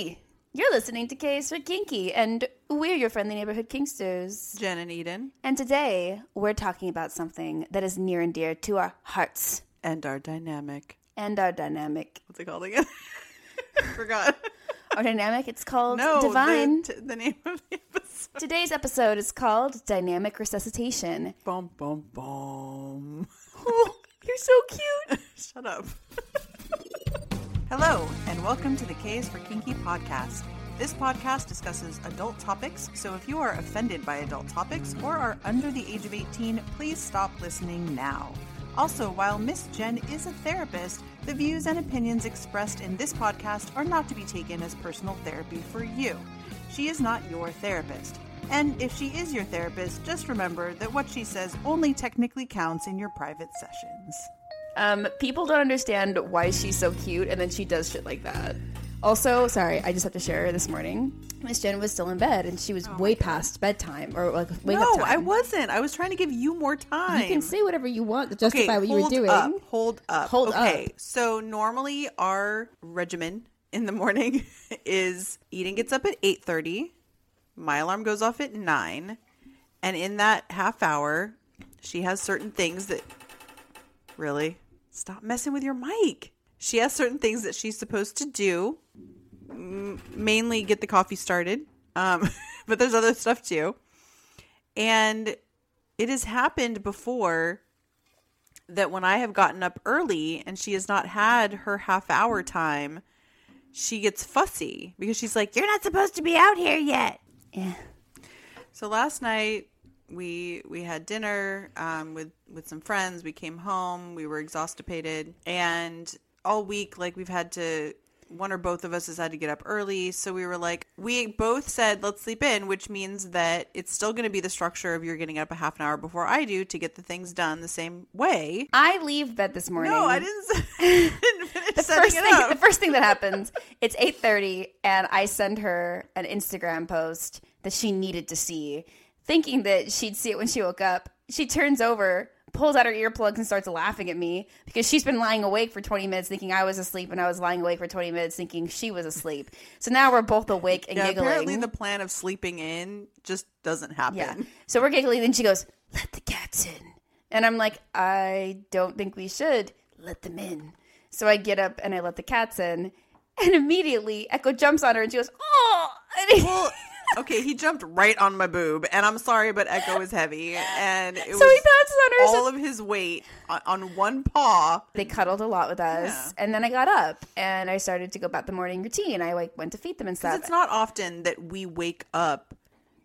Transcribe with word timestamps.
Hey, 0.00 0.16
you're 0.54 0.72
listening 0.72 1.08
to 1.08 1.14
K's 1.14 1.50
for 1.50 1.58
Kinky, 1.58 2.10
and 2.14 2.48
we're 2.70 2.94
your 2.96 3.10
friendly 3.10 3.34
neighborhood 3.34 3.68
Kinksters. 3.68 4.58
Jenn 4.58 4.78
and 4.78 4.90
Eden. 4.90 5.32
And 5.44 5.58
today 5.58 6.22
we're 6.34 6.54
talking 6.54 6.88
about 6.88 7.12
something 7.12 7.66
that 7.70 7.84
is 7.84 7.98
near 7.98 8.22
and 8.22 8.32
dear 8.32 8.54
to 8.54 8.78
our 8.78 8.94
hearts 9.02 9.60
And 9.84 10.06
our 10.06 10.18
dynamic. 10.18 10.96
and 11.18 11.38
our 11.38 11.52
dynamic. 11.52 12.22
What's 12.26 12.40
it 12.40 12.46
called 12.46 12.64
again? 12.64 12.86
Forgot. 13.94 14.38
Our 14.96 15.02
dynamic, 15.02 15.48
it's 15.48 15.64
called 15.64 15.98
No, 15.98 16.22
Divine. 16.22 16.80
The, 16.80 16.94
t- 16.94 17.00
the 17.00 17.16
name 17.16 17.34
of 17.44 17.62
the 17.68 17.78
episode. 17.94 18.38
Today's 18.38 18.72
episode 18.72 19.18
is 19.18 19.32
called 19.32 19.84
Dynamic 19.84 20.38
Resuscitation. 20.38 21.34
Boom, 21.44 21.68
boom, 21.76 22.06
boom. 22.14 23.28
Oh, 23.66 23.96
you're 24.26 24.36
so 24.38 24.60
cute. 24.70 25.20
Shut 25.36 25.66
up. 25.66 25.84
Hello, 27.70 28.08
and 28.26 28.42
welcome 28.42 28.76
to 28.76 28.84
the 28.84 28.94
K's 28.94 29.28
for 29.28 29.38
Kinky 29.38 29.74
podcast. 29.74 30.42
This 30.76 30.92
podcast 30.92 31.46
discusses 31.46 32.00
adult 32.04 32.36
topics, 32.40 32.90
so 32.94 33.14
if 33.14 33.28
you 33.28 33.38
are 33.38 33.52
offended 33.52 34.04
by 34.04 34.16
adult 34.16 34.48
topics 34.48 34.96
or 35.04 35.16
are 35.16 35.38
under 35.44 35.70
the 35.70 35.86
age 35.86 36.04
of 36.04 36.12
18, 36.12 36.60
please 36.76 36.98
stop 36.98 37.30
listening 37.40 37.94
now. 37.94 38.32
Also, 38.76 39.12
while 39.12 39.38
Miss 39.38 39.68
Jenn 39.68 39.98
is 40.10 40.26
a 40.26 40.32
therapist, 40.42 41.04
the 41.26 41.32
views 41.32 41.68
and 41.68 41.78
opinions 41.78 42.24
expressed 42.24 42.80
in 42.80 42.96
this 42.96 43.12
podcast 43.12 43.68
are 43.76 43.84
not 43.84 44.08
to 44.08 44.16
be 44.16 44.24
taken 44.24 44.64
as 44.64 44.74
personal 44.74 45.14
therapy 45.22 45.58
for 45.70 45.84
you. 45.84 46.18
She 46.72 46.88
is 46.88 47.00
not 47.00 47.22
your 47.30 47.50
therapist. 47.50 48.18
And 48.50 48.82
if 48.82 48.96
she 48.96 49.10
is 49.10 49.32
your 49.32 49.44
therapist, 49.44 50.02
just 50.02 50.28
remember 50.28 50.74
that 50.74 50.92
what 50.92 51.08
she 51.08 51.22
says 51.22 51.56
only 51.64 51.94
technically 51.94 52.46
counts 52.46 52.88
in 52.88 52.98
your 52.98 53.10
private 53.10 53.50
sessions. 53.60 54.16
Um, 54.76 55.08
people 55.18 55.46
don't 55.46 55.60
understand 55.60 56.18
why 56.30 56.50
she's 56.50 56.76
so 56.76 56.92
cute, 56.92 57.28
and 57.28 57.40
then 57.40 57.50
she 57.50 57.64
does 57.64 57.90
shit 57.90 58.04
like 58.04 58.22
that. 58.22 58.56
Also, 59.02 59.48
sorry, 59.48 59.80
I 59.80 59.92
just 59.92 60.04
have 60.04 60.12
to 60.12 60.20
share 60.20 60.52
this 60.52 60.68
morning. 60.68 61.12
Miss 61.42 61.60
Jenn 61.60 61.78
was 61.80 61.90
still 61.90 62.10
in 62.10 62.18
bed, 62.18 62.44
and 62.44 62.60
she 62.60 62.74
was 62.74 62.88
way 62.90 63.14
past 63.14 63.60
bedtime 63.60 64.12
or 64.14 64.30
like 64.30 64.50
wake 64.62 64.76
up 64.76 64.82
No, 64.82 64.96
time. 64.96 65.04
I 65.06 65.16
wasn't. 65.16 65.70
I 65.70 65.80
was 65.80 65.94
trying 65.94 66.10
to 66.10 66.16
give 66.16 66.30
you 66.30 66.54
more 66.54 66.76
time. 66.76 67.22
You 67.22 67.28
can 67.28 67.40
say 67.40 67.62
whatever 67.62 67.86
you 67.86 68.02
want 68.02 68.30
to 68.30 68.36
justify 68.36 68.76
okay, 68.76 68.78
what 68.78 68.88
you 68.88 68.94
were 68.94 69.00
hold 69.00 69.12
doing. 69.12 69.30
Up, 69.30 69.52
hold 69.68 70.02
up. 70.08 70.28
Hold 70.28 70.48
okay, 70.50 70.86
up. 70.86 70.92
so 70.96 71.40
normally 71.40 72.10
our 72.18 72.68
regimen 72.82 73.46
in 73.72 73.86
the 73.86 73.92
morning 73.92 74.44
is 74.84 75.38
Eden 75.50 75.76
gets 75.76 75.92
up 75.92 76.04
at 76.04 76.16
eight 76.22 76.44
thirty. 76.44 76.92
My 77.56 77.78
alarm 77.78 78.02
goes 78.02 78.20
off 78.20 78.38
at 78.40 78.54
nine, 78.54 79.16
and 79.82 79.96
in 79.96 80.18
that 80.18 80.44
half 80.50 80.82
hour, 80.82 81.34
she 81.80 82.02
has 82.02 82.20
certain 82.20 82.50
things 82.50 82.86
that 82.88 83.02
really 84.20 84.58
stop 84.90 85.22
messing 85.22 85.52
with 85.52 85.64
your 85.64 85.74
mic. 85.74 86.32
She 86.58 86.76
has 86.78 86.92
certain 86.92 87.18
things 87.18 87.42
that 87.42 87.54
she's 87.54 87.78
supposed 87.78 88.18
to 88.18 88.26
do, 88.26 88.78
m- 89.50 90.00
mainly 90.14 90.62
get 90.62 90.80
the 90.80 90.86
coffee 90.86 91.16
started, 91.16 91.60
um, 91.96 92.28
but 92.66 92.78
there's 92.78 92.94
other 92.94 93.14
stuff 93.14 93.42
too. 93.42 93.74
And 94.76 95.36
it 95.98 96.08
has 96.08 96.24
happened 96.24 96.82
before 96.82 97.62
that 98.68 98.90
when 98.90 99.04
I 99.04 99.18
have 99.18 99.32
gotten 99.32 99.62
up 99.62 99.80
early 99.84 100.42
and 100.46 100.58
she 100.58 100.74
has 100.74 100.88
not 100.88 101.06
had 101.06 101.52
her 101.52 101.78
half 101.78 102.10
hour 102.10 102.42
time, 102.42 103.00
she 103.72 104.00
gets 104.00 104.22
fussy 104.24 104.94
because 104.98 105.16
she's 105.16 105.34
like, 105.34 105.56
You're 105.56 105.66
not 105.66 105.82
supposed 105.82 106.14
to 106.16 106.22
be 106.22 106.36
out 106.36 106.56
here 106.56 106.78
yet. 106.78 107.20
Yeah. 107.52 107.74
So 108.72 108.88
last 108.88 109.22
night 109.22 109.68
we 110.10 110.62
we 110.68 110.82
had 110.82 111.06
dinner 111.06 111.70
um, 111.76 112.14
with 112.14 112.30
with 112.52 112.68
some 112.68 112.80
friends. 112.80 113.22
We 113.24 113.32
came 113.32 113.58
home. 113.58 114.14
We 114.14 114.26
were 114.26 114.38
exhausted, 114.38 115.34
and 115.46 116.14
all 116.44 116.64
week 116.64 116.98
like 116.98 117.16
we've 117.16 117.28
had 117.28 117.52
to. 117.52 117.94
One 118.28 118.52
or 118.52 118.58
both 118.58 118.84
of 118.84 118.92
us 118.92 119.08
has 119.08 119.16
had 119.16 119.32
to 119.32 119.36
get 119.36 119.50
up 119.50 119.64
early, 119.66 120.12
so 120.12 120.32
we 120.32 120.46
were 120.46 120.56
like, 120.56 120.86
we 120.96 121.26
both 121.26 121.68
said 121.68 122.00
let's 122.00 122.22
sleep 122.22 122.44
in, 122.44 122.68
which 122.68 122.88
means 122.88 123.30
that 123.30 123.68
it's 123.74 123.92
still 123.92 124.12
going 124.12 124.22
to 124.22 124.30
be 124.30 124.38
the 124.38 124.48
structure 124.48 124.94
of 124.94 125.02
you're 125.02 125.16
getting 125.16 125.36
up 125.36 125.50
a 125.50 125.56
half 125.56 125.80
an 125.80 125.84
hour 125.84 125.96
before 125.96 126.28
I 126.28 126.44
do 126.44 126.64
to 126.64 126.78
get 126.78 126.94
the 126.94 127.02
things 127.02 127.32
done 127.32 127.60
the 127.60 127.66
same 127.66 128.06
way. 128.12 128.68
I 128.72 129.02
leave 129.02 129.34
bed 129.34 129.52
this 129.52 129.68
morning. 129.68 129.90
No, 129.90 130.04
I 130.04 130.20
didn't. 130.20 130.44
I 130.78 131.12
didn't 131.20 131.48
finish 131.48 131.74
the 131.74 131.82
first 131.82 132.16
it 132.16 132.22
thing, 132.22 132.34
up. 132.34 132.50
the 132.50 132.56
first 132.56 132.78
thing 132.78 132.92
that 132.92 133.02
happens, 133.02 133.50
it's 133.80 133.96
eight 133.98 134.18
thirty, 134.18 134.74
and 134.84 135.08
I 135.10 135.24
send 135.24 135.58
her 135.58 136.08
an 136.14 136.24
Instagram 136.24 136.86
post 136.86 137.42
that 137.62 137.72
she 137.72 137.90
needed 137.90 138.28
to 138.28 138.36
see, 138.36 138.84
thinking 139.30 139.62
that 139.62 139.92
she'd 139.92 140.16
see 140.16 140.30
it 140.32 140.36
when 140.38 140.48
she 140.48 140.60
woke 140.60 140.80
up. 140.80 141.08
She 141.28 141.46
turns 141.46 141.80
over, 141.80 142.28
pulls 142.52 142.74
out 142.74 142.84
her 142.86 142.92
earplugs, 142.92 143.36
and 143.36 143.46
starts 143.46 143.68
laughing 143.68 144.10
at 144.10 144.16
me 144.16 144.48
because 144.66 144.88
she's 144.88 145.04
been 145.04 145.18
lying 145.20 145.44
awake 145.44 145.70
for 145.70 145.80
twenty 145.80 146.08
minutes, 146.08 146.28
thinking 146.28 146.52
I 146.52 146.64
was 146.64 146.78
asleep, 146.78 147.12
and 147.12 147.20
I 147.20 147.28
was 147.28 147.38
lying 147.38 147.60
awake 147.60 147.78
for 147.78 147.86
twenty 147.86 148.10
minutes, 148.10 148.34
thinking 148.34 148.66
she 148.66 148.90
was 148.90 149.06
asleep. 149.06 149.50
So 149.78 149.92
now 149.92 150.10
we're 150.10 150.22
both 150.22 150.50
awake 150.50 150.86
and 150.88 150.98
yeah, 150.98 151.06
giggling. 151.08 151.28
apparently 151.28 151.56
the 151.56 151.68
plan 151.68 152.00
of 152.00 152.10
sleeping 152.10 152.58
in 152.58 153.06
just 153.22 153.46
doesn't 153.62 153.92
happen. 153.92 154.16
Yeah. 154.18 154.34
So 154.66 154.80
we're 154.80 154.90
giggling. 154.90 155.22
and 155.22 155.34
she 155.36 155.44
goes, 155.44 155.64
"Let 155.94 156.10
the 156.10 156.20
cats 156.22 156.66
in," 156.66 156.92
and 157.30 157.46
I'm 157.46 157.56
like, 157.56 157.78
"I 157.94 158.58
don't 158.72 158.98
think 158.98 159.14
we 159.14 159.28
should 159.28 159.70
let 159.98 160.22
them 160.22 160.38
in." 160.40 160.72
So 161.10 161.28
I 161.28 161.36
get 161.36 161.60
up 161.60 161.80
and 161.84 161.94
I 161.94 162.00
let 162.00 162.16
the 162.16 162.22
cats 162.24 162.58
in, 162.58 162.90
and 163.40 163.54
immediately 163.54 164.28
Echo 164.28 164.50
jumps 164.52 164.82
on 164.82 164.96
her 164.96 165.02
and 165.02 165.12
she 165.12 165.18
goes, 165.18 165.30
"Oh!" 165.40 165.88
He- 166.34 166.42
Well, 166.42 166.72
okay, 167.18 167.42
he 167.42 167.54
jumped 167.54 167.82
right 167.86 168.16
on 168.18 168.36
my 168.36 168.46
boob, 168.46 168.86
and 168.92 169.04
I'm 169.04 169.18
sorry, 169.18 169.52
but 169.52 169.66
Echo 169.68 170.00
is 170.00 170.10
heavy, 170.10 170.54
and 170.56 171.16
it 171.16 171.24
so 171.24 171.30
was 171.32 171.40
he 171.40 171.60
pounces 171.60 171.96
on 172.04 172.10
her. 172.12 172.24
all 172.26 172.50
so 172.50 172.54
of 172.56 172.60
his 172.60 172.80
weight 172.82 173.24
on, 173.48 173.60
on 173.66 173.82
one 173.96 174.22
paw. 174.22 174.82
they 174.94 175.04
cuddled 175.04 175.40
a 175.40 175.46
lot 175.46 175.68
with 175.68 175.80
us, 175.80 176.08
Yeah. 176.36 176.44
and 176.44 176.54
then 176.54 176.64
I 176.64 176.70
got 176.70 176.88
up 176.88 177.24
and 177.36 177.68
I 177.70 177.76
started 177.78 178.12
to 178.12 178.18
go 178.18 178.26
about 178.26 178.46
the 178.46 178.52
morning 178.52 178.82
routine. 178.82 179.22
I 179.22 179.32
like 179.34 179.56
went 179.56 179.72
to 179.72 179.78
feed 179.78 179.98
them 179.98 180.08
and 180.08 180.16
stuff. 180.16 180.38
It's 180.38 180.50
not 180.50 180.68
often 180.70 181.22
that 181.24 181.42
we 181.42 181.66
wake 181.66 182.04
up 182.14 182.54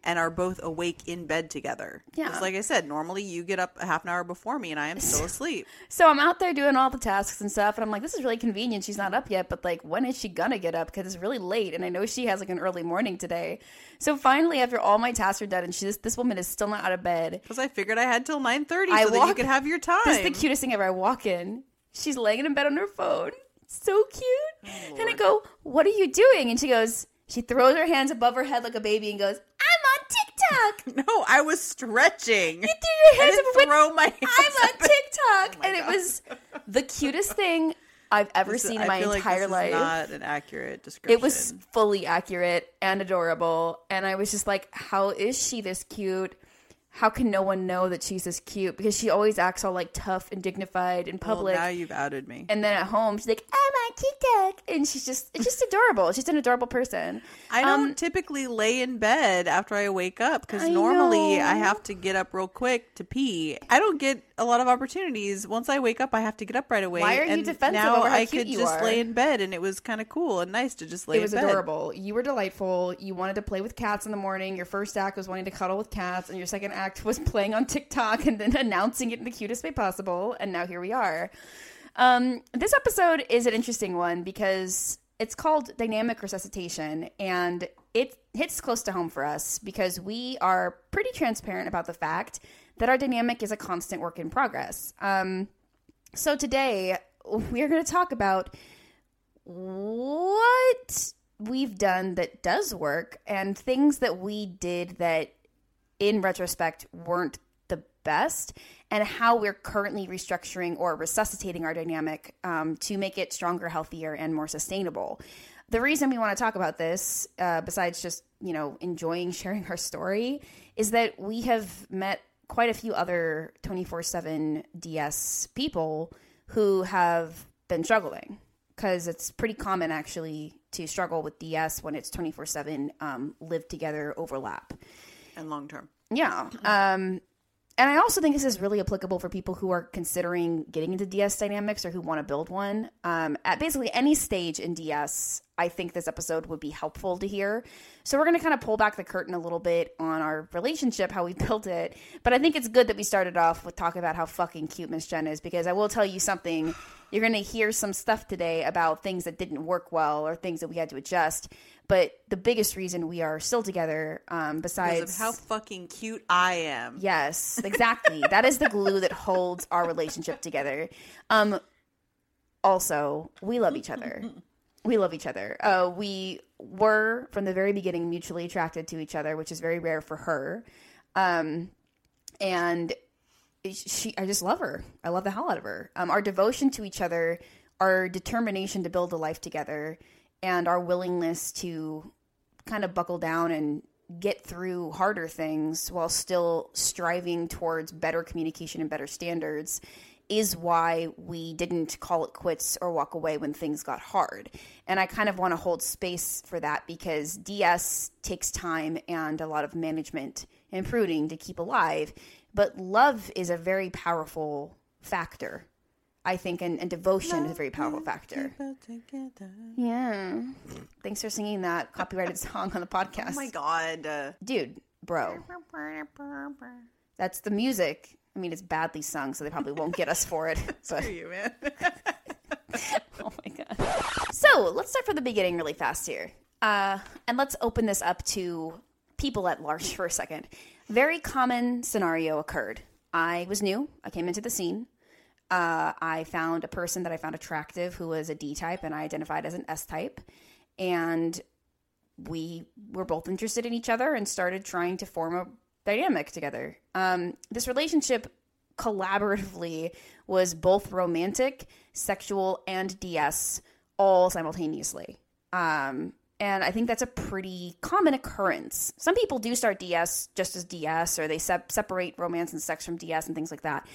and 0.06 0.20
are 0.20 0.30
both 0.30 0.60
awake 0.64 1.00
in 1.08 1.26
bed 1.26 1.50
together. 1.50 2.04
Yeah. 2.16 2.30
'Cause 2.30 2.42
like 2.42 2.54
I 2.56 2.62
said, 2.62 2.88
normally 2.88 3.24
you 3.24 3.44
get 3.44 3.60
up 3.60 3.76
a 3.80 3.86
half 3.86 4.04
an 4.04 4.10
hour 4.10 4.24
before 4.24 4.60
me, 4.60 4.72
and 4.72 4.80
I 4.80 4.88
am 4.90 5.00
still 5.00 5.26
asleep. 5.32 5.66
So 5.90 6.08
I'm 6.10 6.20
out 6.20 6.40
there 6.40 6.54
doing 6.54 6.76
all 6.76 6.90
the 6.90 6.98
tasks 7.00 7.42
and 7.42 7.52
stuff, 7.52 7.78
and 7.78 7.84
I'm 7.84 7.90
like, 7.92 8.02
this 8.04 8.14
is 8.14 8.24
really 8.24 8.38
convenient. 8.38 8.84
She's 8.84 8.98
not 8.98 9.14
up 9.14 9.30
yet, 9.32 9.50
but 9.50 9.64
like, 9.66 9.82
when 9.84 10.06
is 10.06 10.18
she 10.18 10.30
gonna 10.30 10.60
get 10.60 10.76
up? 10.76 10.88
Because 10.94 11.08
it's 11.14 11.22
really 11.22 11.40
late, 11.40 11.74
and 11.74 11.84
I 11.84 11.90
know 11.90 12.06
she 12.06 12.28
has 12.28 12.40
like 12.40 12.50
an 12.50 12.60
early 12.60 12.84
morning 12.84 13.18
today. 13.18 13.60
So 14.00 14.16
finally, 14.16 14.62
after 14.62 14.80
all 14.80 14.98
my 14.98 15.12
tasks 15.12 15.42
are 15.42 15.48
done, 15.48 15.64
and 15.64 15.74
she, 15.74 15.86
this, 15.86 15.98
this 15.98 16.18
woman 16.18 16.38
is 16.38 16.48
still 16.48 16.68
not 16.68 16.84
out 16.84 16.92
of 16.92 17.02
bed. 17.02 17.40
Because 17.42 17.58
I 17.60 17.68
figured 17.68 17.98
I 17.98 18.04
had 18.04 18.26
till 18.26 18.40
nine 18.40 18.66
thirty 18.66 18.92
so 18.92 18.98
I 18.98 19.06
that 19.06 19.14
you 19.14 19.20
walk- 19.20 19.36
could 19.36 19.46
have 19.46 19.66
your 19.66 19.80
time. 19.80 20.00
This 20.06 20.18
is 20.18 20.24
the 20.24 20.32
cutest 20.32 20.62
thing 20.62 20.74
ever. 20.74 20.84
I 20.84 20.90
walk 20.92 21.26
in, 21.26 21.64
she's 21.94 22.16
laying 22.18 22.46
in 22.46 22.54
bed 22.54 22.68
on 22.68 22.78
her 22.78 22.88
phone, 22.88 23.32
so 23.68 24.04
cute, 24.12 24.74
and 25.00 25.10
I 25.10 25.14
go, 25.14 25.42
"What 25.64 25.86
are 25.88 25.90
you 25.90 26.12
doing?" 26.12 26.50
And 26.52 26.60
she 26.60 26.68
goes, 26.68 27.08
she 27.28 27.42
throws 27.42 27.76
her 27.76 27.86
hands 27.88 28.12
above 28.12 28.36
her 28.36 28.44
head 28.44 28.64
like 28.64 28.76
a 28.76 28.80
baby 28.80 29.10
and 29.10 29.20
goes, 29.20 29.36
"I'm 29.38 29.86
on 29.94 30.08
TikTok." 30.10 31.06
No, 31.08 31.26
I 31.28 31.42
was 31.42 31.60
stretching. 31.62 32.62
You 32.62 32.70
threw 32.70 33.20
your 33.20 33.24
hands 33.24 33.40
up 33.40 33.56
and 33.62 33.68
throw 33.70 33.90
my 33.94 34.04
hands 34.04 34.16
I'm 34.22 34.54
on 34.64 34.70
up. 34.70 34.76
Oh 34.82 34.88
TikTok, 34.88 35.56
Oh 35.56 35.60
my 35.60 35.68
and 35.68 35.78
it 35.78 35.86
was 35.88 36.22
the 36.68 36.84
cutest 36.84 37.34
thing 37.34 37.74
I've 38.12 38.30
ever 38.36 38.52
This 38.54 38.64
seen 38.64 38.78
I 38.80 38.82
in 38.84 38.88
my 38.88 39.04
like 39.06 39.18
entire 39.18 39.44
is 39.44 39.50
life. 39.50 39.72
not 39.72 40.10
an 40.12 40.22
accurate 40.22 40.84
description. 40.84 41.18
It 41.18 41.22
was 41.22 41.54
fully 41.74 42.06
accurate 42.06 42.68
and 42.82 43.02
adorable. 43.02 43.80
And 43.90 44.06
I 44.06 44.16
was 44.16 44.30
just 44.32 44.46
like, 44.48 44.68
how 44.72 45.10
is 45.10 45.42
she 45.42 45.62
this 45.62 45.84
cute? 45.84 46.36
How 46.98 47.10
can 47.10 47.30
no 47.30 47.42
one 47.42 47.68
know 47.68 47.90
that 47.90 48.02
she's 48.04 48.24
this 48.24 48.40
cute? 48.40 48.78
Because 48.78 48.98
she 48.98 49.10
always 49.10 49.38
acts 49.38 49.66
all 49.66 49.74
like 49.74 49.90
tough 49.92 50.32
and 50.32 50.42
dignified 50.42 51.10
in 51.10 51.16
Well, 51.22 51.36
public. 51.36 51.56
now 51.56 51.68
you've 51.68 51.92
outed 51.92 52.26
me. 52.26 52.46
and 52.48 52.64
then 52.64 52.74
at 52.74 52.88
home, 52.88 53.18
she's 53.18 53.28
like, 53.28 53.44
I'm 53.52 53.58
on 53.58 53.92
TikTok. 53.98 54.64
And 54.74 54.88
she's 54.88 55.06
just, 55.06 55.30
it's 55.34 55.44
just 55.44 55.62
adorable. 55.68 56.14
She's 56.14 56.30
an 56.30 56.38
adorable 56.38 56.68
person. 56.68 57.22
I 57.52 57.64
don't 57.64 57.90
Um, 57.90 57.94
typically 57.96 58.48
lay 58.48 58.82
in 58.82 58.98
bed 58.98 59.46
after 59.50 59.76
I 59.76 59.90
wake 59.90 60.22
up 60.22 60.48
because 60.48 60.70
normally 60.70 61.42
I 61.42 61.56
have 61.56 61.84
to 61.84 61.94
get 61.94 62.16
up 62.16 62.34
real 62.34 62.48
quick 62.48 62.96
to 62.96 63.04
pee. 63.04 63.58
I 63.70 63.80
don't 63.80 64.00
get 64.00 64.24
a 64.38 64.46
lot 64.46 64.62
of 64.62 64.68
opportunities. 64.70 65.46
Once 65.46 65.68
I 65.68 65.80
wake 65.80 66.00
up, 66.00 66.14
I 66.14 66.22
have 66.22 66.38
to 66.38 66.46
get 66.46 66.56
up 66.56 66.72
right 66.72 66.84
away. 66.84 67.02
Why 67.02 67.18
are 67.18 67.26
you 67.26 67.32
and 67.32 67.44
defensive 67.44 67.74
now 67.74 67.98
over 67.98 68.10
how 68.10 68.16
I 68.16 68.26
cute 68.26 68.44
could 68.44 68.52
you 68.54 68.60
just 68.60 68.76
are? 68.80 68.84
lay 68.86 69.02
in 69.02 69.12
bed, 69.12 69.42
and 69.42 69.54
it 69.54 69.62
was 69.62 69.82
kind 69.82 70.00
of 70.00 70.08
cool 70.08 70.40
and 70.40 70.52
nice 70.54 70.76
to 70.76 70.86
just 70.86 71.10
lay 71.10 71.18
It 71.18 71.22
was 71.24 71.34
adorable. 71.34 71.92
You 71.94 72.14
were 72.14 72.22
delightful. 72.24 72.96
You 73.00 73.16
wanted 73.16 73.36
to 73.36 73.42
play 73.42 73.60
with 73.60 73.76
cats 73.76 74.06
in 74.06 74.12
the 74.12 74.18
morning. 74.18 74.56
Your 74.56 74.66
first 74.66 74.96
act 74.98 75.18
was 75.18 75.28
wanting 75.28 75.44
to 75.46 75.52
cuddle 75.52 75.78
with 75.78 75.90
cats, 75.90 76.30
and 76.30 76.38
your 76.38 76.48
second 76.48 76.72
act 76.72 76.85
was 77.04 77.20
playing 77.20 77.54
on 77.54 77.66
TikTok 77.66 78.26
and 78.26 78.40
then 78.40 78.56
announcing 78.58 79.12
it 79.12 79.20
in 79.20 79.26
the 79.26 79.32
cutest 79.32 79.64
way 79.64 79.72
possible. 79.72 80.36
And 80.40 80.52
now 80.52 80.66
here 80.66 80.80
we 80.80 80.92
are. 80.92 81.32
Um, 81.96 82.42
this 82.54 82.74
episode 82.74 83.26
is 83.30 83.46
an 83.46 83.54
interesting 83.54 83.96
one 83.96 84.24
because 84.24 85.00
it's 85.20 85.36
called 85.36 85.76
Dynamic 85.78 86.22
Resuscitation, 86.22 87.10
and 87.20 87.68
it 87.94 88.18
hits 88.34 88.60
close 88.60 88.84
to 88.84 88.92
home 88.92 89.10
for 89.10 89.24
us 89.24 89.60
because 89.60 90.00
we 90.00 90.38
are 90.42 90.78
pretty 90.92 91.12
transparent 91.14 91.70
about 91.70 91.86
the 91.86 91.94
fact 91.94 92.42
that 92.78 92.90
our 92.90 92.98
dynamic 92.98 93.42
is 93.42 93.52
a 93.52 93.58
constant 93.58 94.02
work 94.02 94.20
in 94.20 94.30
progress. 94.30 94.94
Um, 95.00 95.48
so 96.14 96.36
today 96.36 96.98
we're 97.26 97.70
going 97.70 97.84
to 97.84 97.92
talk 97.92 98.12
about 98.12 98.54
what 99.46 101.14
we've 101.40 101.78
done 101.78 102.16
that 102.16 102.44
does 102.44 102.74
work 102.74 103.18
and 103.28 103.58
things 103.58 104.00
that 104.00 104.18
we 104.18 104.46
did 104.46 104.98
that 104.98 105.35
in 106.00 106.22
retrospect 106.22 106.86
weren't 106.92 107.40
the 107.68 107.84
best 108.04 108.58
and 108.92 109.04
how 109.04 109.36
we're 109.36 109.54
currently 109.54 110.08
restructuring 110.08 110.78
or 110.78 110.96
resuscitating 110.96 111.66
our 111.66 111.74
dynamic 111.74 112.36
um, 112.44 112.76
to 112.78 112.98
make 112.98 113.18
it 113.18 113.34
stronger 113.34 113.70
healthier 113.70 114.14
and 114.14 114.34
more 114.34 114.48
sustainable 114.48 115.20
The 115.70 115.82
reason 115.82 116.10
we 116.12 116.18
want 116.20 116.38
to 116.38 116.42
talk 116.42 116.56
about 116.56 116.78
this, 116.78 117.28
uh, 117.40 117.62
besides 117.62 118.02
just, 118.02 118.24
you 118.40 118.54
know, 118.54 118.78
enjoying 118.82 119.32
sharing 119.42 119.66
our 119.68 119.78
story, 119.78 120.42
is 120.76 120.92
that 120.92 121.20
we 121.20 121.42
have 121.42 121.90
met 121.90 122.22
quite 122.48 122.70
a 122.70 122.74
few 122.74 122.94
other 122.94 123.54
24 123.64 124.04
7 124.04 124.64
DS 124.78 125.48
people 125.56 126.14
who 126.48 126.84
have 126.84 127.48
been 127.68 127.84
struggling 127.84 128.38
because 128.76 129.08
it's 129.08 129.32
pretty 129.32 129.54
common 129.54 129.90
actually 129.90 130.54
to 130.72 130.88
struggle 130.88 131.24
with 131.24 131.40
DS 131.40 131.82
when 131.82 131.96
it's 131.96 132.10
24 132.12 132.46
7 132.46 132.92
um, 133.00 133.36
live 133.40 133.68
together 133.68 134.14
overlap. 134.18 134.74
And 135.36 135.50
long 135.50 135.68
term. 135.68 135.90
Yeah. 136.12 136.50
Um, 136.64 137.22
and 137.78 137.90
I 137.90 137.98
also 137.98 138.22
think 138.22 138.34
this 138.36 138.46
is 138.46 138.62
really 138.62 138.80
applicable 138.80 139.20
for 139.20 139.28
people 139.28 139.54
who 139.54 139.72
are 139.72 139.84
considering 139.84 140.64
getting 140.72 140.94
into 140.94 141.06
DS 141.06 141.38
dynamics 141.38 141.84
or 141.84 141.92
who 141.92 142.00
want 142.00 142.20
to 142.20 142.24
build 142.24 142.48
one. 142.48 142.90
Um, 143.04 143.38
at 143.44 143.60
basically 143.60 143.92
any 143.94 144.16
stage 144.16 144.60
in 144.62 144.76
DS, 144.76 145.42
I 145.58 145.68
think 145.68 145.92
this 145.92 146.08
episode 146.08 146.46
would 146.46 146.62
be 146.62 146.70
helpful 146.70 147.18
to 147.18 147.28
hear. 147.28 147.66
So 148.06 148.18
we're 148.18 148.24
going 148.24 148.38
to 148.38 148.42
kind 148.42 148.54
of 148.54 148.62
pull 148.62 148.78
back 148.78 148.96
the 148.96 149.04
curtain 149.04 149.34
a 149.34 149.40
little 149.40 149.60
bit 149.60 149.94
on 150.00 150.22
our 150.22 150.48
relationship, 150.54 151.12
how 151.12 151.26
we 151.26 151.34
built 151.48 151.68
it. 151.68 151.98
But 152.24 152.32
I 152.32 152.40
think 152.40 152.56
it's 152.56 152.70
good 152.70 152.88
that 152.88 152.96
we 152.96 153.04
started 153.04 153.36
off 153.36 153.66
with 153.66 153.76
talking 153.76 154.00
about 154.00 154.16
how 154.16 154.26
fucking 154.26 154.70
cute 154.70 154.90
Miss 154.90 155.06
Jenn 155.06 155.28
is 155.28 155.42
because 155.42 155.68
I 155.68 155.74
will 155.74 155.90
tell 155.90 156.06
you 156.06 156.22
something. 156.22 156.74
You're 157.16 157.22
going 157.22 157.42
to 157.42 157.50
hear 157.50 157.72
some 157.72 157.94
stuff 157.94 158.28
today 158.28 158.66
about 158.66 159.02
things 159.02 159.24
that 159.24 159.38
didn't 159.38 159.66
work 159.66 159.94
well 159.94 160.28
or 160.28 160.36
things 160.36 160.60
that 160.60 160.68
we 160.68 160.76
had 160.76 160.90
to 160.90 160.98
adjust. 160.98 161.48
But 161.88 162.12
the 162.28 162.36
biggest 162.36 162.76
reason 162.76 163.08
we 163.08 163.22
are 163.22 163.40
still 163.40 163.64
together, 163.64 164.22
um, 164.28 164.60
besides 164.60 165.00
Because 165.00 165.16
of 165.16 165.22
how 165.22 165.32
fucking 165.32 165.88
cute 165.88 166.26
I 166.30 166.56
am. 166.56 166.98
Yes, 167.00 167.62
exactly. 167.64 168.22
that 168.30 168.44
is 168.44 168.58
the 168.58 168.68
glue 168.68 169.00
that 169.00 169.14
holds 169.14 169.66
our 169.72 169.88
relationship 169.88 170.42
together. 170.42 170.90
Um 171.30 171.58
also, 172.66 173.32
we 173.42 173.62
love 173.62 173.78
each 173.78 173.90
other. 173.90 174.22
We 174.84 174.98
love 174.98 175.14
each 175.14 175.26
other. 175.26 175.56
Uh 175.62 175.90
we 175.96 176.42
were 176.60 177.30
from 177.32 177.46
the 177.46 177.54
very 177.54 177.72
beginning 177.72 178.10
mutually 178.10 178.44
attracted 178.44 178.90
to 178.90 179.00
each 179.00 179.16
other, 179.16 179.38
which 179.38 179.54
is 179.54 179.62
very 179.62 179.80
rare 179.80 180.02
for 180.02 180.18
her. 180.18 180.66
Um 181.16 181.70
and 182.42 182.94
she 183.74 184.14
I 184.18 184.26
just 184.26 184.42
love 184.42 184.60
her. 184.60 184.84
I 185.04 185.10
love 185.10 185.24
the 185.24 185.32
hell 185.32 185.50
out 185.50 185.58
of 185.58 185.64
her. 185.64 185.92
Um 185.96 186.12
our 186.12 186.22
devotion 186.22 186.70
to 186.72 186.86
each 186.86 187.02
other, 187.02 187.40
our 187.80 188.10
determination 188.10 188.84
to 188.84 188.90
build 188.90 189.14
a 189.14 189.18
life 189.18 189.42
together 189.42 189.98
and 190.42 190.68
our 190.68 190.80
willingness 190.80 191.52
to 191.54 192.12
kind 192.66 192.84
of 192.84 192.94
buckle 192.94 193.18
down 193.18 193.52
and 193.52 193.82
get 194.20 194.42
through 194.42 194.92
harder 194.92 195.28
things 195.28 195.92
while 195.92 196.10
still 196.10 196.70
striving 196.74 197.48
towards 197.48 197.92
better 197.92 198.24
communication 198.24 198.82
and 198.82 198.90
better 198.90 199.08
standards 199.08 199.82
is 200.30 200.58
why 200.58 201.08
we 201.18 201.54
didn't 201.54 202.00
call 202.00 202.26
it 202.26 202.34
quits 202.34 202.78
or 202.82 202.92
walk 202.92 203.14
away 203.14 203.38
when 203.38 203.54
things 203.54 203.84
got 203.84 204.00
hard. 204.00 204.50
And 204.88 205.00
I 205.00 205.06
kind 205.06 205.30
of 205.30 205.38
want 205.38 205.52
to 205.52 205.56
hold 205.56 205.84
space 205.84 206.42
for 206.46 206.60
that 206.60 206.88
because 206.88 207.38
DS 207.38 208.12
takes 208.22 208.50
time 208.52 208.98
and 209.08 209.40
a 209.40 209.48
lot 209.48 209.64
of 209.64 209.76
management 209.76 210.48
and 210.72 210.86
pruning 210.86 211.30
to 211.30 211.38
keep 211.38 211.60
alive. 211.60 212.14
But 212.56 212.78
love 212.78 213.30
is 213.36 213.50
a 213.50 213.58
very 213.58 213.90
powerful 213.90 214.78
factor, 215.02 215.66
I 216.24 216.38
think, 216.38 216.62
and, 216.62 216.80
and 216.80 216.90
devotion 216.90 217.46
is 217.46 217.52
a 217.52 217.54
very 217.54 217.70
powerful 217.70 218.00
factor. 218.00 218.54
Yeah. 219.76 220.42
Thanks 221.04 221.22
for 221.22 221.30
singing 221.30 221.62
that 221.62 221.92
copyrighted 221.92 222.40
song 222.48 222.72
on 222.74 222.80
the 222.80 222.88
podcast. 222.88 223.32
Oh 223.32 223.36
my 223.36 223.50
god. 223.50 224.08
Dude, 224.44 224.80
bro. 225.06 225.44
That's 227.18 227.42
the 227.42 227.52
music. 227.52 228.18
I 228.36 228.40
mean, 228.40 228.54
it's 228.54 228.62
badly 228.62 229.02
sung, 229.02 229.34
so 229.34 229.44
they 229.44 229.50
probably 229.50 229.74
won't 229.74 229.96
get 229.96 230.08
us 230.10 230.24
for 230.26 230.48
it. 230.48 230.58
But 230.90 231.04
Screw 231.04 231.14
you, 231.14 231.28
man. 231.30 231.54
oh 233.22 233.32
my 233.44 233.52
god. 233.54 233.96
So 234.32 234.72
let's 234.72 234.92
start 234.92 235.06
from 235.06 235.16
the 235.16 235.22
beginning 235.22 235.58
really 235.58 235.74
fast 235.74 236.08
here, 236.08 236.32
uh, 236.62 237.00
and 237.28 237.38
let's 237.38 237.56
open 237.62 237.86
this 237.86 238.02
up 238.02 238.24
to 238.28 238.74
people 239.18 239.48
at 239.48 239.62
large 239.62 239.94
for 239.94 240.06
a 240.06 240.12
second. 240.12 240.48
Very 240.88 241.20
common 241.20 241.84
scenario 241.84 242.40
occurred. 242.40 242.82
I 243.14 243.46
was 243.50 243.64
new. 243.64 243.90
I 244.04 244.10
came 244.10 244.28
into 244.28 244.42
the 244.42 244.50
scene. 244.50 244.88
Uh, 245.50 245.94
I 246.02 246.26
found 246.26 246.64
a 246.64 246.68
person 246.68 247.04
that 247.04 247.12
I 247.12 247.18
found 247.18 247.36
attractive 247.36 247.96
who 247.96 248.08
was 248.08 248.30
a 248.30 248.36
D 248.36 248.56
type, 248.56 248.84
and 248.84 248.94
I 248.94 249.02
identified 249.02 249.46
as 249.46 249.54
an 249.54 249.66
S 249.68 249.86
type, 249.86 250.20
and 250.78 251.40
we 252.18 252.66
were 252.92 253.06
both 253.06 253.28
interested 253.28 253.66
in 253.66 253.74
each 253.74 253.90
other 253.90 254.14
and 254.14 254.28
started 254.28 254.64
trying 254.64 254.98
to 254.98 255.06
form 255.06 255.36
a 255.36 255.46
dynamic 255.86 256.32
together. 256.32 256.78
Um, 256.94 257.36
this 257.52 257.68
relationship 257.68 258.32
collaboratively 258.78 259.92
was 260.28 260.54
both 260.54 260.92
romantic, 260.92 261.68
sexual, 261.94 262.64
and 262.68 263.00
DS 263.00 263.62
all 263.98 264.30
simultaneously. 264.30 265.18
Um, 265.54 266.14
and 266.40 266.64
I 266.64 266.72
think 266.72 266.88
that's 266.88 267.02
a 267.02 267.08
pretty 267.08 267.76
common 267.82 268.14
occurrence. 268.14 268.94
Some 268.98 269.16
people 269.16 269.40
do 269.40 269.56
start 269.56 269.80
DS 269.80 270.30
just 270.36 270.56
as 270.56 270.66
DS, 270.66 271.18
or 271.18 271.28
they 271.28 271.38
sep- 271.38 271.72
separate 271.72 272.16
romance 272.18 272.52
and 272.52 272.62
sex 272.62 272.86
from 272.86 272.98
DS 272.98 273.28
and 273.28 273.36
things 273.36 273.52
like 273.52 273.62
that. 273.62 273.88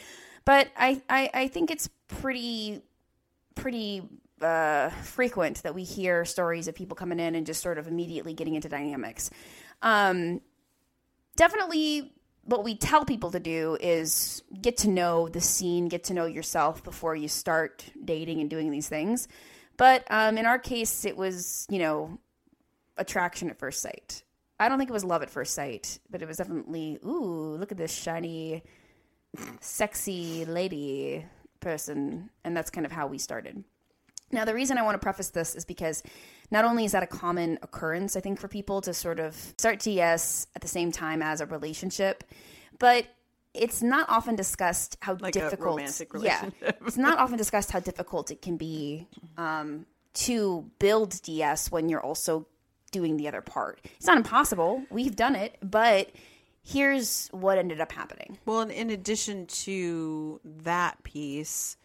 But 0.45 0.69
I, 0.77 1.03
I, 1.09 1.31
I 1.35 1.49
think 1.49 1.71
it's 1.71 1.89
pretty, 2.09 2.81
pretty 3.55 4.09
uh, 4.41 4.89
frequent 4.89 5.63
that 5.65 5.75
we 5.75 5.85
hear 5.85 6.25
stories 6.25 6.67
of 6.67 6.75
people 6.75 6.97
coming 6.97 7.21
in 7.21 7.35
and 7.35 7.45
just 7.45 7.63
sort 7.63 7.77
of 7.77 7.87
immediately 7.87 8.33
getting 8.33 8.55
into 8.55 8.71
dynamics. 8.71 9.31
Um, 9.83 10.41
definitely 11.37 12.13
what 12.45 12.65
we 12.65 12.75
tell 12.75 13.05
people 13.05 13.31
to 13.33 13.41
do 13.41 13.77
is 13.81 14.43
get 14.61 14.79
to 14.79 14.89
know 14.89 15.29
the 15.29 15.43
scene, 15.43 15.89
get 15.89 16.05
to 16.05 16.15
know 16.15 16.25
yourself 16.25 16.83
before 16.83 17.15
you 17.15 17.29
start 17.29 17.85
dating 18.03 18.41
and 18.41 18.49
doing 18.49 18.71
these 18.71 18.89
things. 18.89 19.29
But 19.77 20.05
um, 20.11 20.39
in 20.39 20.47
our 20.47 20.59
case, 20.59 21.05
it 21.05 21.17
was, 21.17 21.67
you 21.71 21.79
know, 21.79 22.19
attraction 23.00 23.50
at 23.50 23.58
first 23.58 23.81
sight. 23.82 24.23
I 24.61 24.69
don't 24.69 24.79
think 24.79 24.91
it 24.91 24.93
was 24.93 25.05
love 25.05 25.23
at 25.23 25.31
first 25.31 25.55
sight, 25.55 25.99
but 26.11 26.20
it 26.23 26.29
was 26.29 26.37
definitely, 26.37 26.99
ooh, 27.05 27.56
look 27.58 27.73
at 27.73 27.79
this 27.79 27.93
shiny, 27.93 28.62
sexy 29.61 30.44
lady 30.44 31.25
person. 31.61 32.31
And 32.44 32.56
that's 32.56 32.70
kind 32.70 32.85
of 32.87 32.93
how 32.93 33.06
we 33.06 33.19
started. 33.19 33.64
Now, 34.32 34.44
the 34.44 34.55
reason 34.55 34.79
I 34.79 34.82
want 34.82 34.94
to 34.94 34.99
preface 35.02 35.31
this 35.31 35.56
is 35.56 35.64
because 35.64 36.02
not 36.50 36.64
only 36.64 36.85
is 36.85 36.93
that 36.93 37.02
a 37.02 37.06
common 37.06 37.58
occurrence, 37.62 38.17
I 38.17 38.20
think, 38.20 38.38
for 38.38 38.49
people 38.49 38.81
to 38.82 38.94
sort 38.94 39.19
of 39.19 39.35
start 39.58 39.81
DS 39.81 40.46
at 40.55 40.62
the 40.62 40.69
same 40.69 40.93
time 40.93 41.20
as 41.23 41.41
a 41.41 41.46
relationship, 41.46 42.23
but 42.79 43.06
it's 43.55 43.82
not 43.82 44.08
often 44.08 44.37
discussed 44.37 44.96
how 45.00 45.17
Like 45.20 45.32
difficult. 45.35 45.81
yeah, 46.23 46.50
it's 46.87 46.96
not 46.96 47.19
often 47.19 47.37
discussed 47.37 47.73
how 47.73 47.81
difficult 47.81 48.31
it 48.31 48.41
can 48.41 48.56
be 48.56 49.08
um, 49.37 49.87
to 50.14 50.70
build 50.79 51.20
DS 51.23 51.70
when 51.73 51.88
you're 51.88 52.00
also 52.00 52.46
doing 52.91 53.17
the 53.17 53.29
other 53.29 53.41
part. 53.41 53.81
It's 53.97 54.07
not 54.07 54.17
impossible. 54.17 54.82
We've 54.91 55.17
done 55.17 55.35
it, 55.35 55.56
but 55.63 56.11
here's 56.63 57.29
what 57.32 57.59
ended 57.59 57.81
up 57.81 57.93
happening. 57.93 58.39
Well, 58.44 58.61
and 58.61 58.70
in 58.70 58.91
addition 58.91 59.47
to 59.47 60.41
that 60.44 61.03
piece, 61.03 61.77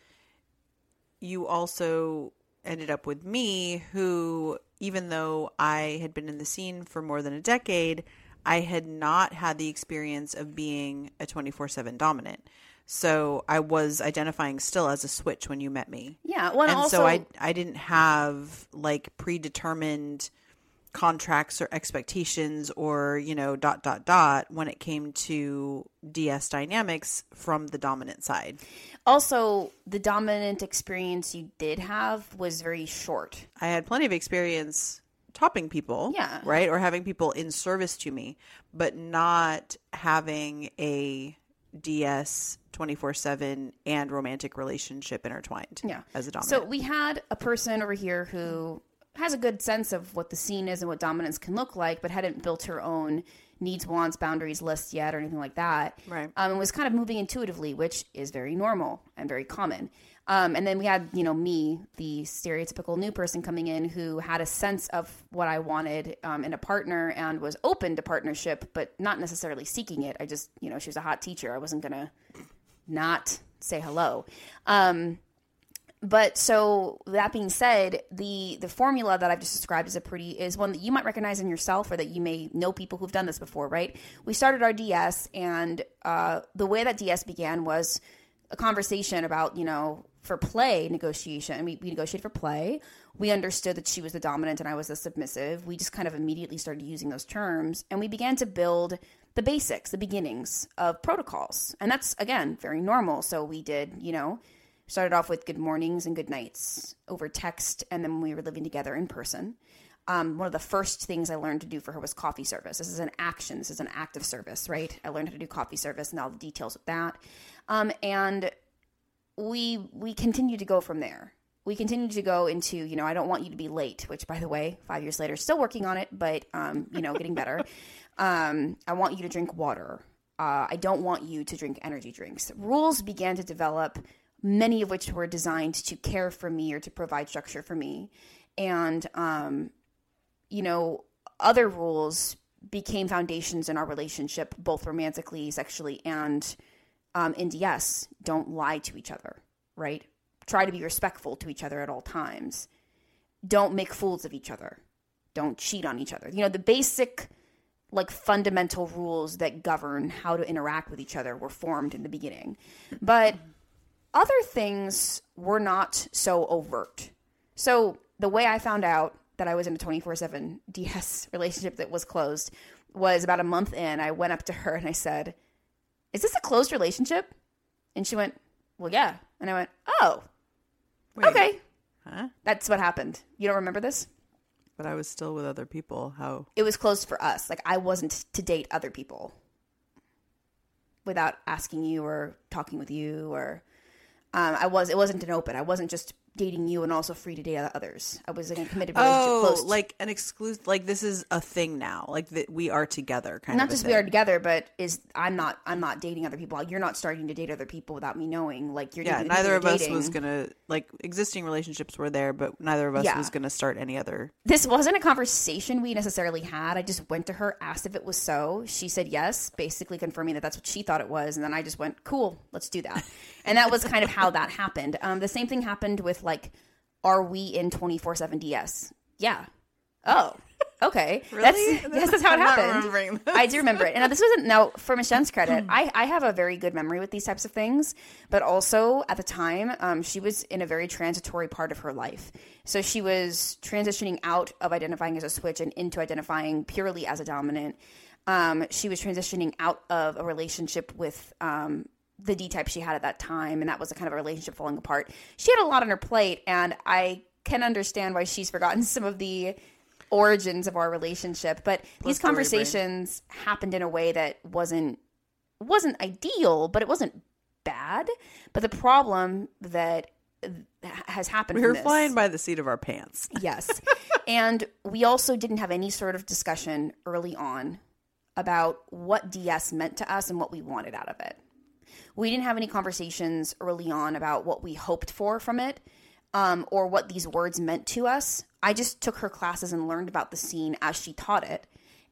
you 1.19 1.47
also 1.47 2.33
ended 2.63 2.89
up 2.89 3.05
with 3.05 3.25
me, 3.25 3.83
who, 3.91 4.57
even 4.79 5.09
though 5.09 5.51
I 5.59 5.99
had 6.01 6.13
been 6.13 6.27
in 6.27 6.37
the 6.37 6.45
scene 6.45 6.83
for 6.83 7.01
more 7.01 7.21
than 7.21 7.33
a 7.33 7.41
decade, 7.41 8.03
I 8.45 8.61
had 8.61 8.85
not 8.85 9.33
had 9.33 9.57
the 9.57 9.69
experience 9.69 10.33
of 10.33 10.55
being 10.55 11.11
a 11.19 11.25
24 11.25 11.67
7 11.67 11.97
dominant. 11.97 12.47
So 12.87 13.43
I 13.49 13.61
was 13.61 13.99
identifying 13.99 14.59
still 14.59 14.87
as 14.89 15.03
a 15.03 15.07
switch 15.07 15.49
when 15.49 15.59
you 15.59 15.71
met 15.71 15.89
me. 15.89 16.19
Yeah, 16.23 16.51
well, 16.51 16.63
and, 16.63 16.71
and 16.71 16.79
also 16.79 16.97
so 16.97 17.07
I 17.07 17.25
I 17.39 17.51
didn't 17.51 17.77
have 17.77 18.67
like 18.71 19.15
predetermined 19.17 20.29
contracts 20.95 21.61
or 21.61 21.67
expectations 21.73 22.71
or 22.71 23.17
you 23.17 23.35
know 23.35 23.55
dot 23.57 23.83
dot 23.83 24.05
dot 24.05 24.47
when 24.49 24.67
it 24.69 24.79
came 24.79 25.11
to 25.11 25.85
DS 26.09 26.47
dynamics 26.49 27.23
from 27.33 27.67
the 27.67 27.77
dominant 27.77 28.23
side. 28.23 28.59
also 29.05 29.71
the 29.85 29.99
dominant 29.99 30.63
experience 30.63 31.35
you 31.35 31.51
did 31.57 31.79
have 31.79 32.33
was 32.35 32.61
very 32.61 32.85
short. 32.85 33.45
I 33.59 33.67
had 33.67 33.85
plenty 33.85 34.05
of 34.05 34.13
experience 34.13 35.01
topping 35.33 35.67
people, 35.67 36.13
Yeah. 36.15 36.39
right, 36.45 36.69
or 36.69 36.79
having 36.79 37.03
people 37.03 37.31
in 37.33 37.51
service 37.51 37.97
to 37.97 38.09
me, 38.11 38.37
but 38.73 38.95
not 38.95 39.75
having 39.91 40.69
a 40.79 41.37
DS 41.79 42.57
24/7 42.71 43.73
and 43.85 44.11
romantic 44.11 44.57
relationship 44.57 45.25
intertwined 45.25 45.81
Yeah. 45.83 46.03
as 46.13 46.27
a 46.27 46.31
dominant. 46.31 46.49
So 46.49 46.63
we 46.63 46.79
had 46.79 47.21
a 47.29 47.35
person 47.35 47.81
over 47.83 47.91
here 47.93 48.25
who 48.25 48.81
has 49.17 49.33
a 49.33 49.37
good 49.37 49.61
sense 49.61 49.93
of 49.93 50.15
what 50.15 50.29
the 50.29 50.35
scene 50.35 50.67
is 50.67 50.81
and 50.81 50.89
what 50.89 50.99
dominance 50.99 51.37
can 51.37 51.55
look 51.55 51.75
like, 51.75 52.01
but 52.01 52.11
hadn't 52.11 52.43
built 52.43 52.63
her 52.63 52.81
own 52.81 53.23
needs, 53.59 53.87
wants, 53.87 54.17
boundaries 54.17 54.61
list 54.61 54.93
yet 54.93 55.15
or 55.15 55.19
anything 55.19 55.39
like 55.39 55.55
that. 55.55 55.99
Right. 56.07 56.29
Um, 56.35 56.51
and 56.51 56.59
was 56.59 56.71
kind 56.71 56.87
of 56.87 56.93
moving 56.93 57.17
intuitively, 57.17 57.73
which 57.73 58.05
is 58.13 58.31
very 58.31 58.55
normal 58.55 59.01
and 59.15 59.29
very 59.29 59.45
common. 59.45 59.89
Um, 60.27 60.55
and 60.55 60.65
then 60.65 60.79
we 60.79 60.85
had, 60.85 61.09
you 61.13 61.23
know, 61.23 61.33
me, 61.33 61.79
the 61.97 62.23
stereotypical 62.23 62.97
new 62.97 63.11
person 63.11 63.41
coming 63.41 63.67
in 63.67 63.85
who 63.87 64.17
had 64.19 64.41
a 64.41 64.45
sense 64.45 64.87
of 64.89 65.23
what 65.31 65.47
I 65.47 65.59
wanted 65.59 66.17
um, 66.23 66.43
in 66.43 66.53
a 66.53 66.57
partner 66.57 67.11
and 67.11 67.39
was 67.39 67.55
open 67.63 67.95
to 67.95 68.01
partnership, 68.01 68.71
but 68.73 68.93
not 68.99 69.19
necessarily 69.19 69.65
seeking 69.65 70.01
it. 70.01 70.17
I 70.19 70.25
just, 70.25 70.49
you 70.61 70.69
know, 70.69 70.79
she 70.79 70.89
was 70.89 70.97
a 70.97 71.01
hot 71.01 71.21
teacher. 71.21 71.53
I 71.53 71.59
wasn't 71.59 71.83
going 71.83 71.91
to 71.91 72.11
not 72.87 73.39
say 73.59 73.79
hello. 73.79 74.25
Um, 74.65 75.19
but 76.05 76.37
so 76.37 76.99
that 77.07 77.33
being 77.33 77.49
said, 77.49 78.03
the 78.11 78.57
the 78.61 78.69
formula 78.69 79.17
that 79.17 79.31
I've 79.31 79.39
just 79.39 79.53
described 79.53 79.87
is 79.87 79.95
a 79.95 80.01
pretty 80.01 80.31
is 80.31 80.55
one 80.55 80.71
that 80.71 80.81
you 80.81 80.91
might 80.91 81.03
recognize 81.03 81.39
in 81.39 81.49
yourself, 81.49 81.89
or 81.89 81.97
that 81.97 82.09
you 82.09 82.21
may 82.21 82.49
know 82.53 82.71
people 82.71 82.99
who've 82.99 83.11
done 83.11 83.25
this 83.25 83.39
before, 83.39 83.67
right? 83.67 83.95
We 84.23 84.33
started 84.33 84.61
our 84.61 84.71
DS, 84.71 85.27
and 85.33 85.81
uh, 86.03 86.41
the 86.53 86.67
way 86.67 86.83
that 86.83 86.97
DS 86.97 87.23
began 87.23 87.65
was 87.65 87.99
a 88.51 88.55
conversation 88.55 89.25
about 89.25 89.57
you 89.57 89.65
know 89.65 90.05
for 90.21 90.37
play 90.37 90.87
negotiation. 90.89 91.65
We, 91.65 91.79
we 91.81 91.89
negotiated 91.89 92.21
for 92.21 92.29
play. 92.29 92.81
We 93.17 93.31
understood 93.31 93.75
that 93.77 93.87
she 93.87 94.01
was 94.01 94.13
the 94.13 94.19
dominant 94.19 94.59
and 94.59 94.67
I 94.69 94.75
was 94.75 94.87
the 94.87 94.95
submissive. 94.95 95.65
We 95.65 95.77
just 95.77 95.91
kind 95.91 96.07
of 96.07 96.13
immediately 96.13 96.57
started 96.57 96.83
using 96.83 97.09
those 97.09 97.25
terms, 97.25 97.83
and 97.89 97.99
we 97.99 98.07
began 98.07 98.35
to 98.35 98.45
build 98.45 98.99
the 99.33 99.41
basics, 99.41 99.89
the 99.89 99.97
beginnings 99.97 100.67
of 100.77 101.01
protocols, 101.01 101.75
and 101.79 101.89
that's 101.89 102.15
again 102.19 102.57
very 102.61 102.79
normal. 102.79 103.23
So 103.23 103.43
we 103.43 103.63
did 103.63 103.95
you 103.99 104.11
know 104.11 104.39
started 104.87 105.15
off 105.15 105.29
with 105.29 105.45
good 105.45 105.57
mornings 105.57 106.05
and 106.05 106.15
good 106.15 106.29
nights 106.29 106.95
over 107.07 107.27
text, 107.27 107.83
and 107.91 108.03
then 108.03 108.13
when 108.13 108.21
we 108.21 108.35
were 108.35 108.41
living 108.41 108.63
together 108.63 108.95
in 108.95 109.07
person. 109.07 109.55
Um, 110.07 110.37
one 110.37 110.45
of 110.45 110.51
the 110.51 110.59
first 110.59 111.05
things 111.05 111.31
I 111.31 111.35
learned 111.35 111.61
to 111.61 111.67
do 111.67 111.79
for 111.79 111.91
her 111.91 111.99
was 111.99 112.13
coffee 112.13 112.43
service. 112.43 112.77
This 112.77 112.89
is 112.89 112.99
an 112.99 113.09
action. 113.17 113.57
This 113.57 113.71
is 113.71 113.79
an 113.79 113.89
act 113.93 114.15
of 114.15 114.23
service, 114.23 114.69
right? 114.69 114.97
I 115.03 115.09
learned 115.09 115.29
how 115.29 115.33
to 115.33 115.39
do 115.39 115.47
coffee 115.47 115.77
service 115.77 116.11
and 116.11 116.19
all 116.19 116.29
the 116.29 116.37
details 116.37 116.75
of 116.75 116.85
that. 116.85 117.17
Um, 117.67 117.91
and 118.03 118.51
we 119.37 119.89
we 119.91 120.13
continued 120.13 120.59
to 120.59 120.65
go 120.65 120.79
from 120.79 120.99
there. 120.99 121.33
We 121.65 121.75
continued 121.75 122.11
to 122.11 122.21
go 122.21 122.45
into, 122.45 122.77
you 122.77 122.95
know, 122.95 123.05
I 123.05 123.15
don't 123.15 123.27
want 123.27 123.43
you 123.43 123.49
to 123.49 123.55
be 123.55 123.67
late, 123.67 124.03
which 124.03 124.27
by 124.27 124.39
the 124.39 124.47
way, 124.47 124.77
five 124.87 125.01
years 125.01 125.19
later, 125.19 125.35
still 125.35 125.57
working 125.57 125.87
on 125.87 125.97
it, 125.97 126.09
but 126.11 126.45
um, 126.53 126.85
you 126.91 127.01
know, 127.01 127.13
getting 127.13 127.33
better. 127.33 127.61
um, 128.19 128.77
I 128.87 128.93
want 128.93 129.17
you 129.17 129.23
to 129.23 129.29
drink 129.29 129.55
water. 129.55 130.01
Uh, 130.37 130.67
I 130.69 130.75
don't 130.75 131.01
want 131.01 131.23
you 131.23 131.43
to 131.43 131.57
drink 131.57 131.79
energy 131.81 132.11
drinks. 132.11 132.51
Rules 132.55 133.01
began 133.01 133.37
to 133.37 133.43
develop 133.43 133.97
many 134.45 134.83
of 134.83 134.91
which 134.91 135.11
were 135.11 135.25
designed 135.25 135.73
to 135.73 135.95
care 135.95 136.29
for 136.29 136.51
me 136.51 136.71
or 136.71 136.79
to 136.79 136.91
provide 136.91 137.27
structure 137.27 137.63
for 137.63 137.75
me. 137.75 138.11
And, 138.59 139.05
um, 139.15 139.71
you 140.49 140.61
know, 140.61 141.03
other 141.39 141.67
rules 141.67 142.37
became 142.69 143.07
foundations 143.07 143.69
in 143.69 143.77
our 143.77 143.85
relationship, 143.85 144.53
both 144.59 144.85
romantically, 144.85 145.49
sexually, 145.49 145.99
and 146.05 146.55
um, 147.15 147.33
in 147.33 147.49
DS. 147.49 148.07
Don't 148.21 148.51
lie 148.51 148.77
to 148.77 148.95
each 148.97 149.09
other, 149.09 149.37
right? 149.75 150.03
Try 150.45 150.65
to 150.65 150.71
be 150.71 150.83
respectful 150.83 151.35
to 151.37 151.49
each 151.49 151.63
other 151.63 151.81
at 151.81 151.89
all 151.89 152.01
times. 152.01 152.67
Don't 153.45 153.73
make 153.73 153.93
fools 153.93 154.25
of 154.25 154.33
each 154.33 154.51
other. 154.51 154.77
Don't 155.33 155.57
cheat 155.57 155.85
on 155.85 155.97
each 155.97 156.13
other. 156.13 156.29
You 156.31 156.41
know, 156.41 156.49
the 156.49 156.59
basic, 156.59 157.29
like, 157.91 158.11
fundamental 158.11 158.87
rules 158.87 159.37
that 159.37 159.63
govern 159.63 160.09
how 160.09 160.37
to 160.37 160.47
interact 160.47 160.91
with 160.91 160.99
each 160.99 161.15
other 161.15 161.35
were 161.35 161.49
formed 161.49 161.95
in 161.95 162.03
the 162.03 162.09
beginning. 162.09 162.57
But 163.01 163.35
other 164.15 164.41
things 164.45 165.21
were 165.35 165.59
not 165.59 166.07
so 166.11 166.47
overt. 166.47 167.11
So 167.55 167.97
the 168.17 168.29
way 168.29 168.47
I 168.47 168.57
found 168.57 168.83
out 168.85 169.19
that 169.37 169.47
I 169.47 169.55
was 169.55 169.67
in 169.67 169.75
a 169.75 169.77
24 169.77 170.15
7 170.15 170.61
DS 170.71 171.27
relationship 171.33 171.75
that 171.75 171.91
was 171.91 172.05
closed 172.05 172.51
was 172.93 173.23
about 173.23 173.41
a 173.41 173.43
month 173.43 173.73
in. 173.73 173.99
I 173.99 174.11
went 174.11 174.33
up 174.33 174.43
to 174.43 174.53
her 174.53 174.75
and 174.75 174.87
I 174.87 174.93
said, 174.93 175.35
Is 176.13 176.21
this 176.21 176.35
a 176.35 176.41
closed 176.41 176.71
relationship? 176.71 177.35
And 177.95 178.07
she 178.07 178.15
went, 178.15 178.39
Well, 178.77 178.91
yeah. 178.91 179.15
And 179.39 179.49
I 179.49 179.53
went, 179.53 179.69
Oh, 180.01 180.23
Wait, 181.15 181.27
okay. 181.27 181.59
Huh? 182.07 182.29
That's 182.43 182.69
what 182.69 182.79
happened. 182.79 183.19
You 183.37 183.47
don't 183.47 183.57
remember 183.57 183.79
this? 183.79 184.07
But 184.77 184.85
I 184.85 184.93
was 184.93 185.07
still 185.07 185.33
with 185.33 185.45
other 185.45 185.65
people. 185.65 186.13
How? 186.17 186.47
It 186.55 186.63
was 186.63 186.77
closed 186.77 187.07
for 187.07 187.21
us. 187.21 187.49
Like 187.49 187.61
I 187.65 187.77
wasn't 187.77 188.25
to 188.33 188.41
date 188.41 188.67
other 188.71 188.91
people 188.91 189.33
without 191.05 191.35
asking 191.47 191.83
you 191.83 192.03
or 192.03 192.35
talking 192.49 192.79
with 192.79 192.91
you 192.91 193.33
or 193.33 193.63
um, 194.35 194.55
I 194.59 194.67
was 194.67 194.89
it 194.89 194.97
wasn't 194.97 195.23
an 195.23 195.31
open. 195.31 195.55
I 195.55 195.61
wasn't 195.61 195.89
just 195.89 196.13
dating 196.37 196.67
you 196.67 196.83
and 196.83 196.91
also 196.91 197.13
free 197.13 197.33
to 197.33 197.41
date 197.41 197.55
others. 197.73 198.19
I 198.27 198.31
was 198.31 198.51
in 198.51 198.59
a 198.59 198.65
committed 198.65 198.93
relationship. 198.97 199.21
Oh, 199.29 199.43
close 199.45 199.63
like 199.63 199.95
an 200.01 200.09
exclusive. 200.09 200.67
Like 200.67 200.85
this 200.85 201.01
is 201.03 201.25
a 201.31 201.39
thing 201.39 201.77
now. 201.77 202.03
Like 202.09 202.27
that 202.31 202.49
we 202.49 202.69
are 202.69 202.85
together. 202.85 203.39
Kind 203.41 203.57
not 203.57 203.65
of. 203.67 203.71
just 203.71 203.87
we 203.87 203.93
are 203.93 204.03
together, 204.03 204.39
but 204.39 204.67
is 204.77 204.99
I'm 205.15 205.37
not 205.37 205.57
I'm 205.65 205.79
not 205.79 206.01
dating 206.01 206.25
other 206.25 206.35
people. 206.35 206.61
You're 206.63 206.81
not 206.81 206.97
starting 206.97 207.29
to 207.29 207.33
date 207.33 207.49
other 207.49 207.65
people 207.65 207.95
without 207.95 208.17
me 208.17 208.27
knowing. 208.27 208.73
Like 208.73 208.97
you're 208.97 209.05
Yeah, 209.05 209.19
dating- 209.19 209.29
neither 209.29 209.49
you're 209.49 209.57
of 209.57 209.65
us 209.65 209.79
dating. 209.79 209.95
was 209.95 210.09
gonna 210.09 210.49
like 210.67 210.89
existing 210.99 211.45
relationships 211.45 211.97
were 211.97 212.09
there, 212.09 212.33
but 212.33 212.59
neither 212.59 212.89
of 212.89 212.95
us 212.97 213.05
Yeah. 213.05 213.17
was 213.17 213.29
gonna 213.29 213.49
start 213.49 213.77
any 213.77 213.97
other. 213.97 214.33
This 214.43 214.67
wasn't 214.67 214.97
a 214.97 214.99
conversation 214.99 215.81
we 215.81 215.93
necessarily 215.93 216.41
had. 216.41 216.75
I 216.77 216.81
just 216.81 217.09
went 217.09 217.27
to 217.27 217.33
her, 217.33 217.55
asked 217.61 217.85
if 217.85 217.95
it 217.95 218.03
was 218.03 218.17
so. 218.17 218.63
She 218.67 218.89
said 218.89 219.07
yes, 219.07 219.51
basically 219.51 219.97
confirming 219.97 220.33
that 220.33 220.41
that's 220.43 220.57
what 220.57 220.67
she 220.67 220.83
thought 220.83 220.99
it 220.99 221.09
was, 221.09 221.37
and 221.37 221.43
then 221.45 221.53
I 221.53 221.61
just 221.61 221.79
went, 221.79 222.03
"Cool, 222.03 222.37
let's 222.51 222.67
do 222.67 222.81
that." 222.81 223.05
and 223.45 223.57
that 223.57 223.71
was 223.71 223.83
kind 223.83 224.03
of 224.03 224.09
how 224.09 224.29
that 224.31 224.49
happened. 224.49 224.97
Um, 225.01 225.19
the 225.19 225.27
same 225.27 225.47
thing 225.47 225.61
happened 225.61 226.01
with 226.01 226.23
like, 226.23 226.51
"Are 227.03 227.23
we 227.23 227.45
in 227.45 227.69
twenty 227.69 227.97
four 227.97 228.15
seven 228.15 228.39
DS?" 228.39 228.93
Yeah. 229.17 229.45
Oh. 230.05 230.33
Okay. 230.81 231.23
That's, 231.31 231.57
yes, 231.57 231.83
that's 232.11 232.21
how 232.21 232.33
it 232.33 232.39
happened. 232.39 233.19
this. 233.25 233.35
I 233.35 233.47
do 233.47 233.57
remember 233.57 233.85
it. 233.85 233.95
And 233.95 234.01
now 234.01 234.07
this 234.07 234.21
wasn't 234.21 234.45
now 234.45 234.71
for 234.77 234.95
Jenn's 234.97 235.31
credit. 235.31 235.65
I, 235.69 235.89
I 235.95 236.05
have 236.05 236.23
a 236.23 236.33
very 236.33 236.57
good 236.57 236.73
memory 236.73 236.99
with 236.99 237.11
these 237.11 237.23
types 237.23 237.45
of 237.45 237.51
things, 237.51 237.95
but 238.29 238.41
also 238.41 239.03
at 239.07 239.17
the 239.17 239.23
time, 239.23 239.71
um, 239.79 240.03
she 240.03 240.19
was 240.19 240.43
in 240.43 240.61
a 240.61 240.65
very 240.65 240.87
transitory 240.87 241.47
part 241.47 241.71
of 241.71 241.79
her 241.79 241.93
life. 241.93 242.31
So 242.65 242.81
she 242.81 243.01
was 243.01 243.57
transitioning 243.61 244.19
out 244.23 244.51
of 244.59 244.73
identifying 244.73 245.17
as 245.17 245.23
a 245.23 245.29
switch 245.29 245.61
and 245.61 245.71
into 245.73 245.99
identifying 246.01 246.65
purely 246.65 247.07
as 247.07 247.19
a 247.19 247.25
dominant. 247.25 247.77
Um, 248.27 248.65
she 248.69 248.89
was 248.89 249.01
transitioning 249.01 249.53
out 249.59 249.81
of 249.89 250.17
a 250.17 250.23
relationship 250.23 250.93
with 250.95 251.33
um, 251.41 251.85
the 252.19 252.35
D 252.35 252.49
type 252.49 252.67
she 252.67 252.79
had 252.79 252.95
at 252.95 253.01
that 253.01 253.19
time, 253.19 253.61
and 253.61 253.69
that 253.69 253.79
was 253.79 253.91
a 253.91 253.95
kind 253.95 254.07
of 254.07 254.13
a 254.13 254.15
relationship 254.15 254.55
falling 254.55 254.77
apart. 254.77 255.11
She 255.37 255.51
had 255.51 255.63
a 255.63 255.67
lot 255.67 255.83
on 255.83 255.89
her 255.89 255.97
plate, 255.97 256.41
and 256.47 256.75
I 256.85 257.23
can 257.43 257.63
understand 257.63 258.15
why 258.15 258.23
she's 258.23 258.49
forgotten 258.49 258.83
some 258.83 259.03
of 259.03 259.17
the 259.17 259.55
origins 260.09 260.67
of 260.67 260.75
our 260.75 260.89
relationship. 260.89 261.61
But 261.63 261.81
these 262.03 262.17
story 262.17 262.33
brain. 262.33 262.35
conversations 262.45 263.21
happened 263.27 263.73
in 263.73 263.81
a 263.81 263.89
way 263.89 264.11
that 264.11 264.39
wasn't 264.45 264.99
wasn't 265.61 265.99
ideal, 266.01 266.67
but 266.67 266.81
it 266.81 266.87
wasn't 266.87 267.21
bad. 267.63 268.07
But 268.53 268.61
the 268.61 268.69
problem 268.69 269.47
that 269.61 270.11
has 271.07 271.27
happened 271.27 271.59
We 271.59 271.65
were 271.65 271.75
flying 271.75 272.13
by 272.13 272.27
the 272.27 272.37
seat 272.37 272.59
of 272.59 272.67
our 272.67 272.77
pants. 272.77 273.27
Yes. 273.41 273.81
and 274.27 274.63
we 274.83 275.03
also 275.03 275.35
didn't 275.35 275.57
have 275.57 275.71
any 275.71 275.89
sort 275.89 276.15
of 276.15 276.25
discussion 276.25 276.93
early 277.05 277.35
on 277.35 277.79
about 278.37 278.79
what 278.89 279.31
DS 279.31 279.71
meant 279.73 279.97
to 279.97 280.11
us 280.11 280.29
and 280.29 280.39
what 280.39 280.51
we 280.51 280.61
wanted 280.61 280.93
out 280.93 281.09
of 281.09 281.19
it. 281.19 281.37
We 282.15 282.29
didn't 282.29 282.43
have 282.43 282.57
any 282.57 282.67
conversations 282.67 283.55
early 283.59 283.91
on 283.91 284.15
about 284.15 284.45
what 284.45 284.63
we 284.63 284.73
hoped 284.73 285.11
for 285.11 285.39
from 285.39 285.59
it 285.59 285.79
um, 286.33 286.65
or 286.71 286.87
what 286.87 287.09
these 287.09 287.27
words 287.27 287.59
meant 287.59 287.85
to 287.87 288.07
us. 288.07 288.43
I 288.63 288.73
just 288.73 289.01
took 289.01 289.17
her 289.17 289.29
classes 289.29 289.73
and 289.73 289.87
learned 289.87 290.09
about 290.09 290.31
the 290.31 290.37
scene 290.37 290.75
as 290.81 291.01
she 291.01 291.13
taught 291.13 291.45
it. 291.45 291.67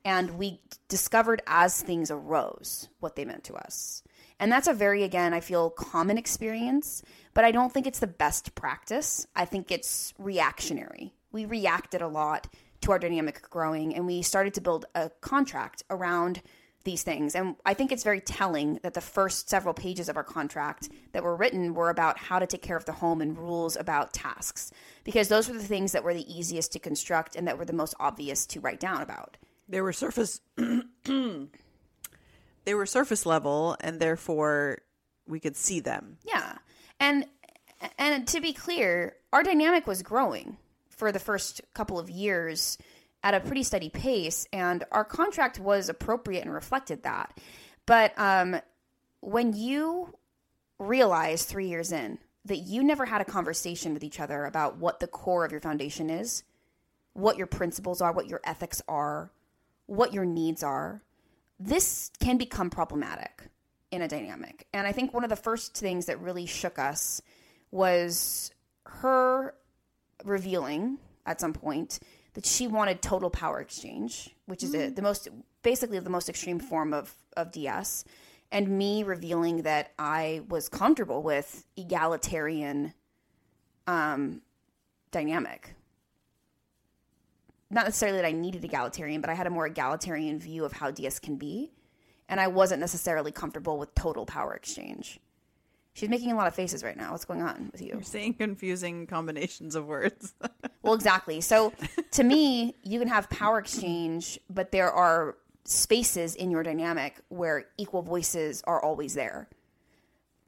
And 0.06 0.38
we 0.38 0.60
discovered 0.90 1.42
as 1.48 1.82
things 1.82 2.12
arose 2.12 2.90
what 3.00 3.16
they 3.16 3.24
meant 3.24 3.46
to 3.46 3.56
us. 3.56 4.04
And 4.40 4.52
that's 4.52 4.68
a 4.68 4.74
very, 4.74 5.04
again, 5.04 5.34
I 5.34 5.40
feel 5.40 5.70
common 5.70 6.18
experience, 6.18 7.02
but 7.34 7.46
I 7.46 7.52
don't 7.52 7.72
think 7.72 7.88
it's 7.88 8.00
the 8.00 8.08
best 8.08 8.56
practice. 8.56 9.26
I 9.36 9.46
think 9.46 9.72
it's 9.72 10.14
reactionary. 10.18 11.14
We 11.32 11.46
reacted 11.46 12.02
a 12.02 12.08
lot 12.08 12.48
to 12.82 12.92
our 12.92 13.00
dynamic 13.00 13.50
growing 13.50 13.96
and 13.96 14.06
we 14.06 14.22
started 14.22 14.54
to 14.56 14.62
build 14.62 14.86
a 14.94 15.10
contract 15.22 15.84
around 15.90 16.42
these 16.84 17.04
things. 17.04 17.36
And 17.36 17.56
I 17.66 17.74
think 17.74 17.92
it's 17.92 18.04
very 18.04 18.20
telling 18.22 18.80
that 18.84 18.94
the 18.94 19.02
first 19.02 19.50
several 19.50 19.74
pages 19.74 20.10
of 20.10 20.18
our 20.18 20.24
contract 20.24 20.90
that 21.14 21.24
were 21.24 21.36
written 21.36 21.74
were 21.74 21.90
about 21.90 22.18
how 22.18 22.40
to 22.40 22.48
take 22.48 22.62
care 22.62 22.78
of 22.78 22.86
the 22.86 22.92
home 22.92 23.22
and 23.22 23.38
rules 23.38 23.76
about 23.76 24.14
tasks, 24.14 24.72
because 25.04 25.28
those 25.28 25.48
were 25.48 25.56
the 25.56 25.64
things 25.64 25.94
that 25.94 26.04
were 26.04 26.14
the 26.14 26.32
easiest 26.34 26.74
to 26.74 26.80
construct 26.80 27.36
and 27.36 27.48
that 27.48 27.58
were 27.58 27.66
the 27.66 27.74
most 27.74 27.96
obvious 28.00 28.46
to 28.48 28.60
write 28.60 28.80
down 28.80 29.02
about. 29.02 29.38
They 29.70 29.82
were 29.82 29.94
surface. 29.94 30.42
they 31.06 31.48
were 32.74 32.86
surface 32.86 33.26
level, 33.26 33.78
and 33.80 34.00
therefore 34.00 34.80
we 35.28 35.40
could 35.40 35.56
see 35.56 35.80
them. 35.80 36.18
Yeah. 36.26 36.58
And 37.00 37.26
and 37.98 38.28
to 38.28 38.40
be 38.40 38.54
clear, 38.54 39.16
our 39.32 39.44
dynamic 39.44 39.88
was 39.88 40.02
growing 40.02 40.58
for 40.90 41.12
the 41.12 41.20
first 41.20 41.62
couple 41.74 42.00
of 42.00 42.10
years 42.10 42.78
at 43.24 43.34
a 43.34 43.40
pretty 43.40 43.64
steady 43.64 43.90
pace 43.90 44.48
and 44.52 44.84
our 44.92 45.06
contract 45.06 45.60
was 45.60 45.90
appropriate 45.90 46.44
and 46.44 46.54
reflected 46.54 47.04
that. 47.04 47.38
But 47.86 48.14
um 48.18 48.60
when 49.22 49.54
you 49.54 50.14
realize 50.80 51.46
3 51.46 51.68
years 51.68 51.92
in 51.92 52.20
that 52.46 52.58
you 52.58 52.84
never 52.84 53.06
had 53.06 53.22
a 53.22 53.26
conversation 53.26 53.94
with 53.94 54.04
each 54.04 54.20
other 54.20 54.46
about 54.46 54.78
what 54.78 55.00
the 55.00 55.08
core 55.08 55.46
of 55.46 55.52
your 55.52 55.62
foundation 55.62 56.10
is, 56.10 56.44
what 57.14 57.38
your 57.38 57.48
principles 57.48 58.02
are, 58.02 58.12
what 58.12 58.28
your 58.28 58.42
ethics 58.44 58.82
are, 58.88 59.32
what 59.86 60.14
your 60.14 60.26
needs 60.26 60.62
are, 60.62 61.02
this 61.60 62.12
can 62.20 62.38
become 62.38 62.70
problematic 62.70 63.44
in 63.92 64.02
a 64.02 64.08
dynamic. 64.08 64.68
And 64.74 64.86
I 64.86 64.92
think 64.92 65.14
one 65.14 65.24
of 65.24 65.30
the 65.30 65.36
first 65.38 65.78
things 65.78 66.08
that 66.08 66.20
really 66.20 66.46
shook 66.46 66.78
us 66.80 67.22
was 67.72 68.52
her 68.86 69.56
revealing 70.26 70.98
at 71.26 71.40
some 71.40 71.54
point 71.54 72.00
that 72.34 72.46
she 72.46 72.68
wanted 72.68 73.02
total 73.02 73.30
power 73.30 73.60
exchange, 73.60 74.30
which 74.46 74.64
is 74.64 74.74
a, 74.74 74.90
the 74.90 75.02
most 75.02 75.28
basically 75.62 76.00
the 76.00 76.10
most 76.10 76.30
extreme 76.30 76.60
form 76.60 76.94
of 76.94 77.14
of 77.36 77.52
DS, 77.52 78.06
and 78.52 78.68
me 78.68 79.04
revealing 79.04 79.64
that 79.64 79.92
I 79.98 80.42
was 80.50 80.70
comfortable 80.70 81.24
with 81.24 81.66
egalitarian 81.76 82.94
um, 83.88 84.42
dynamic. 85.12 85.76
Not 87.70 87.86
necessarily 87.86 88.20
that 88.20 88.28
I 88.28 88.32
needed 88.32 88.64
egalitarian, 88.64 89.22
but 89.22 89.30
I 89.30 89.34
had 89.34 89.48
a 89.48 89.50
more 89.50 89.66
egalitarian 89.66 90.40
view 90.40 90.64
of 90.64 90.74
how 90.74 90.92
DS 90.92 91.20
can 91.20 91.38
be. 91.38 91.72
And 92.30 92.40
I 92.40 92.48
wasn't 92.48 92.80
necessarily 92.80 93.32
comfortable 93.32 93.78
with 93.78 93.94
total 93.96 94.26
power 94.26 94.54
exchange. 94.54 95.20
She's 95.94 96.10
making 96.10 96.32
a 96.32 96.36
lot 96.36 96.48
of 96.48 96.56
faces 96.56 96.84
right 96.84 96.98
now. 96.98 97.12
What's 97.12 97.26
going 97.26 97.42
on 97.42 97.70
with 97.72 97.82
you? 97.82 97.90
You're 97.90 98.02
saying 98.02 98.36
confusing 98.36 99.06
combinations 99.08 99.76
of 99.76 99.86
words. 99.86 100.34
Well, 100.82 100.96
exactly. 100.96 101.40
So 101.40 101.72
to 102.12 102.24
me, 102.26 102.76
you 102.84 103.00
can 103.00 103.08
have 103.08 103.30
power 103.30 103.58
exchange, 103.58 104.38
but 104.50 104.74
there 104.74 104.92
are 104.92 105.38
spaces 105.64 106.36
in 106.36 106.52
your 106.52 106.62
dynamic 106.62 107.22
where 107.30 107.68
equal 107.78 108.02
voices 108.02 108.62
are 108.68 108.84
always 108.84 109.14
there, 109.14 109.48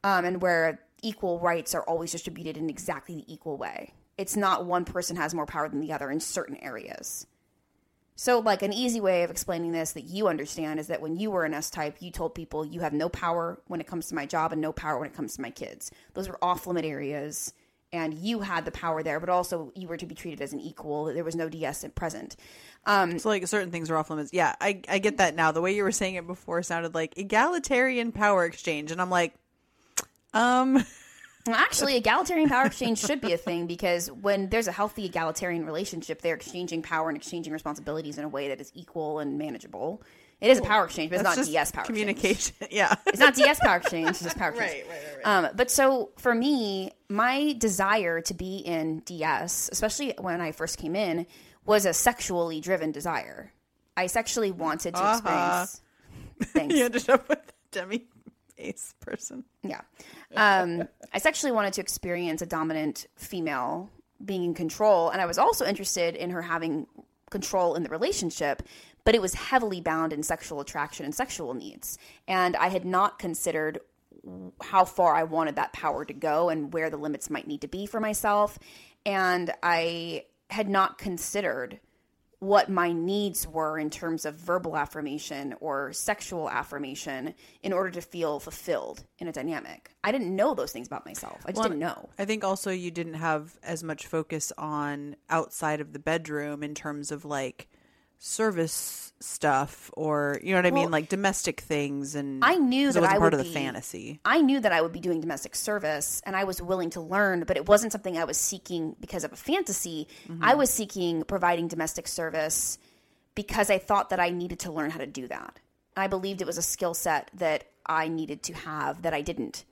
um, 0.03 0.25
and 0.25 0.41
where 0.41 0.81
equal 1.01 1.39
rights 1.39 1.73
are 1.73 1.83
always 1.83 2.11
distributed 2.11 2.57
in 2.57 2.69
exactly 2.69 3.15
the 3.15 3.33
equal 3.33 3.55
way. 3.55 3.93
It's 4.17 4.35
not 4.35 4.65
one 4.65 4.83
person 4.83 5.15
has 5.15 5.33
more 5.33 5.45
power 5.45 5.69
than 5.69 5.79
the 5.79 5.93
other 5.93 6.11
in 6.11 6.19
certain 6.19 6.57
areas. 6.57 7.27
So, 8.17 8.39
like 8.39 8.61
an 8.61 8.71
easy 8.71 9.01
way 9.01 9.23
of 9.23 9.31
explaining 9.31 9.73
this 9.73 9.91
that 9.91 10.05
you 10.05 10.27
understand 10.27 10.79
is 10.79 10.87
that 10.87 11.01
when 11.01 11.17
you 11.17 11.31
were 11.31 11.43
an 11.43 11.53
S 11.53 11.69
type, 11.69 11.97
you 11.99 12.11
told 12.11 12.33
people 12.33 12.65
you 12.65 12.79
have 12.79 12.93
no 12.93 13.09
power 13.09 13.59
when 13.67 13.81
it 13.81 13.87
comes 13.87 14.07
to 14.07 14.15
my 14.15 14.25
job 14.25 14.53
and 14.53 14.61
no 14.61 14.71
power 14.71 14.97
when 14.97 15.09
it 15.09 15.13
comes 15.13 15.35
to 15.35 15.41
my 15.41 15.49
kids. 15.49 15.91
Those 16.13 16.29
were 16.29 16.39
off 16.41 16.65
limit 16.65 16.85
areas 16.85 17.53
and 17.91 18.13
you 18.13 18.39
had 18.39 18.65
the 18.65 18.71
power 18.71 19.03
there, 19.03 19.19
but 19.19 19.29
also 19.29 19.71
you 19.75 19.87
were 19.87 19.97
to 19.97 20.05
be 20.05 20.15
treated 20.15 20.41
as 20.41 20.53
an 20.53 20.61
equal. 20.61 21.05
There 21.05 21.23
was 21.23 21.35
no 21.35 21.49
DS 21.49 21.85
present. 21.93 22.37
Um, 22.85 23.19
so, 23.19 23.29
like, 23.29 23.45
certain 23.47 23.71
things 23.71 23.89
are 23.89 23.97
off 23.97 24.09
limits. 24.09 24.31
Yeah, 24.31 24.55
I, 24.61 24.81
I 24.87 24.99
get 24.99 25.17
that 25.17 25.35
now. 25.35 25.51
The 25.51 25.61
way 25.61 25.75
you 25.75 25.83
were 25.83 25.91
saying 25.91 26.15
it 26.15 26.25
before 26.25 26.63
sounded 26.63 26.95
like 26.95 27.17
egalitarian 27.17 28.11
power 28.11 28.45
exchange. 28.45 28.91
And 28.91 29.01
I'm 29.01 29.09
like, 29.09 29.33
um. 30.33 30.83
Actually, 31.47 31.95
egalitarian 31.95 32.49
power 32.49 32.65
exchange 32.65 32.97
should 32.99 33.21
be 33.21 33.31
a 33.33 33.37
thing 33.37 33.67
because 33.67 34.11
when 34.11 34.49
there's 34.49 34.67
a 34.67 34.71
healthy 34.71 35.05
egalitarian 35.05 35.65
relationship, 35.65 36.21
they're 36.21 36.35
exchanging 36.35 36.81
power 36.81 37.07
and 37.09 37.15
exchanging 37.17 37.53
responsibilities 37.53 38.17
in 38.17 38.23
a 38.23 38.27
way 38.29 38.47
that 38.47 38.59
is 38.59 38.71
equal 38.73 39.19
and 39.19 39.37
manageable. 39.37 40.01
It 40.41 40.49
is 40.49 40.57
a 40.59 40.63
power 40.63 40.85
exchange, 40.85 41.11
but 41.11 41.21
it's 41.21 41.37
not 41.37 41.45
DS 41.45 41.71
power 41.71 41.85
communication. 41.85 42.53
exchange. 42.59 42.71
Yeah. 42.73 42.95
It's 43.07 43.19
not 43.19 43.35
DS 43.35 43.59
power 43.59 43.77
exchange, 43.77 44.09
it's 44.09 44.23
just 44.23 44.37
power 44.37 44.49
exchange. 44.55 44.85
Right, 44.89 44.97
right, 45.05 45.17
right. 45.25 45.45
Um, 45.45 45.51
but 45.55 45.69
so 45.71 46.09
for 46.17 46.33
me, 46.35 46.91
my 47.09 47.53
desire 47.57 48.21
to 48.21 48.33
be 48.33 48.57
in 48.57 48.99
DS, 49.01 49.69
especially 49.71 50.13
when 50.19 50.41
I 50.41 50.51
first 50.51 50.77
came 50.77 50.95
in, 50.95 51.25
was 51.65 51.85
a 51.85 51.93
sexually 51.93 52.59
driven 52.59 52.91
desire. 52.91 53.51
I 53.95 54.07
sexually 54.07 54.51
wanted 54.51 54.95
to 54.95 55.01
Uh-huh. 55.01 55.13
experience. 55.17 55.81
Thanks. 56.53 56.75
you 56.75 56.85
ended 56.85 57.09
up 57.09 57.29
with 57.29 57.39
a 57.39 57.43
demi 57.71 58.03
face 58.57 58.93
person. 58.99 59.45
Yeah. 59.63 59.81
Um, 60.35 60.87
I 61.13 61.19
sexually 61.19 61.51
wanted 61.51 61.73
to 61.73 61.81
experience 61.81 62.41
a 62.41 62.45
dominant 62.45 63.07
female 63.15 63.89
being 64.23 64.43
in 64.43 64.53
control. 64.53 65.09
And 65.09 65.21
I 65.21 65.25
was 65.25 65.37
also 65.37 65.65
interested 65.65 66.15
in 66.15 66.29
her 66.31 66.41
having 66.41 66.87
control 67.29 67.75
in 67.75 67.83
the 67.83 67.89
relationship, 67.89 68.61
but 69.03 69.15
it 69.15 69.21
was 69.21 69.33
heavily 69.33 69.81
bound 69.81 70.13
in 70.13 70.23
sexual 70.23 70.61
attraction 70.61 71.05
and 71.05 71.13
sexual 71.13 71.53
needs. 71.53 71.97
And 72.27 72.55
I 72.55 72.69
had 72.69 72.85
not 72.85 73.19
considered 73.19 73.79
how 74.61 74.85
far 74.85 75.13
I 75.15 75.23
wanted 75.23 75.55
that 75.55 75.73
power 75.73 76.05
to 76.05 76.13
go 76.13 76.49
and 76.49 76.73
where 76.73 76.89
the 76.89 76.97
limits 76.97 77.29
might 77.29 77.47
need 77.47 77.61
to 77.61 77.67
be 77.67 77.85
for 77.85 77.99
myself. 77.99 78.57
And 79.05 79.51
I 79.61 80.25
had 80.49 80.69
not 80.69 80.97
considered 80.97 81.79
what 82.39 82.69
my 82.69 82.91
needs 82.91 83.47
were 83.47 83.79
in 83.79 83.89
terms 83.89 84.25
of 84.25 84.35
verbal 84.35 84.75
affirmation 84.77 85.55
or 85.59 85.93
sexual 85.93 86.49
affirmation 86.49 87.33
in 87.63 87.73
order 87.73 87.89
to 87.91 88.01
feel 88.01 88.39
fulfilled 88.39 89.03
in 89.19 89.27
a 89.27 89.31
dynamic. 89.31 89.91
I 90.03 90.11
didn't 90.11 90.35
know 90.35 90.53
those 90.53 90.71
things 90.71 90.87
about 90.87 91.05
myself. 91.05 91.41
I 91.45 91.51
just 91.51 91.63
didn't 91.63 91.79
know. 91.79 92.09
I 92.19 92.25
think 92.25 92.43
also 92.43 92.71
you 92.71 92.91
didn't 92.91 93.15
have 93.15 93.57
as 93.63 93.83
much 93.83 94.07
focus 94.07 94.51
on 94.57 95.15
outside 95.29 95.81
of 95.81 95.93
the 95.93 95.99
bedroom 95.99 96.63
in 96.63 96.75
terms 96.75 97.11
of 97.11 97.25
like 97.25 97.67
service 98.17 99.13
stuff 99.19 99.89
or 99.93 100.39
you 100.43 100.51
know 100.51 100.57
what 100.57 100.65
I 100.65 100.71
mean, 100.71 100.91
like 100.91 101.09
domestic 101.09 101.61
things 101.61 102.15
and 102.15 102.43
I 102.43 102.55
knew 102.55 102.91
that 102.91 102.99
it 102.99 103.01
wasn't 103.01 103.05
I 103.05 103.17
part 103.17 103.21
would 103.21 103.33
of 103.33 103.39
the 103.39 103.45
be- 103.45 103.53
fantasy. 103.53 104.19
I 104.25 104.41
knew 104.41 104.59
that 104.59 104.71
I 104.71 104.81
would 104.81 104.91
be 104.91 104.99
doing 104.99 105.21
domestic 105.21 105.55
service 105.55 106.21
and 106.25 106.35
I 106.35 106.43
was 106.43 106.61
willing 106.61 106.89
to 106.91 107.01
learn, 107.01 107.43
but 107.45 107.57
it 107.57 107.67
wasn't 107.67 107.91
something 107.91 108.17
I 108.17 108.25
was 108.25 108.37
seeking 108.37 108.95
because 108.99 109.23
of 109.23 109.31
a 109.31 109.35
fantasy. 109.37 110.07
Mm-hmm. 110.27 110.43
I 110.43 110.55
was 110.55 110.69
seeking 110.69 111.23
providing 111.23 111.67
domestic 111.67 112.07
service 112.07 112.77
because 113.35 113.69
I 113.69 113.77
thought 113.77 114.09
that 114.09 114.19
I 114.19 114.29
needed 114.29 114.59
to 114.59 114.71
learn 114.71 114.91
how 114.91 114.99
to 114.99 115.07
do 115.07 115.27
that. 115.27 115.59
I 115.97 116.07
believed 116.07 116.41
it 116.41 116.47
was 116.47 116.57
a 116.57 116.63
skill 116.63 116.93
set 116.93 117.31
that 117.35 117.65
I 117.85 118.07
needed 118.07 118.43
to 118.43 118.53
have 118.53 119.03
that 119.03 119.13
I 119.13 119.21
didn't. 119.21 119.63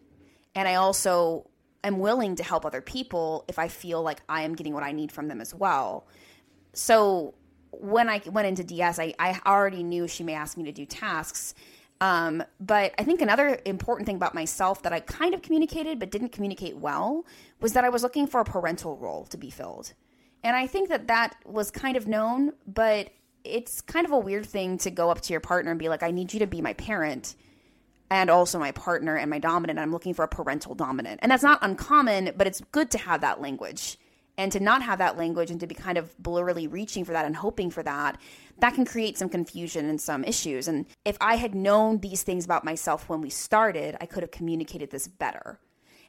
And 0.55 0.67
I 0.67 0.75
also 0.75 1.49
am 1.83 1.99
willing 1.99 2.35
to 2.37 2.43
help 2.43 2.65
other 2.65 2.81
people 2.81 3.43
if 3.47 3.59
I 3.59 3.67
feel 3.67 4.01
like 4.01 4.21
I 4.29 4.43
am 4.43 4.55
getting 4.55 4.73
what 4.73 4.83
I 4.83 4.91
need 4.93 5.11
from 5.11 5.27
them 5.27 5.41
as 5.41 5.53
well. 5.53 6.07
So 6.73 7.33
when 7.79 8.09
I 8.09 8.21
went 8.25 8.47
into 8.47 8.63
DS, 8.63 8.99
I, 8.99 9.13
I 9.19 9.39
already 9.45 9.83
knew 9.83 10.07
she 10.07 10.23
may 10.23 10.33
ask 10.33 10.57
me 10.57 10.63
to 10.65 10.71
do 10.71 10.85
tasks. 10.85 11.53
Um, 12.01 12.43
but 12.59 12.93
I 12.97 13.03
think 13.03 13.21
another 13.21 13.59
important 13.65 14.05
thing 14.05 14.17
about 14.17 14.35
myself 14.35 14.81
that 14.81 14.91
I 14.91 14.99
kind 14.99 15.33
of 15.33 15.41
communicated 15.41 15.99
but 15.99 16.11
didn't 16.11 16.29
communicate 16.29 16.77
well 16.77 17.25
was 17.61 17.73
that 17.73 17.85
I 17.85 17.89
was 17.89 18.03
looking 18.03 18.27
for 18.27 18.41
a 18.41 18.45
parental 18.45 18.97
role 18.97 19.25
to 19.27 19.37
be 19.37 19.49
filled. 19.49 19.93
And 20.43 20.55
I 20.55 20.67
think 20.67 20.89
that 20.89 21.07
that 21.07 21.35
was 21.45 21.71
kind 21.71 21.95
of 21.95 22.07
known, 22.07 22.51
but 22.67 23.09
it's 23.43 23.81
kind 23.81 24.05
of 24.05 24.11
a 24.11 24.19
weird 24.19 24.45
thing 24.45 24.77
to 24.79 24.91
go 24.91 25.09
up 25.09 25.21
to 25.21 25.33
your 25.33 25.39
partner 25.39 25.71
and 25.71 25.79
be 25.79 25.89
like, 25.89 26.03
I 26.03 26.11
need 26.11 26.33
you 26.33 26.39
to 26.39 26.47
be 26.47 26.61
my 26.61 26.73
parent 26.73 27.35
and 28.11 28.29
also 28.29 28.59
my 28.59 28.71
partner 28.71 29.15
and 29.15 29.29
my 29.29 29.39
dominant. 29.39 29.79
I'm 29.79 29.91
looking 29.91 30.13
for 30.13 30.23
a 30.23 30.27
parental 30.27 30.75
dominant. 30.75 31.19
And 31.23 31.31
that's 31.31 31.43
not 31.43 31.59
uncommon, 31.61 32.31
but 32.35 32.47
it's 32.47 32.61
good 32.71 32.91
to 32.91 32.97
have 32.97 33.21
that 33.21 33.41
language. 33.41 33.97
And 34.37 34.51
to 34.51 34.59
not 34.59 34.81
have 34.81 34.97
that 34.99 35.17
language 35.17 35.51
and 35.51 35.59
to 35.59 35.67
be 35.67 35.75
kind 35.75 35.97
of 35.97 36.15
blurrily 36.17 36.71
reaching 36.71 37.05
for 37.05 37.11
that 37.11 37.25
and 37.25 37.35
hoping 37.35 37.69
for 37.69 37.83
that, 37.83 38.19
that 38.59 38.73
can 38.73 38.85
create 38.85 39.17
some 39.17 39.29
confusion 39.29 39.87
and 39.87 40.01
some 40.01 40.23
issues. 40.23 40.67
And 40.67 40.85
if 41.05 41.17
I 41.21 41.35
had 41.35 41.53
known 41.53 41.99
these 41.99 42.23
things 42.23 42.43
about 42.43 42.65
myself 42.65 43.07
when 43.09 43.21
we 43.21 43.29
started, 43.29 43.95
I 44.01 44.07
could 44.07 44.23
have 44.23 44.31
communicated 44.31 44.89
this 44.89 45.07
better. 45.07 45.59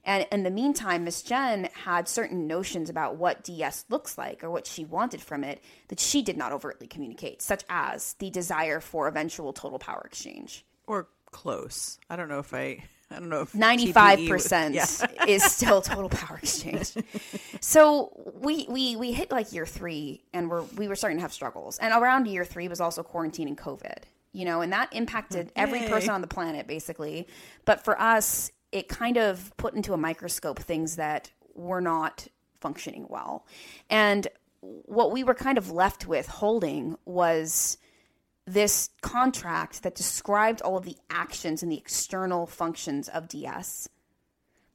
And 0.04 0.26
in 0.30 0.42
the 0.42 0.50
meantime, 0.50 1.04
Miss 1.04 1.22
Jenn 1.22 1.68
had 1.72 2.08
certain 2.08 2.46
notions 2.46 2.90
about 2.90 3.16
what 3.16 3.42
DS 3.42 3.86
looks 3.88 4.18
like 4.18 4.44
or 4.44 4.50
what 4.50 4.66
she 4.66 4.84
wanted 4.84 5.22
from 5.22 5.44
it 5.44 5.62
that 5.88 5.98
she 5.98 6.20
did 6.22 6.36
not 6.36 6.52
overtly 6.52 6.86
communicate, 6.86 7.40
such 7.40 7.64
as 7.70 8.14
the 8.18 8.30
desire 8.30 8.80
for 8.80 9.08
eventual 9.08 9.52
total 9.54 9.78
power 9.78 10.02
exchange. 10.04 10.64
Or 10.86 11.08
close. 11.30 11.98
I 12.10 12.16
don't 12.16 12.28
know 12.28 12.38
if 12.38 12.52
I 12.52 12.84
I 13.10 13.18
don't 13.20 13.28
know 13.28 13.46
Ninety-five 13.54 14.28
percent 14.28 14.74
Yeah. 14.74 14.86
is 15.28 15.42
still 15.44 15.80
total 15.82 16.08
power 16.08 16.38
exchange. 16.42 16.94
so 17.60 18.32
we 18.40 18.66
we 18.68 18.96
we 18.96 19.12
hit 19.12 19.30
like 19.30 19.52
year 19.52 19.66
three, 19.66 20.24
and 20.32 20.50
we're 20.50 20.62
we 20.62 20.88
were 20.88 20.96
starting 20.96 21.18
to 21.18 21.22
have 21.22 21.32
struggles. 21.32 21.78
And 21.78 21.92
around 21.92 22.26
year 22.26 22.44
three 22.44 22.68
was 22.68 22.80
also 22.80 23.02
quarantine 23.02 23.48
and 23.48 23.58
COVID, 23.58 23.98
you 24.32 24.44
know, 24.44 24.60
and 24.62 24.72
that 24.72 24.92
impacted 24.92 25.52
every 25.56 25.80
person 25.88 26.10
on 26.10 26.20
the 26.20 26.26
planet 26.26 26.66
basically. 26.66 27.28
But 27.64 27.84
for 27.84 28.00
us, 28.00 28.50
it 28.72 28.88
kind 28.88 29.16
of 29.16 29.56
put 29.56 29.74
into 29.74 29.92
a 29.92 29.96
microscope 29.98 30.58
things 30.58 30.96
that 30.96 31.30
were 31.54 31.80
not 31.80 32.26
functioning 32.60 33.06
well, 33.08 33.46
and 33.90 34.26
what 34.60 35.12
we 35.12 35.22
were 35.22 35.34
kind 35.34 35.58
of 35.58 35.70
left 35.70 36.06
with 36.06 36.26
holding 36.26 36.96
was 37.04 37.76
this 38.46 38.90
contract 39.00 39.82
that 39.82 39.94
described 39.94 40.60
all 40.60 40.76
of 40.76 40.84
the 40.84 40.96
actions 41.10 41.62
and 41.62 41.72
the 41.72 41.78
external 41.78 42.46
functions 42.46 43.08
of 43.08 43.28
DS, 43.28 43.88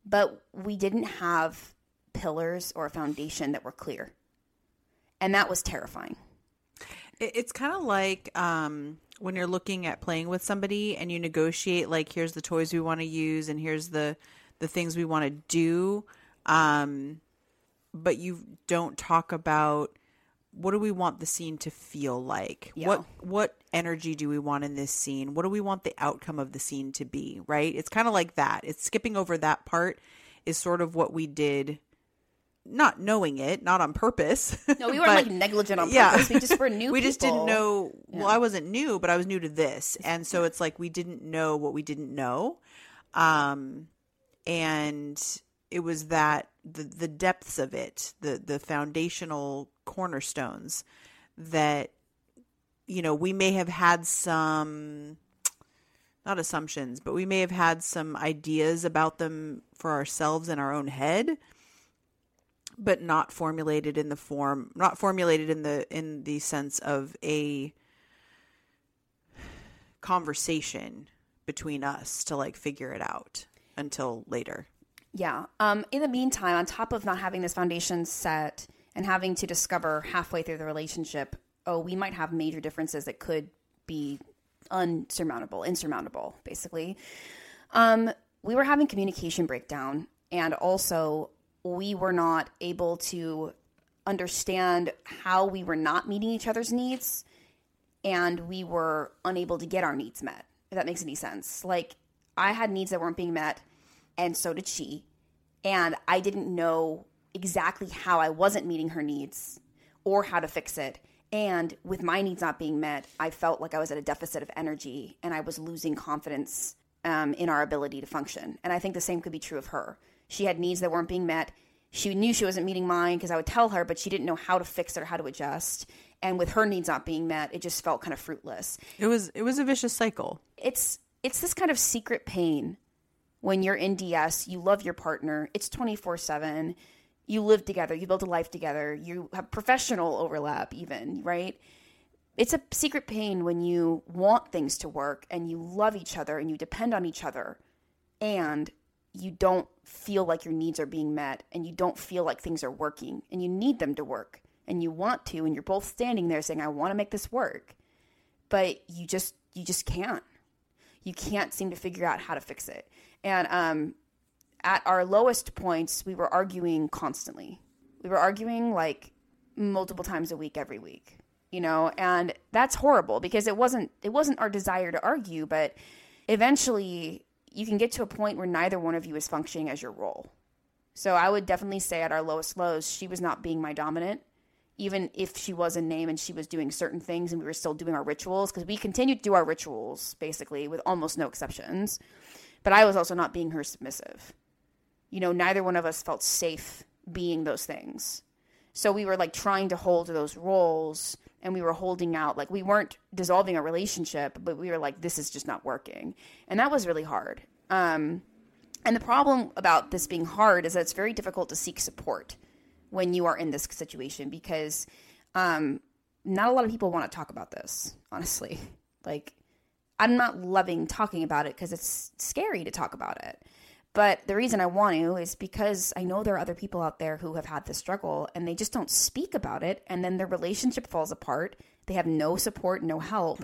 but 0.05 0.43
we 0.53 0.75
didn't 0.75 1.03
have 1.03 1.73
pillars 2.13 2.73
or 2.75 2.87
a 2.87 2.89
foundation 2.89 3.51
that 3.51 3.63
were 3.63 3.71
clear. 3.71 4.11
And 5.21 5.35
that 5.35 5.49
was 5.49 5.61
terrifying. 5.61 6.15
It's 7.19 7.51
kind 7.51 7.73
of 7.73 7.83
like 7.83 8.29
um, 8.37 8.97
when 9.19 9.35
you're 9.35 9.47
looking 9.47 9.85
at 9.85 10.01
playing 10.01 10.29
with 10.29 10.41
somebody 10.41 10.95
and 10.97 11.11
you 11.11 11.19
negotiate 11.19 11.89
like 11.89 12.11
here's 12.11 12.31
the 12.31 12.41
toys 12.41 12.73
we 12.73 12.79
want 12.79 13.01
to 13.01 13.05
use 13.05 13.49
and 13.49 13.59
here's 13.59 13.89
the 13.89 14.15
the 14.59 14.67
things 14.67 14.95
we 14.95 15.05
want 15.05 15.25
to 15.25 15.29
do 15.29 16.05
um, 16.45 17.19
but 17.93 18.17
you 18.17 18.39
don't 18.67 18.97
talk 18.97 19.31
about 19.31 19.97
what 20.51 20.71
do 20.71 20.79
we 20.79 20.91
want 20.91 21.19
the 21.19 21.25
scene 21.25 21.57
to 21.59 21.69
feel 21.69 22.21
like? 22.23 22.71
Yeah. 22.75 22.87
what 22.87 23.05
what 23.21 23.55
energy 23.71 24.15
do 24.15 24.27
we 24.29 24.39
want 24.39 24.63
in 24.63 24.75
this 24.75 24.91
scene? 24.91 25.33
What 25.33 25.43
do 25.43 25.49
we 25.49 25.61
want 25.61 25.83
the 25.83 25.93
outcome 25.97 26.39
of 26.39 26.51
the 26.51 26.59
scene 26.59 26.91
to 26.93 27.05
be 27.05 27.41
right? 27.47 27.73
It's 27.75 27.89
kind 27.89 28.07
of 28.07 28.13
like 28.13 28.35
that. 28.35 28.61
It's 28.63 28.83
skipping 28.83 29.15
over 29.15 29.37
that 29.37 29.65
part 29.65 29.99
is 30.45 30.57
sort 30.57 30.81
of 30.81 30.95
what 30.95 31.13
we 31.13 31.27
did 31.27 31.79
not 32.65 32.99
knowing 32.99 33.37
it 33.37 33.63
not 33.63 33.81
on 33.81 33.93
purpose. 33.93 34.57
No, 34.79 34.89
we 34.89 34.99
weren't 34.99 35.05
but- 35.07 35.15
like 35.25 35.31
negligent 35.31 35.79
on 35.79 35.91
yeah. 35.91 36.11
purpose. 36.11 36.29
We 36.29 36.39
just 36.39 36.59
were 36.59 36.69
new. 36.81 36.91
we 36.91 37.01
just 37.01 37.19
didn't 37.19 37.45
know 37.45 37.91
well 38.07 38.27
i 38.27 38.37
wasn't 38.37 38.67
new 38.67 38.99
but 38.99 39.09
i 39.09 39.17
was 39.17 39.25
new 39.27 39.39
to 39.39 39.49
this. 39.49 39.97
And 40.03 40.25
so 40.25 40.43
it's 40.43 40.59
like 40.59 40.77
we 40.79 40.89
didn't 40.89 41.21
know 41.23 41.57
what 41.57 41.73
we 41.73 41.81
didn't 41.83 42.13
know. 42.13 42.57
Um 43.13 43.87
and 44.47 45.21
it 45.71 45.81
was 45.81 46.07
that 46.07 46.47
the 46.63 46.83
the 46.83 47.07
depths 47.07 47.57
of 47.59 47.73
it 47.73 48.13
the 48.21 48.41
the 48.43 48.59
foundational 48.59 49.69
cornerstones 49.85 50.83
that 51.37 51.91
you 52.85 53.01
know 53.01 53.15
we 53.15 53.33
may 53.33 53.51
have 53.51 53.69
had 53.69 54.05
some 54.05 55.17
not 56.25 56.39
assumptions 56.39 56.99
but 56.99 57.13
we 57.13 57.25
may 57.25 57.39
have 57.39 57.51
had 57.51 57.83
some 57.83 58.15
ideas 58.17 58.83
about 58.83 59.17
them 59.17 59.61
for 59.73 59.91
ourselves 59.91 60.49
in 60.49 60.59
our 60.59 60.73
own 60.73 60.87
head 60.87 61.37
but 62.77 63.01
not 63.01 63.31
formulated 63.31 63.97
in 63.97 64.09
the 64.09 64.15
form 64.15 64.71
not 64.75 64.97
formulated 64.97 65.49
in 65.49 65.63
the 65.63 65.85
in 65.95 66.23
the 66.23 66.39
sense 66.39 66.79
of 66.79 67.15
a 67.23 67.73
conversation 70.01 71.07
between 71.45 71.83
us 71.83 72.23
to 72.23 72.35
like 72.35 72.55
figure 72.55 72.93
it 72.93 73.01
out 73.01 73.45
until 73.75 74.23
later. 74.27 74.67
Yeah. 75.13 75.45
Um, 75.59 75.85
in 75.91 76.01
the 76.01 76.07
meantime, 76.07 76.55
on 76.55 76.65
top 76.65 76.93
of 76.93 77.05
not 77.05 77.19
having 77.19 77.41
this 77.41 77.53
foundation 77.53 78.05
set 78.05 78.67
and 78.95 79.05
having 79.05 79.35
to 79.35 79.47
discover 79.47 80.01
halfway 80.01 80.43
through 80.43 80.57
the 80.57 80.65
relationship, 80.65 81.35
oh, 81.65 81.79
we 81.79 81.95
might 81.95 82.13
have 82.13 82.31
major 82.31 82.59
differences 82.59 83.05
that 83.05 83.19
could 83.19 83.49
be 83.87 84.19
unsurmountable, 84.71 85.63
insurmountable, 85.63 86.35
basically. 86.43 86.97
Um, 87.71 88.11
we 88.43 88.55
were 88.55 88.63
having 88.63 88.87
communication 88.87 89.45
breakdown, 89.45 90.07
and 90.31 90.53
also 90.53 91.31
we 91.63 91.95
were 91.95 92.13
not 92.13 92.49
able 92.61 92.97
to 92.97 93.53
understand 94.05 94.91
how 95.03 95.45
we 95.45 95.63
were 95.63 95.75
not 95.75 96.07
meeting 96.07 96.29
each 96.29 96.47
other's 96.47 96.71
needs, 96.71 97.25
and 98.03 98.39
we 98.41 98.63
were 98.63 99.11
unable 99.25 99.57
to 99.57 99.65
get 99.65 99.83
our 99.83 99.95
needs 99.95 100.23
met. 100.23 100.45
If 100.71 100.75
that 100.75 100.85
makes 100.85 101.01
any 101.01 101.15
sense, 101.15 101.65
like 101.65 101.95
I 102.37 102.51
had 102.53 102.71
needs 102.71 102.91
that 102.91 103.01
weren't 103.01 103.17
being 103.17 103.33
met 103.33 103.61
and 104.19 104.35
so 104.35 104.53
did 104.53 104.67
she. 104.67 105.05
And 105.63 105.95
I 106.07 106.19
didn't 106.19 106.53
know 106.53 107.05
exactly 107.33 107.87
how 107.87 108.19
I 108.19 108.29
wasn't 108.29 108.65
meeting 108.65 108.89
her 108.89 109.01
needs 109.01 109.61
or 110.03 110.23
how 110.23 110.41
to 110.41 110.47
fix 110.47 110.77
it. 110.77 110.99
And 111.31 111.75
with 111.85 112.03
my 112.03 112.21
needs 112.21 112.41
not 112.41 112.59
being 112.59 112.79
met, 112.79 113.05
I 113.19 113.29
felt 113.29 113.61
like 113.61 113.73
I 113.73 113.79
was 113.79 113.91
at 113.91 113.97
a 113.97 114.01
deficit 114.01 114.43
of 114.43 114.51
energy 114.57 115.17
and 115.23 115.33
I 115.33 115.39
was 115.39 115.57
losing 115.57 115.95
confidence 115.95 116.75
um, 117.05 117.33
in 117.35 117.47
our 117.47 117.61
ability 117.61 118.01
to 118.01 118.07
function. 118.07 118.57
And 118.63 118.73
I 118.73 118.79
think 118.79 118.93
the 118.93 119.01
same 119.01 119.21
could 119.21 119.31
be 119.31 119.39
true 119.39 119.57
of 119.57 119.67
her. 119.67 119.97
She 120.27 120.45
had 120.45 120.59
needs 120.59 120.81
that 120.81 120.91
weren't 120.91 121.07
being 121.07 121.25
met. 121.25 121.51
She 121.91 122.13
knew 122.13 122.33
she 122.33 122.45
wasn't 122.45 122.65
meeting 122.65 122.85
mine 122.85 123.17
because 123.17 123.31
I 123.31 123.37
would 123.37 123.45
tell 123.45 123.69
her, 123.69 123.85
but 123.85 123.97
she 123.97 124.09
didn't 124.09 124.25
know 124.25 124.35
how 124.35 124.57
to 124.57 124.65
fix 124.65 124.97
it 124.97 125.01
or 125.01 125.05
how 125.05 125.17
to 125.17 125.25
adjust. 125.25 125.89
And 126.21 126.37
with 126.37 126.51
her 126.51 126.65
needs 126.65 126.89
not 126.89 127.05
being 127.05 127.27
met, 127.27 127.53
it 127.53 127.61
just 127.61 127.83
felt 127.83 128.01
kind 128.01 128.13
of 128.13 128.19
fruitless. 128.19 128.77
It 128.97 129.07
was 129.07 129.29
it 129.29 129.43
was 129.43 129.59
a 129.59 129.63
vicious 129.63 129.93
cycle. 129.93 130.41
It's 130.57 130.99
it's 131.23 131.39
this 131.39 131.53
kind 131.53 131.71
of 131.71 131.79
secret 131.79 132.25
pain 132.25 132.77
when 133.41 133.63
you're 133.63 133.75
in 133.75 133.95
DS, 133.95 134.47
you 134.47 134.59
love 134.59 134.83
your 134.83 134.93
partner. 134.93 135.49
It's 135.53 135.69
24 135.69 136.17
7. 136.17 136.75
You 137.25 137.41
live 137.41 137.63
together. 137.63 137.93
You 137.93 138.07
build 138.07 138.23
a 138.23 138.25
life 138.25 138.49
together. 138.49 138.93
You 138.93 139.29
have 139.33 139.51
professional 139.51 140.17
overlap, 140.17 140.73
even, 140.73 141.23
right? 141.23 141.59
It's 142.37 142.53
a 142.53 142.61
secret 142.71 143.05
pain 143.05 143.43
when 143.43 143.61
you 143.61 144.01
want 144.07 144.51
things 144.51 144.77
to 144.79 144.89
work 144.89 145.25
and 145.29 145.49
you 145.49 145.61
love 145.61 145.95
each 145.95 146.17
other 146.17 146.39
and 146.39 146.49
you 146.49 146.57
depend 146.57 146.93
on 146.93 147.05
each 147.05 147.23
other 147.23 147.57
and 148.21 148.69
you 149.13 149.31
don't 149.31 149.67
feel 149.83 150.25
like 150.25 150.45
your 150.45 150.53
needs 150.53 150.79
are 150.79 150.85
being 150.85 151.15
met 151.15 151.43
and 151.51 151.65
you 151.65 151.73
don't 151.73 151.97
feel 151.97 152.23
like 152.23 152.41
things 152.41 152.63
are 152.63 152.71
working 152.71 153.23
and 153.31 153.43
you 153.43 153.49
need 153.49 153.79
them 153.79 153.95
to 153.95 154.05
work 154.05 154.41
and 154.67 154.83
you 154.83 154.91
want 154.91 155.25
to 155.25 155.45
and 155.45 155.53
you're 155.53 155.63
both 155.63 155.83
standing 155.83 156.27
there 156.27 156.41
saying 156.41 156.61
I 156.61 156.67
want 156.67 156.91
to 156.91 156.95
make 156.95 157.11
this 157.11 157.31
work 157.31 157.75
but 158.49 158.81
you 158.87 159.05
just 159.07 159.35
you 159.53 159.65
just 159.65 159.85
can't 159.85 160.23
you 161.03 161.13
can't 161.13 161.53
seem 161.53 161.71
to 161.71 161.75
figure 161.75 162.05
out 162.05 162.21
how 162.21 162.35
to 162.35 162.41
fix 162.41 162.69
it 162.69 162.87
and 163.23 163.47
um, 163.49 163.95
at 164.63 164.81
our 164.85 165.05
lowest 165.05 165.55
points, 165.55 166.05
we 166.05 166.15
were 166.15 166.31
arguing 166.33 166.89
constantly. 166.89 167.59
We 168.03 168.09
were 168.09 168.17
arguing 168.17 168.73
like 168.73 169.11
multiple 169.55 170.03
times 170.03 170.31
a 170.31 170.37
week, 170.37 170.57
every 170.57 170.79
week, 170.79 171.17
you 171.51 171.61
know, 171.61 171.91
and 171.97 172.33
that's 172.51 172.75
horrible 172.75 173.19
because 173.19 173.47
it 173.47 173.57
wasn't 173.57 173.91
it 174.01 174.09
wasn't 174.09 174.39
our 174.39 174.49
desire 174.49 174.91
to 174.91 175.03
argue, 175.03 175.45
but 175.45 175.75
eventually 176.27 177.25
you 177.51 177.65
can 177.65 177.77
get 177.77 177.91
to 177.93 178.03
a 178.03 178.07
point 178.07 178.37
where 178.37 178.47
neither 178.47 178.79
one 178.79 178.95
of 178.95 179.05
you 179.05 179.15
is 179.15 179.27
functioning 179.27 179.69
as 179.69 179.81
your 179.81 179.91
role. 179.91 180.27
So 180.93 181.15
I 181.15 181.29
would 181.29 181.45
definitely 181.45 181.79
say 181.79 182.01
at 182.01 182.11
our 182.11 182.21
lowest 182.21 182.57
lows, 182.57 182.89
she 182.89 183.07
was 183.07 183.21
not 183.21 183.41
being 183.41 183.61
my 183.61 183.73
dominant, 183.73 184.21
even 184.77 185.09
if 185.13 185.37
she 185.37 185.53
was 185.53 185.77
in 185.77 185.87
name 185.87 186.09
and 186.09 186.19
she 186.19 186.33
was 186.33 186.47
doing 186.47 186.71
certain 186.71 186.99
things 186.99 187.31
and 187.31 187.41
we 187.41 187.45
were 187.45 187.53
still 187.53 187.73
doing 187.73 187.95
our 187.95 188.03
rituals 188.03 188.51
because 188.51 188.65
we 188.65 188.77
continued 188.77 189.17
to 189.17 189.29
do 189.29 189.33
our 189.33 189.45
rituals 189.45 190.15
basically 190.15 190.67
with 190.67 190.81
almost 190.85 191.17
no 191.17 191.27
exceptions. 191.27 191.99
But 192.63 192.73
I 192.73 192.85
was 192.85 192.95
also 192.95 193.15
not 193.15 193.33
being 193.33 193.51
her 193.51 193.63
submissive. 193.63 194.33
You 195.09 195.19
know, 195.19 195.31
neither 195.31 195.63
one 195.63 195.75
of 195.75 195.85
us 195.85 196.03
felt 196.03 196.23
safe 196.23 196.83
being 197.11 197.43
those 197.43 197.65
things. 197.65 198.21
So 198.73 198.91
we 198.91 199.05
were 199.05 199.17
like 199.17 199.33
trying 199.33 199.69
to 199.69 199.75
hold 199.75 200.07
those 200.07 200.37
roles 200.37 201.17
and 201.41 201.53
we 201.53 201.61
were 201.61 201.73
holding 201.73 202.15
out. 202.15 202.37
Like 202.37 202.51
we 202.51 202.63
weren't 202.63 202.97
dissolving 203.13 203.57
a 203.57 203.61
relationship, 203.61 204.37
but 204.41 204.57
we 204.57 204.69
were 204.69 204.77
like, 204.77 205.01
this 205.01 205.17
is 205.17 205.29
just 205.29 205.47
not 205.47 205.65
working. 205.65 206.15
And 206.47 206.59
that 206.59 206.71
was 206.71 206.85
really 206.85 207.03
hard. 207.03 207.41
Um, 207.69 208.21
and 208.85 208.95
the 208.95 209.01
problem 209.01 209.51
about 209.57 209.91
this 209.91 210.07
being 210.07 210.25
hard 210.25 210.65
is 210.65 210.73
that 210.73 210.81
it's 210.81 210.93
very 210.93 211.13
difficult 211.13 211.49
to 211.49 211.55
seek 211.55 211.79
support 211.79 212.35
when 212.89 213.13
you 213.13 213.25
are 213.25 213.37
in 213.37 213.51
this 213.51 213.67
situation 213.69 214.29
because 214.29 214.87
um, 215.35 215.79
not 216.25 216.49
a 216.49 216.51
lot 216.51 216.65
of 216.65 216.71
people 216.71 216.91
want 216.91 217.09
to 217.09 217.15
talk 217.15 217.29
about 217.29 217.51
this, 217.51 217.95
honestly. 218.11 218.59
Like, 219.05 219.31
I'm 219.99 220.15
not 220.15 220.39
loving 220.39 220.87
talking 220.87 221.23
about 221.23 221.45
it 221.45 221.55
because 221.55 221.73
it's 221.73 222.11
scary 222.17 222.63
to 222.63 222.71
talk 222.71 222.93
about 222.93 223.23
it. 223.23 223.43
But 223.93 224.21
the 224.27 224.35
reason 224.35 224.61
I 224.61 224.67
want 224.67 224.95
to 224.95 225.15
is 225.17 225.35
because 225.35 225.91
I 225.97 226.03
know 226.03 226.23
there 226.23 226.35
are 226.35 226.39
other 226.39 226.55
people 226.55 226.81
out 226.81 226.99
there 226.99 227.17
who 227.17 227.33
have 227.33 227.47
had 227.47 227.65
this 227.65 227.77
struggle 227.77 228.29
and 228.35 228.47
they 228.47 228.55
just 228.55 228.71
don't 228.71 228.89
speak 228.89 229.33
about 229.33 229.63
it. 229.63 229.83
And 229.87 230.03
then 230.03 230.17
their 230.17 230.27
relationship 230.27 230.87
falls 230.87 231.11
apart. 231.11 231.55
They 231.87 231.95
have 231.95 232.05
no 232.05 232.35
support, 232.35 232.83
no 232.83 232.99
help. 232.99 233.43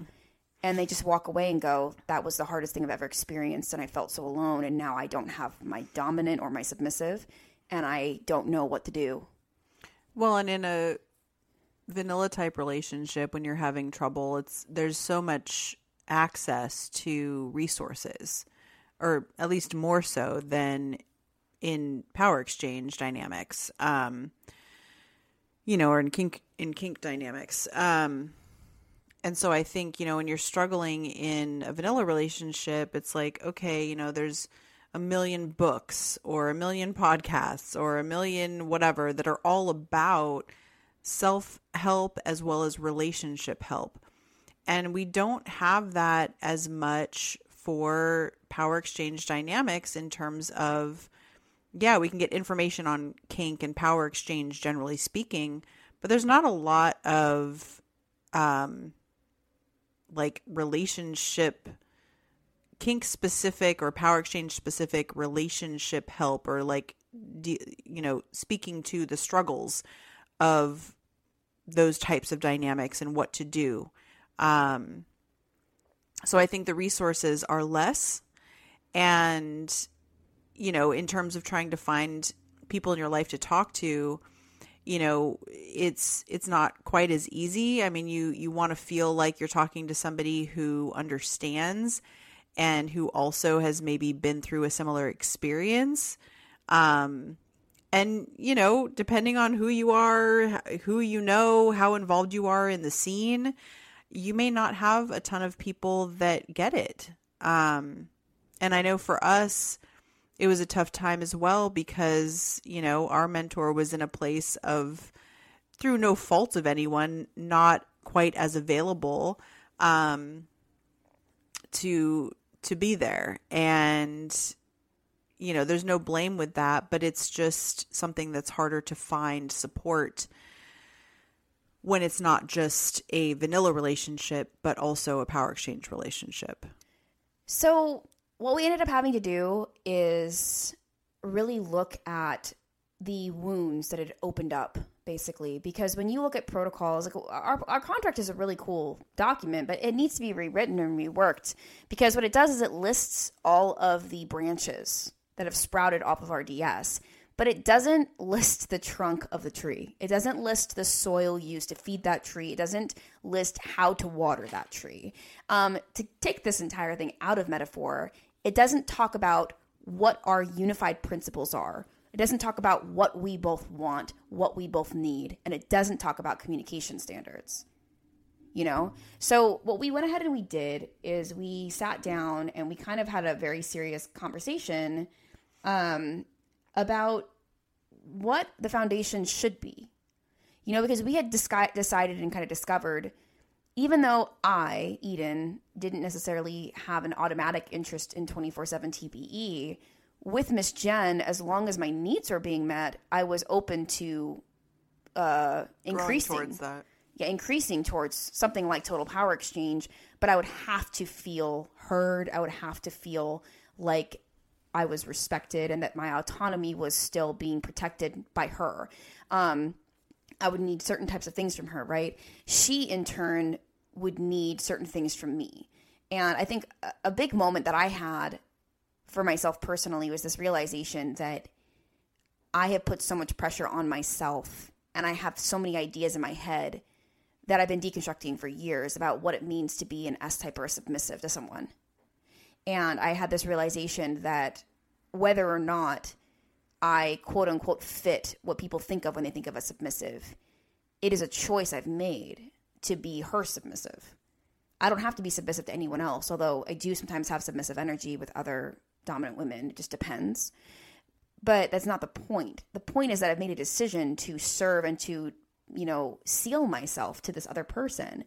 And 0.62 0.78
they 0.78 0.86
just 0.86 1.04
walk 1.04 1.28
away 1.28 1.52
and 1.52 1.60
go, 1.62 1.96
That 2.08 2.24
was 2.24 2.38
the 2.38 2.46
hardest 2.46 2.74
thing 2.74 2.84
I've 2.84 2.90
ever 2.90 3.06
experienced. 3.06 3.74
And 3.74 3.82
I 3.82 3.88
felt 3.88 4.12
so 4.12 4.26
alone. 4.26 4.64
And 4.64 4.78
now 4.78 4.96
I 4.96 5.08
don't 5.08 5.30
have 5.30 5.54
my 5.64 5.82
dominant 5.94 6.42
or 6.42 6.50
my 6.50 6.62
submissive. 6.62 7.26
And 7.70 7.86
I 7.86 8.20
don't 8.26 8.48
know 8.48 8.66
what 8.66 8.86
to 8.86 8.92
do. 8.92 9.28
Well, 10.14 10.38
and 10.38 10.50
in 10.50 10.64
a 10.64 10.98
vanilla 11.88 12.30
type 12.30 12.58
relationship, 12.58 13.34
when 13.34 13.44
you're 13.44 13.56
having 13.56 13.92
trouble, 13.92 14.38
it's 14.38 14.66
there's 14.70 14.98
so 14.98 15.22
much 15.22 15.76
access 16.08 16.90
to 16.90 17.50
resources, 17.54 18.46
or 19.00 19.28
at 19.38 19.50
least 19.50 19.74
more 19.74 20.02
so 20.02 20.42
than 20.46 20.98
in 21.62 22.04
power 22.14 22.40
exchange 22.40 22.98
dynamics. 22.98 23.72
Um, 23.80 24.32
you 25.66 25.78
know, 25.78 25.90
or 25.90 26.00
in 26.00 26.12
kink 26.12 26.42
in 26.58 26.74
kink 26.74 27.02
dynamics. 27.02 27.68
Um, 27.74 28.34
and 29.24 29.36
so 29.36 29.52
I 29.52 29.64
think 29.64 30.00
you 30.00 30.06
know 30.06 30.18
when 30.18 30.28
you're 30.28 30.38
struggling 30.38 31.08
in 31.08 31.64
a 31.66 31.74
vanilla 31.74 32.06
relationship, 32.06 32.96
it's 32.96 33.16
like 33.16 33.44
okay, 33.44 33.86
you 33.86 33.96
know, 33.96 34.12
there's 34.12 34.48
a 34.94 35.00
million 35.00 35.50
books 35.50 36.18
or 36.24 36.50
a 36.50 36.54
million 36.54 36.94
podcasts 36.94 37.78
or 37.78 37.98
a 37.98 38.04
million 38.04 38.70
whatever 38.70 39.12
that 39.12 39.28
are 39.28 39.42
all 39.44 39.70
about 39.70 40.50
self 41.02 41.60
help 41.74 42.18
as 42.26 42.42
well 42.42 42.64
as 42.64 42.80
relationship 42.80 43.62
help. 43.62 44.00
And 44.68 44.94
we 44.94 45.06
don't 45.06 45.48
have 45.48 45.94
that 45.94 46.34
as 46.42 46.68
much 46.68 47.38
for 47.50 48.34
power 48.50 48.78
exchange 48.78 49.26
dynamics 49.26 49.96
in 49.96 50.10
terms 50.10 50.50
of, 50.52 51.10
yeah, 51.74 51.98
we 51.98 52.10
can 52.10 52.20
get 52.20 52.32
information 52.32 52.88
on 52.88 53.16
kink 53.30 53.64
and 53.64 53.76
power 53.76 54.06
exchange, 54.06 54.62
generally 54.62 54.98
speaking, 54.98 55.64
but 56.02 56.10
there's 56.10 56.26
not 56.26 56.44
a 56.46 56.50
lot 56.50 56.98
of, 57.06 57.82
um, 58.34 58.94
like 60.14 60.42
relationship 60.48 61.70
kink 62.80 63.04
specific 63.04 63.82
or 63.82 63.92
power 63.92 64.20
exchange 64.20 64.52
specific 64.52 65.16
relationship 65.16 66.10
help 66.10 66.48
or 66.48 66.64
like 66.64 66.96
you 67.44 68.02
know 68.02 68.22
speaking 68.32 68.84
to 68.84 69.06
the 69.06 69.18
struggles 69.18 69.84
of 70.40 70.94
those 71.68 71.98
types 71.98 72.32
of 72.32 72.40
dynamics 72.40 73.02
and 73.02 73.16
what 73.16 73.32
to 73.34 73.46
do 73.46 73.90
um, 74.40 75.06
so 76.26 76.38
I 76.38 76.46
think 76.46 76.66
the 76.66 76.76
resources 76.76 77.44
are 77.44 77.64
less. 77.64 78.22
And, 78.94 79.74
you 80.56 80.72
know, 80.72 80.92
in 80.92 81.08
terms 81.08 81.36
of 81.36 81.44
trying 81.44 81.72
to 81.72 81.78
find 81.78 82.32
people 82.70 82.94
in 82.94 83.00
your 83.00 83.10
life 83.10 83.30
to 83.30 83.38
talk 83.38 83.74
to, 83.74 84.20
you 84.86 85.00
know, 85.00 85.40
it's 85.48 86.24
it's 86.28 86.48
not 86.48 86.84
quite 86.84 87.12
as 87.12 87.28
easy. 87.30 87.84
I 87.84 87.90
mean, 87.90 88.08
you 88.08 88.30
you 88.30 88.52
want 88.52 88.72
to 88.72 88.76
feel 88.76 89.14
like 89.14 89.40
you're 89.40 89.50
talking 89.50 89.88
to 89.88 89.96
somebody 89.96 90.46
who 90.46 90.94
understands 90.96 92.02
and 92.56 92.90
who 92.90 93.08
also 93.10 93.60
has 93.60 93.82
maybe 93.82 94.14
been 94.14 94.42
through 94.42 94.64
a 94.64 94.70
similar 94.70 95.10
experience. 95.10 96.18
Um, 96.70 97.38
and 97.92 98.28
you 98.38 98.56
know, 98.56 98.88
depending 98.88 99.38
on 99.38 99.54
who 99.54 99.68
you 99.68 99.92
are, 99.92 100.62
who 100.84 101.00
you 101.00 101.20
know, 101.20 101.72
how 101.72 101.96
involved 101.96 102.34
you 102.34 102.46
are 102.46 102.70
in 102.70 102.82
the 102.82 102.92
scene, 102.92 103.56
you 104.16 104.34
may 104.34 104.50
not 104.50 104.76
have 104.76 105.12
a 105.12 105.20
ton 105.20 105.42
of 105.42 105.58
people 105.58 106.08
that 106.08 106.54
get 106.54 106.74
it. 106.74 107.12
Um, 107.42 108.10
and 108.62 108.74
I 108.74 108.82
know 108.82 108.98
for 108.98 109.22
us, 109.24 109.78
it 110.40 110.48
was 110.48 110.60
a 110.60 110.66
tough 110.66 110.92
time 110.92 111.22
as 111.22 111.36
well 111.36 111.70
because, 111.70 112.62
you 112.64 112.82
know, 112.82 113.08
our 113.10 113.28
mentor 113.28 113.74
was 113.74 113.94
in 113.94 114.02
a 114.02 114.08
place 114.08 114.56
of, 114.58 115.12
through 115.78 115.98
no 115.98 116.16
fault 116.16 116.56
of 116.56 116.66
anyone, 116.66 117.28
not 117.36 117.86
quite 118.04 118.36
as 118.36 118.56
available 118.56 119.40
um, 119.80 120.48
to 121.72 122.32
to 122.62 122.76
be 122.76 122.96
there. 122.96 123.38
And, 123.52 124.36
you 125.38 125.54
know, 125.54 125.66
there's 125.66 125.86
no 125.86 126.00
blame 126.00 126.36
with 126.36 126.56
that, 126.56 126.90
but 126.90 127.04
it's 127.04 127.30
just 127.30 127.94
something 127.94 128.32
that's 128.32 128.50
harder 128.50 128.82
to 128.82 128.96
find 128.96 129.52
support 129.52 130.28
when 131.86 132.02
it's 132.02 132.20
not 132.20 132.48
just 132.48 133.04
a 133.12 133.34
vanilla 133.34 133.72
relationship, 133.72 134.52
but 134.64 134.78
also 134.80 135.20
a 135.20 135.26
power 135.26 135.52
exchange 135.52 135.92
relationship. 135.92 136.66
So, 137.46 138.10
what 138.40 138.56
we 138.56 138.66
ended 138.66 138.82
up 138.82 138.88
having 138.88 139.14
to 139.14 139.20
do 139.20 139.68
is 139.86 140.76
really 141.22 141.60
look 141.60 141.98
at 142.08 142.54
the 143.00 143.30
wounds 143.30 143.90
that 143.90 144.00
had 144.00 144.14
opened 144.24 144.52
up 144.52 144.80
basically. 145.06 145.60
Because 145.60 145.96
when 145.96 146.10
you 146.10 146.22
look 146.24 146.36
at 146.36 146.48
protocols 146.48 147.06
like 147.06 147.16
our, 147.30 147.64
our 147.68 147.80
contract 147.80 148.18
is 148.18 148.30
a 148.30 148.34
really 148.34 148.56
cool 148.58 149.06
document 149.16 149.68
but 149.68 149.84
it 149.84 149.94
needs 149.94 150.16
to 150.16 150.22
be 150.22 150.34
rewritten 150.34 150.80
and 150.80 150.98
reworked. 150.98 151.54
Because 151.90 152.16
what 152.16 152.26
it 152.26 152.32
does 152.32 152.50
is 152.50 152.62
it 152.62 152.72
lists 152.72 153.32
all 153.44 153.78
of 153.80 154.10
the 154.10 154.26
branches 154.26 155.14
that 155.36 155.46
have 155.46 155.56
sprouted 155.56 156.02
off 156.02 156.24
of 156.24 156.32
our 156.32 156.44
ds 156.44 157.00
but 157.38 157.48
it 157.48 157.66
doesn't 157.66 158.10
list 158.20 158.70
the 158.70 158.80
trunk 158.80 159.26
of 159.32 159.44
the 159.44 159.52
tree 159.52 159.96
it 160.00 160.08
doesn't 160.08 160.40
list 160.40 160.76
the 160.76 160.86
soil 160.86 161.38
used 161.38 161.70
to 161.70 161.76
feed 161.76 162.04
that 162.04 162.24
tree 162.24 162.54
it 162.54 162.58
doesn't 162.58 162.96
list 163.24 163.58
how 163.60 163.94
to 163.94 164.08
water 164.08 164.48
that 164.48 164.72
tree 164.72 165.14
um, 165.50 165.78
to 165.94 166.06
take 166.22 166.44
this 166.44 166.62
entire 166.62 166.96
thing 166.96 167.14
out 167.22 167.38
of 167.38 167.50
metaphor 167.50 168.12
it 168.44 168.56
doesn't 168.56 168.88
talk 168.88 169.16
about 169.16 169.54
what 169.86 170.20
our 170.24 170.42
unified 170.42 171.02
principles 171.02 171.54
are 171.54 171.86
it 172.16 172.18
doesn't 172.18 172.40
talk 172.40 172.60
about 172.60 172.86
what 172.86 173.20
we 173.20 173.36
both 173.36 173.70
want, 173.70 174.14
what 174.30 174.56
we 174.56 174.70
both 174.70 174.94
need, 174.94 175.36
and 175.44 175.54
it 175.54 175.68
doesn't 175.68 175.98
talk 175.98 176.18
about 176.18 176.40
communication 176.40 176.98
standards. 176.98 177.66
You 178.54 178.64
know? 178.64 178.94
So, 179.20 179.60
what 179.66 179.80
we 179.80 179.92
went 179.92 180.06
ahead 180.06 180.22
and 180.22 180.32
we 180.32 180.42
did 180.42 180.88
is 181.04 181.34
we 181.34 181.70
sat 181.72 182.02
down 182.02 182.52
and 182.56 182.70
we 182.70 182.76
kind 182.76 183.02
of 183.02 183.10
had 183.10 183.26
a 183.26 183.36
very 183.36 183.62
serious 183.62 184.08
conversation 184.08 185.10
um, 185.66 186.24
about 186.76 187.30
what 188.04 188.48
the 188.60 188.70
foundation 188.70 189.26
should 189.26 189.60
be. 189.60 189.90
You 190.64 190.74
know, 190.74 190.82
because 190.82 191.04
we 191.04 191.14
had 191.14 191.30
decided 191.30 192.20
and 192.20 192.32
kind 192.32 192.44
of 192.44 192.50
discovered, 192.50 193.12
even 193.76 194.02
though 194.02 194.30
I, 194.44 194.98
Eden, 195.02 195.60
didn't 195.78 196.02
necessarily 196.02 196.74
have 196.88 197.06
an 197.06 197.14
automatic 197.18 197.68
interest 197.72 198.14
in 198.14 198.26
24 198.26 198.66
7 198.66 198.92
TPE, 198.92 199.78
with 200.24 200.52
Miss 200.52 200.72
Jenn, 200.72 201.22
as 201.22 201.40
long 201.40 201.70
as 201.70 201.78
my 201.78 201.92
needs 201.92 202.32
are 202.32 202.40
being 202.40 202.66
met, 202.66 202.98
I 203.12 203.24
was 203.24 203.44
open 203.48 203.86
to 203.86 204.42
uh, 205.16 205.66
increasing 205.84 206.36
towards 206.36 206.58
that. 206.60 206.86
Yeah, 207.18 207.28
increasing 207.28 207.84
towards 207.84 208.32
something 208.34 208.68
like 208.68 208.84
total 208.84 209.06
power 209.06 209.32
exchange, 209.34 209.88
but 210.20 210.30
I 210.30 210.36
would 210.36 210.46
have 210.46 210.92
to 210.94 211.06
feel 211.06 211.70
heard. 211.76 212.30
I 212.34 212.40
would 212.42 212.50
have 212.50 212.82
to 212.82 212.92
feel 212.92 213.44
like 213.78 214.20
I 214.76 214.84
was 214.84 215.08
respected 215.08 215.72
and 215.72 215.82
that 215.84 215.96
my 215.96 216.20
autonomy 216.20 216.76
was 216.76 216.94
still 216.94 217.32
being 217.32 217.62
protected 217.62 218.26
by 218.34 218.48
her. 218.48 218.90
Um, 219.32 219.74
I 220.42 220.50
would 220.50 220.60
need 220.60 220.82
certain 220.82 221.08
types 221.08 221.28
of 221.28 221.34
things 221.34 221.56
from 221.56 221.68
her, 221.68 221.86
right? 221.86 222.20
She, 222.46 222.84
in 222.84 223.06
turn, 223.06 223.58
would 223.96 224.20
need 224.20 224.60
certain 224.60 224.86
things 224.86 225.16
from 225.16 225.38
me. 225.38 225.70
And 226.12 226.36
I 226.36 226.44
think 226.44 226.66
a 227.06 227.10
big 227.10 227.34
moment 227.34 227.64
that 227.66 227.74
I 227.74 227.88
had 227.88 228.40
for 229.08 229.24
myself 229.24 229.62
personally 229.62 230.12
was 230.12 230.24
this 230.24 230.38
realization 230.38 231.14
that 231.16 231.48
I 232.54 232.68
have 232.68 232.84
put 232.84 233.02
so 233.02 233.16
much 233.16 233.38
pressure 233.38 233.68
on 233.68 233.88
myself 233.88 234.72
and 234.94 235.06
I 235.06 235.14
have 235.14 235.40
so 235.40 235.58
many 235.58 235.78
ideas 235.78 236.18
in 236.18 236.22
my 236.22 236.34
head 236.34 236.82
that 237.48 237.62
I've 237.62 237.70
been 237.70 237.80
deconstructing 237.80 238.38
for 238.38 238.50
years 238.50 238.98
about 238.98 239.22
what 239.22 239.36
it 239.36 239.44
means 239.44 239.78
to 239.78 239.86
be 239.86 240.06
an 240.08 240.18
S 240.20 240.38
type 240.38 240.60
or 240.60 240.68
submissive 240.68 241.22
to 241.22 241.30
someone. 241.30 241.70
And 242.68 243.00
I 243.00 243.14
had 243.14 243.30
this 243.30 243.46
realization 243.46 244.22
that 244.24 244.64
whether 245.12 245.50
or 245.50 245.60
not 245.60 246.16
I 246.82 247.20
quote 247.24 247.48
unquote 247.48 247.84
fit 247.84 248.36
what 248.42 248.58
people 248.58 248.80
think 248.80 249.06
of 249.06 249.16
when 249.16 249.24
they 249.24 249.30
think 249.30 249.48
of 249.48 249.56
a 249.56 249.62
submissive, 249.62 250.36
it 251.02 251.14
is 251.14 251.22
a 251.22 251.28
choice 251.28 251.74
I've 251.74 251.88
made 251.88 252.52
to 252.84 252.96
be 252.96 253.22
her 253.22 253.44
submissive. 253.44 254.16
I 254.82 254.90
don't 254.90 255.00
have 255.00 255.16
to 255.16 255.22
be 255.22 255.30
submissive 255.30 255.66
to 255.66 255.74
anyone 255.74 256.02
else, 256.02 256.30
although 256.30 256.66
I 256.68 256.74
do 256.74 256.96
sometimes 256.96 257.30
have 257.30 257.44
submissive 257.44 257.78
energy 257.78 258.18
with 258.18 258.32
other 258.36 258.80
dominant 259.06 259.38
women. 259.38 259.70
It 259.70 259.78
just 259.78 259.92
depends. 259.92 260.52
But 261.42 261.72
that's 261.72 261.86
not 261.86 262.02
the 262.02 262.08
point. 262.08 262.64
The 262.74 262.80
point 262.80 263.12
is 263.12 263.20
that 263.20 263.30
I've 263.30 263.40
made 263.40 263.52
a 263.52 263.56
decision 263.56 264.16
to 264.18 264.38
serve 264.38 264.84
and 264.84 265.00
to, 265.00 265.32
you 265.74 265.86
know, 265.86 266.20
seal 266.26 266.66
myself 266.66 267.22
to 267.24 267.32
this 267.32 267.48
other 267.50 267.64
person. 267.64 268.26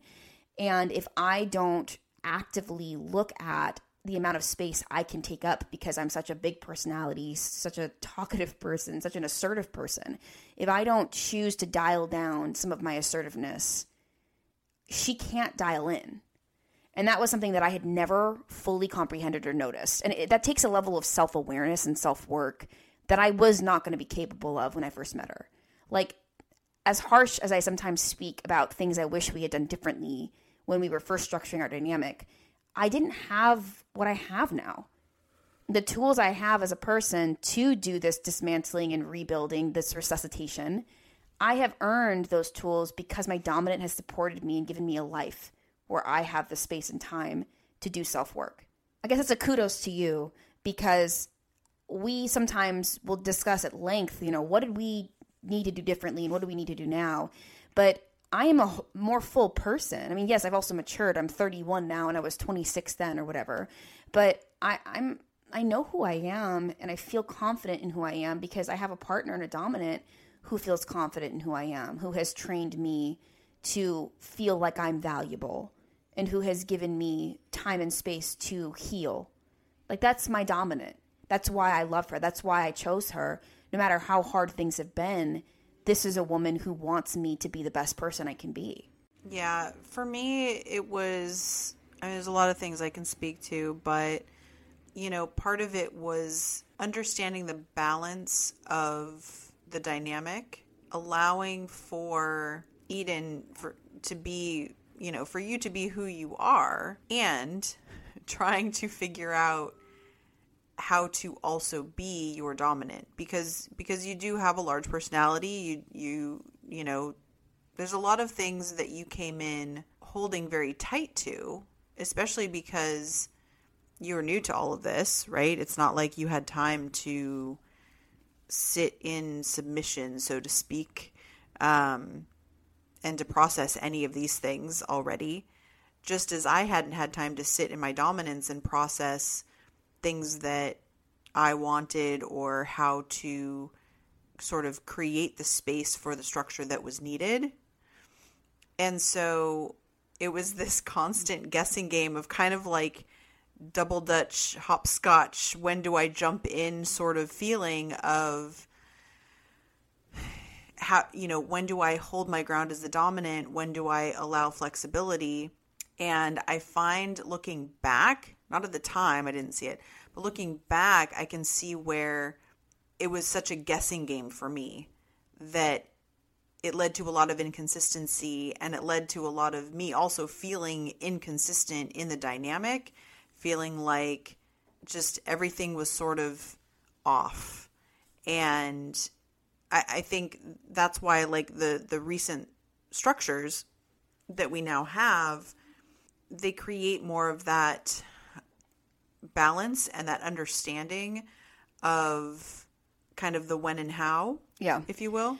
And 0.58 0.92
if 0.92 1.06
I 1.16 1.44
don't 1.44 1.98
actively 2.24 2.96
look 2.96 3.32
at 3.40 3.80
the 4.08 4.16
amount 4.16 4.36
of 4.36 4.42
space 4.42 4.82
I 4.90 5.02
can 5.02 5.22
take 5.22 5.44
up 5.44 5.64
because 5.70 5.98
I'm 5.98 6.08
such 6.08 6.30
a 6.30 6.34
big 6.34 6.60
personality, 6.60 7.34
such 7.34 7.76
a 7.76 7.88
talkative 8.00 8.58
person, 8.58 9.00
such 9.00 9.16
an 9.16 9.22
assertive 9.22 9.70
person, 9.70 10.18
if 10.56 10.68
I 10.68 10.82
don't 10.82 11.12
choose 11.12 11.54
to 11.56 11.66
dial 11.66 12.06
down 12.06 12.54
some 12.54 12.72
of 12.72 12.82
my 12.82 12.94
assertiveness, 12.94 13.86
she 14.88 15.14
can't 15.14 15.56
dial 15.56 15.88
in. 15.88 16.22
And 16.94 17.06
that 17.06 17.20
was 17.20 17.30
something 17.30 17.52
that 17.52 17.62
I 17.62 17.68
had 17.68 17.84
never 17.84 18.38
fully 18.48 18.88
comprehended 18.88 19.46
or 19.46 19.52
noticed. 19.52 20.02
And 20.02 20.14
it, 20.14 20.30
that 20.30 20.42
takes 20.42 20.64
a 20.64 20.68
level 20.68 20.96
of 20.96 21.04
self 21.04 21.34
awareness 21.34 21.86
and 21.86 21.96
self 21.96 22.26
work 22.26 22.66
that 23.06 23.18
I 23.18 23.30
was 23.30 23.60
not 23.60 23.84
going 23.84 23.92
to 23.92 23.98
be 23.98 24.04
capable 24.04 24.58
of 24.58 24.74
when 24.74 24.84
I 24.84 24.90
first 24.90 25.14
met 25.14 25.28
her. 25.28 25.48
Like, 25.90 26.16
as 26.86 26.98
harsh 27.00 27.38
as 27.40 27.52
I 27.52 27.60
sometimes 27.60 28.00
speak 28.00 28.40
about 28.44 28.72
things 28.72 28.98
I 28.98 29.04
wish 29.04 29.32
we 29.32 29.42
had 29.42 29.50
done 29.50 29.66
differently 29.66 30.32
when 30.64 30.80
we 30.80 30.88
were 30.88 31.00
first 31.00 31.30
structuring 31.30 31.60
our 31.60 31.68
dynamic, 31.68 32.26
I 32.78 32.88
didn't 32.88 33.10
have 33.28 33.82
what 33.94 34.06
I 34.06 34.12
have 34.12 34.52
now. 34.52 34.86
The 35.68 35.82
tools 35.82 36.16
I 36.18 36.30
have 36.30 36.62
as 36.62 36.70
a 36.70 36.76
person 36.76 37.36
to 37.42 37.74
do 37.74 37.98
this 37.98 38.20
dismantling 38.20 38.92
and 38.92 39.10
rebuilding, 39.10 39.72
this 39.72 39.96
resuscitation, 39.96 40.84
I 41.40 41.54
have 41.54 41.74
earned 41.80 42.26
those 42.26 42.52
tools 42.52 42.92
because 42.92 43.26
my 43.26 43.36
dominant 43.36 43.82
has 43.82 43.92
supported 43.92 44.44
me 44.44 44.58
and 44.58 44.66
given 44.66 44.86
me 44.86 44.96
a 44.96 45.02
life 45.02 45.52
where 45.88 46.06
I 46.06 46.22
have 46.22 46.48
the 46.48 46.56
space 46.56 46.88
and 46.88 47.00
time 47.00 47.46
to 47.80 47.90
do 47.90 48.04
self 48.04 48.34
work. 48.36 48.64
I 49.02 49.08
guess 49.08 49.18
it's 49.18 49.30
a 49.32 49.36
kudos 49.36 49.80
to 49.82 49.90
you 49.90 50.30
because 50.62 51.28
we 51.88 52.28
sometimes 52.28 53.00
will 53.04 53.16
discuss 53.16 53.64
at 53.64 53.74
length, 53.74 54.22
you 54.22 54.30
know, 54.30 54.42
what 54.42 54.60
did 54.60 54.76
we 54.76 55.10
need 55.42 55.64
to 55.64 55.72
do 55.72 55.82
differently 55.82 56.24
and 56.24 56.32
what 56.32 56.42
do 56.42 56.46
we 56.46 56.54
need 56.54 56.68
to 56.68 56.76
do 56.76 56.86
now? 56.86 57.30
But 57.74 58.07
I 58.32 58.46
am 58.46 58.60
a 58.60 58.78
more 58.94 59.20
full 59.20 59.48
person. 59.48 60.10
I 60.10 60.14
mean, 60.14 60.28
yes, 60.28 60.44
I've 60.44 60.54
also 60.54 60.74
matured. 60.74 61.16
I'm 61.16 61.28
31 61.28 61.88
now 61.88 62.08
and 62.08 62.16
I 62.16 62.20
was 62.20 62.36
26 62.36 62.94
then 62.94 63.18
or 63.18 63.24
whatever. 63.24 63.68
But 64.12 64.42
I, 64.60 64.78
I'm 64.84 65.20
I 65.50 65.62
know 65.62 65.84
who 65.84 66.02
I 66.02 66.14
am 66.14 66.74
and 66.78 66.90
I 66.90 66.96
feel 66.96 67.22
confident 67.22 67.82
in 67.82 67.90
who 67.90 68.02
I 68.02 68.12
am 68.12 68.38
because 68.38 68.68
I 68.68 68.74
have 68.74 68.90
a 68.90 68.96
partner 68.96 69.32
and 69.32 69.42
a 69.42 69.48
dominant 69.48 70.02
who 70.42 70.58
feels 70.58 70.84
confident 70.84 71.32
in 71.32 71.40
who 71.40 71.52
I 71.52 71.64
am, 71.64 71.98
who 71.98 72.12
has 72.12 72.34
trained 72.34 72.78
me 72.78 73.18
to 73.62 74.12
feel 74.18 74.58
like 74.58 74.78
I'm 74.78 75.00
valuable 75.00 75.72
and 76.16 76.28
who 76.28 76.40
has 76.40 76.64
given 76.64 76.98
me 76.98 77.40
time 77.50 77.80
and 77.80 77.92
space 77.92 78.34
to 78.34 78.72
heal. 78.72 79.30
Like 79.88 80.00
that's 80.00 80.28
my 80.28 80.44
dominant. 80.44 80.96
That's 81.28 81.48
why 81.48 81.70
I 81.70 81.84
love 81.84 82.10
her. 82.10 82.18
That's 82.18 82.44
why 82.44 82.64
I 82.66 82.72
chose 82.72 83.10
her. 83.10 83.40
No 83.72 83.78
matter 83.78 83.98
how 83.98 84.22
hard 84.22 84.50
things 84.50 84.76
have 84.76 84.94
been, 84.94 85.42
this 85.88 86.04
is 86.04 86.18
a 86.18 86.22
woman 86.22 86.56
who 86.56 86.70
wants 86.70 87.16
me 87.16 87.34
to 87.36 87.48
be 87.48 87.62
the 87.62 87.70
best 87.70 87.96
person 87.96 88.28
I 88.28 88.34
can 88.34 88.52
be. 88.52 88.90
Yeah, 89.30 89.72
for 89.82 90.04
me, 90.04 90.50
it 90.50 90.86
was. 90.86 91.74
I 92.02 92.06
mean, 92.06 92.14
there's 92.14 92.26
a 92.26 92.32
lot 92.32 92.50
of 92.50 92.58
things 92.58 92.82
I 92.82 92.90
can 92.90 93.06
speak 93.06 93.40
to, 93.44 93.80
but 93.84 94.22
you 94.94 95.08
know, 95.08 95.26
part 95.26 95.62
of 95.62 95.74
it 95.74 95.94
was 95.94 96.64
understanding 96.78 97.46
the 97.46 97.58
balance 97.74 98.52
of 98.66 99.50
the 99.70 99.80
dynamic, 99.80 100.62
allowing 100.92 101.68
for 101.68 102.66
Eden 102.88 103.44
for 103.54 103.74
to 104.02 104.14
be 104.14 104.74
you 104.98 105.12
know, 105.12 105.24
for 105.24 105.38
you 105.38 105.58
to 105.58 105.70
be 105.70 105.88
who 105.88 106.04
you 106.04 106.36
are 106.36 106.98
and 107.10 107.76
trying 108.26 108.72
to 108.72 108.88
figure 108.88 109.32
out 109.32 109.74
how 110.78 111.08
to 111.08 111.34
also 111.42 111.82
be 111.82 112.34
your 112.34 112.54
dominant 112.54 113.06
because 113.16 113.68
because 113.76 114.06
you 114.06 114.14
do 114.14 114.36
have 114.36 114.58
a 114.58 114.62
large 114.62 114.88
personality 114.88 115.48
you 115.48 115.82
you 115.92 116.44
you 116.68 116.84
know 116.84 117.14
there's 117.76 117.92
a 117.92 117.98
lot 117.98 118.20
of 118.20 118.30
things 118.30 118.72
that 118.72 118.88
you 118.88 119.04
came 119.04 119.40
in 119.40 119.84
holding 120.00 120.48
very 120.48 120.72
tight 120.72 121.14
to 121.16 121.62
especially 121.98 122.46
because 122.46 123.28
you're 124.00 124.22
new 124.22 124.40
to 124.40 124.54
all 124.54 124.72
of 124.72 124.82
this 124.82 125.28
right 125.28 125.58
it's 125.58 125.76
not 125.76 125.96
like 125.96 126.16
you 126.16 126.28
had 126.28 126.46
time 126.46 126.88
to 126.90 127.58
sit 128.48 128.96
in 129.00 129.42
submission 129.42 130.18
so 130.18 130.38
to 130.38 130.48
speak 130.48 131.12
um 131.60 132.24
and 133.02 133.18
to 133.18 133.24
process 133.24 133.78
any 133.80 134.04
of 134.04 134.12
these 134.12 134.38
things 134.38 134.82
already. 134.88 135.46
Just 136.02 136.32
as 136.32 136.46
I 136.46 136.62
hadn't 136.62 136.92
had 136.92 137.12
time 137.12 137.36
to 137.36 137.44
sit 137.44 137.70
in 137.70 137.80
my 137.80 137.92
dominance 137.92 138.50
and 138.50 138.62
process 138.62 139.44
things 140.02 140.40
that 140.40 140.78
I 141.34 141.54
wanted 141.54 142.22
or 142.22 142.64
how 142.64 143.04
to 143.08 143.70
sort 144.40 144.66
of 144.66 144.86
create 144.86 145.36
the 145.36 145.44
space 145.44 145.96
for 145.96 146.14
the 146.14 146.22
structure 146.22 146.64
that 146.64 146.82
was 146.82 147.00
needed. 147.00 147.52
And 148.78 149.00
so 149.00 149.76
it 150.20 150.28
was 150.28 150.54
this 150.54 150.80
constant 150.80 151.50
guessing 151.50 151.88
game 151.88 152.16
of 152.16 152.28
kind 152.28 152.54
of 152.54 152.66
like 152.66 153.04
double 153.72 154.00
dutch 154.00 154.54
hopscotch 154.54 155.56
when 155.56 155.82
do 155.82 155.96
i 155.96 156.06
jump 156.06 156.46
in 156.46 156.84
sort 156.84 157.16
of 157.16 157.28
feeling 157.28 157.92
of 157.94 158.68
how 160.76 161.04
you 161.12 161.26
know 161.26 161.40
when 161.40 161.66
do 161.66 161.80
i 161.80 161.96
hold 161.96 162.28
my 162.28 162.44
ground 162.44 162.70
as 162.70 162.82
the 162.82 162.88
dominant 162.88 163.50
when 163.50 163.72
do 163.72 163.88
i 163.88 164.14
allow 164.16 164.48
flexibility 164.48 165.50
and 165.98 166.38
i 166.46 166.56
find 166.56 167.20
looking 167.24 167.68
back 167.82 168.36
not 168.50 168.64
at 168.64 168.72
the 168.72 168.78
time 168.78 169.26
i 169.26 169.32
didn't 169.32 169.52
see 169.52 169.66
it. 169.66 169.80
But 170.14 170.24
looking 170.24 170.60
back 170.68 171.12
i 171.16 171.24
can 171.24 171.44
see 171.44 171.74
where 171.74 172.38
it 172.98 173.08
was 173.08 173.26
such 173.26 173.50
a 173.50 173.56
guessing 173.56 174.06
game 174.06 174.30
for 174.30 174.48
me 174.48 174.88
that 175.40 175.86
it 176.64 176.74
led 176.74 176.94
to 176.96 177.08
a 177.08 177.10
lot 177.10 177.30
of 177.30 177.38
inconsistency 177.38 178.52
and 178.60 178.74
it 178.74 178.82
led 178.82 179.08
to 179.10 179.26
a 179.26 179.30
lot 179.30 179.54
of 179.54 179.72
me 179.72 179.92
also 179.92 180.26
feeling 180.26 180.92
inconsistent 181.00 181.92
in 181.92 182.08
the 182.08 182.16
dynamic 182.16 182.92
feeling 183.38 183.78
like 183.78 184.36
just 184.84 185.18
everything 185.26 185.74
was 185.74 185.90
sort 185.90 186.18
of 186.18 186.56
off. 187.06 187.68
And 188.26 188.98
I, 189.70 189.84
I 189.88 190.00
think 190.00 190.40
that's 190.70 191.00
why 191.00 191.24
like 191.24 191.54
the 191.54 191.84
the 191.88 192.00
recent 192.00 192.48
structures 192.90 193.64
that 194.28 194.50
we 194.50 194.60
now 194.60 194.84
have 194.84 195.54
they 196.30 196.52
create 196.52 197.02
more 197.02 197.30
of 197.30 197.44
that 197.44 198.02
balance 199.34 199.88
and 199.88 200.08
that 200.08 200.20
understanding 200.22 201.24
of 201.82 202.66
kind 203.16 203.36
of 203.36 203.48
the 203.48 203.56
when 203.56 203.78
and 203.78 203.92
how 203.92 204.38
Yeah. 204.58 204.82
if 204.88 205.00
you 205.00 205.10
will 205.10 205.38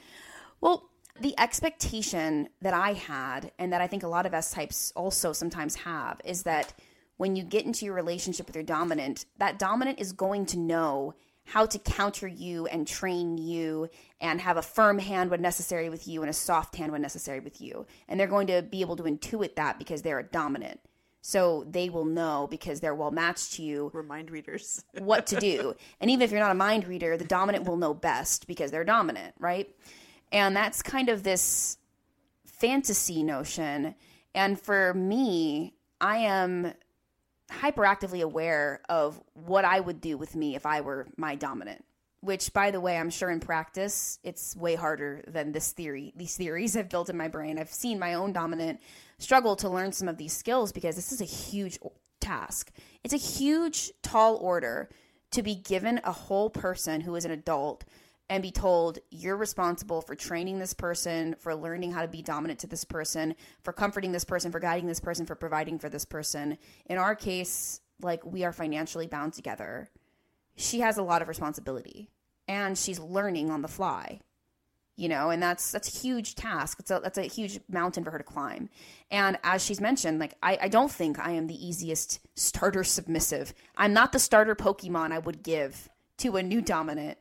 Well, 0.61 0.89
the 1.19 1.37
expectation 1.39 2.49
that 2.61 2.73
I 2.73 2.93
had, 2.93 3.51
and 3.59 3.73
that 3.73 3.81
I 3.81 3.87
think 3.87 4.03
a 4.03 4.07
lot 4.07 4.25
of 4.25 4.33
S 4.33 4.51
types 4.51 4.91
also 4.95 5.33
sometimes 5.33 5.75
have, 5.75 6.21
is 6.23 6.43
that 6.43 6.73
when 7.17 7.35
you 7.35 7.43
get 7.43 7.65
into 7.65 7.85
your 7.85 7.93
relationship 7.93 8.47
with 8.47 8.55
your 8.55 8.63
dominant, 8.63 9.25
that 9.37 9.59
dominant 9.59 9.99
is 9.99 10.13
going 10.13 10.45
to 10.47 10.57
know 10.57 11.13
how 11.45 11.65
to 11.65 11.79
counter 11.79 12.27
you 12.27 12.67
and 12.67 12.87
train 12.87 13.37
you 13.37 13.89
and 14.21 14.39
have 14.39 14.55
a 14.55 14.61
firm 14.61 14.99
hand 14.99 15.31
when 15.31 15.41
necessary 15.41 15.89
with 15.89 16.07
you 16.07 16.21
and 16.21 16.29
a 16.29 16.33
soft 16.33 16.75
hand 16.75 16.91
when 16.91 17.01
necessary 17.01 17.39
with 17.39 17.59
you. 17.59 17.85
And 18.07 18.19
they're 18.19 18.27
going 18.27 18.47
to 18.47 18.61
be 18.61 18.81
able 18.81 18.95
to 18.97 19.03
intuit 19.03 19.55
that 19.55 19.79
because 19.79 20.01
they're 20.01 20.19
a 20.19 20.23
dominant. 20.23 20.79
So 21.21 21.65
they 21.69 21.89
will 21.89 22.05
know 22.05 22.47
because 22.49 22.79
they're 22.79 22.95
well 22.95 23.11
matched 23.11 23.53
to 23.53 23.61
you 23.61 23.91
we're 23.93 24.03
mind 24.03 24.31
readers 24.31 24.83
what 24.99 25.27
to 25.27 25.39
do. 25.39 25.75
And 25.99 26.09
even 26.09 26.21
if 26.21 26.31
you're 26.31 26.39
not 26.39 26.51
a 26.51 26.55
mind 26.55 26.87
reader, 26.87 27.17
the 27.17 27.25
dominant 27.25 27.65
will 27.65 27.77
know 27.77 27.93
best 27.93 28.47
because 28.47 28.71
they're 28.71 28.85
dominant, 28.85 29.35
right? 29.39 29.69
And 30.31 30.55
that's 30.55 30.81
kind 30.81 31.09
of 31.09 31.23
this 31.23 31.77
fantasy 32.45 33.23
notion. 33.23 33.95
And 34.33 34.59
for 34.59 34.93
me, 34.93 35.73
I 35.99 36.17
am 36.17 36.73
hyperactively 37.51 38.21
aware 38.21 38.81
of 38.89 39.19
what 39.33 39.65
I 39.65 39.79
would 39.79 40.01
do 40.01 40.17
with 40.17 40.35
me 40.35 40.55
if 40.55 40.65
I 40.65 40.81
were 40.81 41.07
my 41.17 41.35
dominant. 41.35 41.83
Which, 42.21 42.51
by 42.51 42.71
the 42.71 42.81
way, 42.81 42.97
I'm 42.97 43.09
sure 43.09 43.29
in 43.29 43.39
practice, 43.39 44.19
it's 44.23 44.55
way 44.55 44.75
harder 44.75 45.23
than 45.27 45.53
this 45.53 45.71
theory. 45.71 46.11
These 46.17 46.35
theories 46.35 46.75
I've 46.75 46.89
built 46.89 47.09
in 47.09 47.15
my 47.15 47.29
brain. 47.29 47.57
I've 47.57 47.71
seen 47.71 47.97
my 47.97 48.13
own 48.15 48.33
dominant 48.33 48.81
struggle 49.19 49.55
to 49.57 49.69
learn 49.69 49.93
some 49.93 50.09
of 50.09 50.17
these 50.17 50.33
skills 50.33 50.73
because 50.73 50.95
this 50.95 51.13
is 51.13 51.21
a 51.21 51.25
huge 51.25 51.79
task. 52.19 52.71
It's 53.03 53.13
a 53.13 53.17
huge, 53.17 53.91
tall 54.03 54.35
order 54.35 54.89
to 55.31 55.41
be 55.41 55.55
given 55.55 56.01
a 56.03 56.11
whole 56.11 56.49
person 56.49 57.01
who 57.01 57.15
is 57.15 57.23
an 57.23 57.31
adult 57.31 57.85
and 58.29 58.43
be 58.43 58.51
told 58.51 58.99
you're 59.09 59.37
responsible 59.37 60.01
for 60.01 60.15
training 60.15 60.59
this 60.59 60.73
person, 60.73 61.35
for 61.39 61.55
learning 61.55 61.91
how 61.91 62.01
to 62.01 62.07
be 62.07 62.21
dominant 62.21 62.59
to 62.59 62.67
this 62.67 62.83
person, 62.83 63.35
for 63.63 63.73
comforting 63.73 64.11
this 64.11 64.25
person, 64.25 64.51
for 64.51 64.59
guiding 64.59 64.87
this 64.87 64.99
person, 64.99 65.25
for 65.25 65.35
providing 65.35 65.79
for 65.79 65.89
this 65.89 66.05
person. 66.05 66.57
In 66.85 66.97
our 66.97 67.15
case, 67.15 67.81
like 68.01 68.23
we 68.25 68.43
are 68.43 68.53
financially 68.53 69.07
bound 69.07 69.33
together. 69.33 69.89
She 70.59 70.81
has 70.81 70.97
a 70.97 71.03
lot 71.03 71.21
of 71.21 71.27
responsibility 71.27 72.09
and 72.47 72.77
she's 72.77 72.99
learning 72.99 73.49
on 73.49 73.61
the 73.61 73.67
fly. 73.67 74.19
You 74.97 75.07
know, 75.07 75.29
and 75.29 75.41
that's 75.41 75.71
that's 75.71 75.95
a 75.95 75.97
huge 75.97 76.35
task. 76.35 76.77
It's 76.81 76.91
a 76.91 76.99
that's 77.01 77.17
a 77.17 77.21
huge 77.23 77.61
mountain 77.69 78.03
for 78.03 78.11
her 78.11 78.17
to 78.17 78.23
climb. 78.23 78.69
And 79.09 79.39
as 79.45 79.63
she's 79.63 79.79
mentioned, 79.79 80.19
like 80.19 80.33
I, 80.43 80.57
I 80.63 80.67
don't 80.67 80.91
think 80.91 81.17
I 81.17 81.31
am 81.31 81.47
the 81.47 81.65
easiest 81.65 82.19
starter 82.35 82.83
submissive. 82.83 83.53
I'm 83.77 83.93
not 83.93 84.11
the 84.11 84.19
starter 84.19 84.55
Pokemon 84.55 85.13
I 85.13 85.19
would 85.19 85.41
give 85.41 85.87
to 86.17 86.35
a 86.35 86.43
new 86.43 86.61
dominant. 86.61 87.17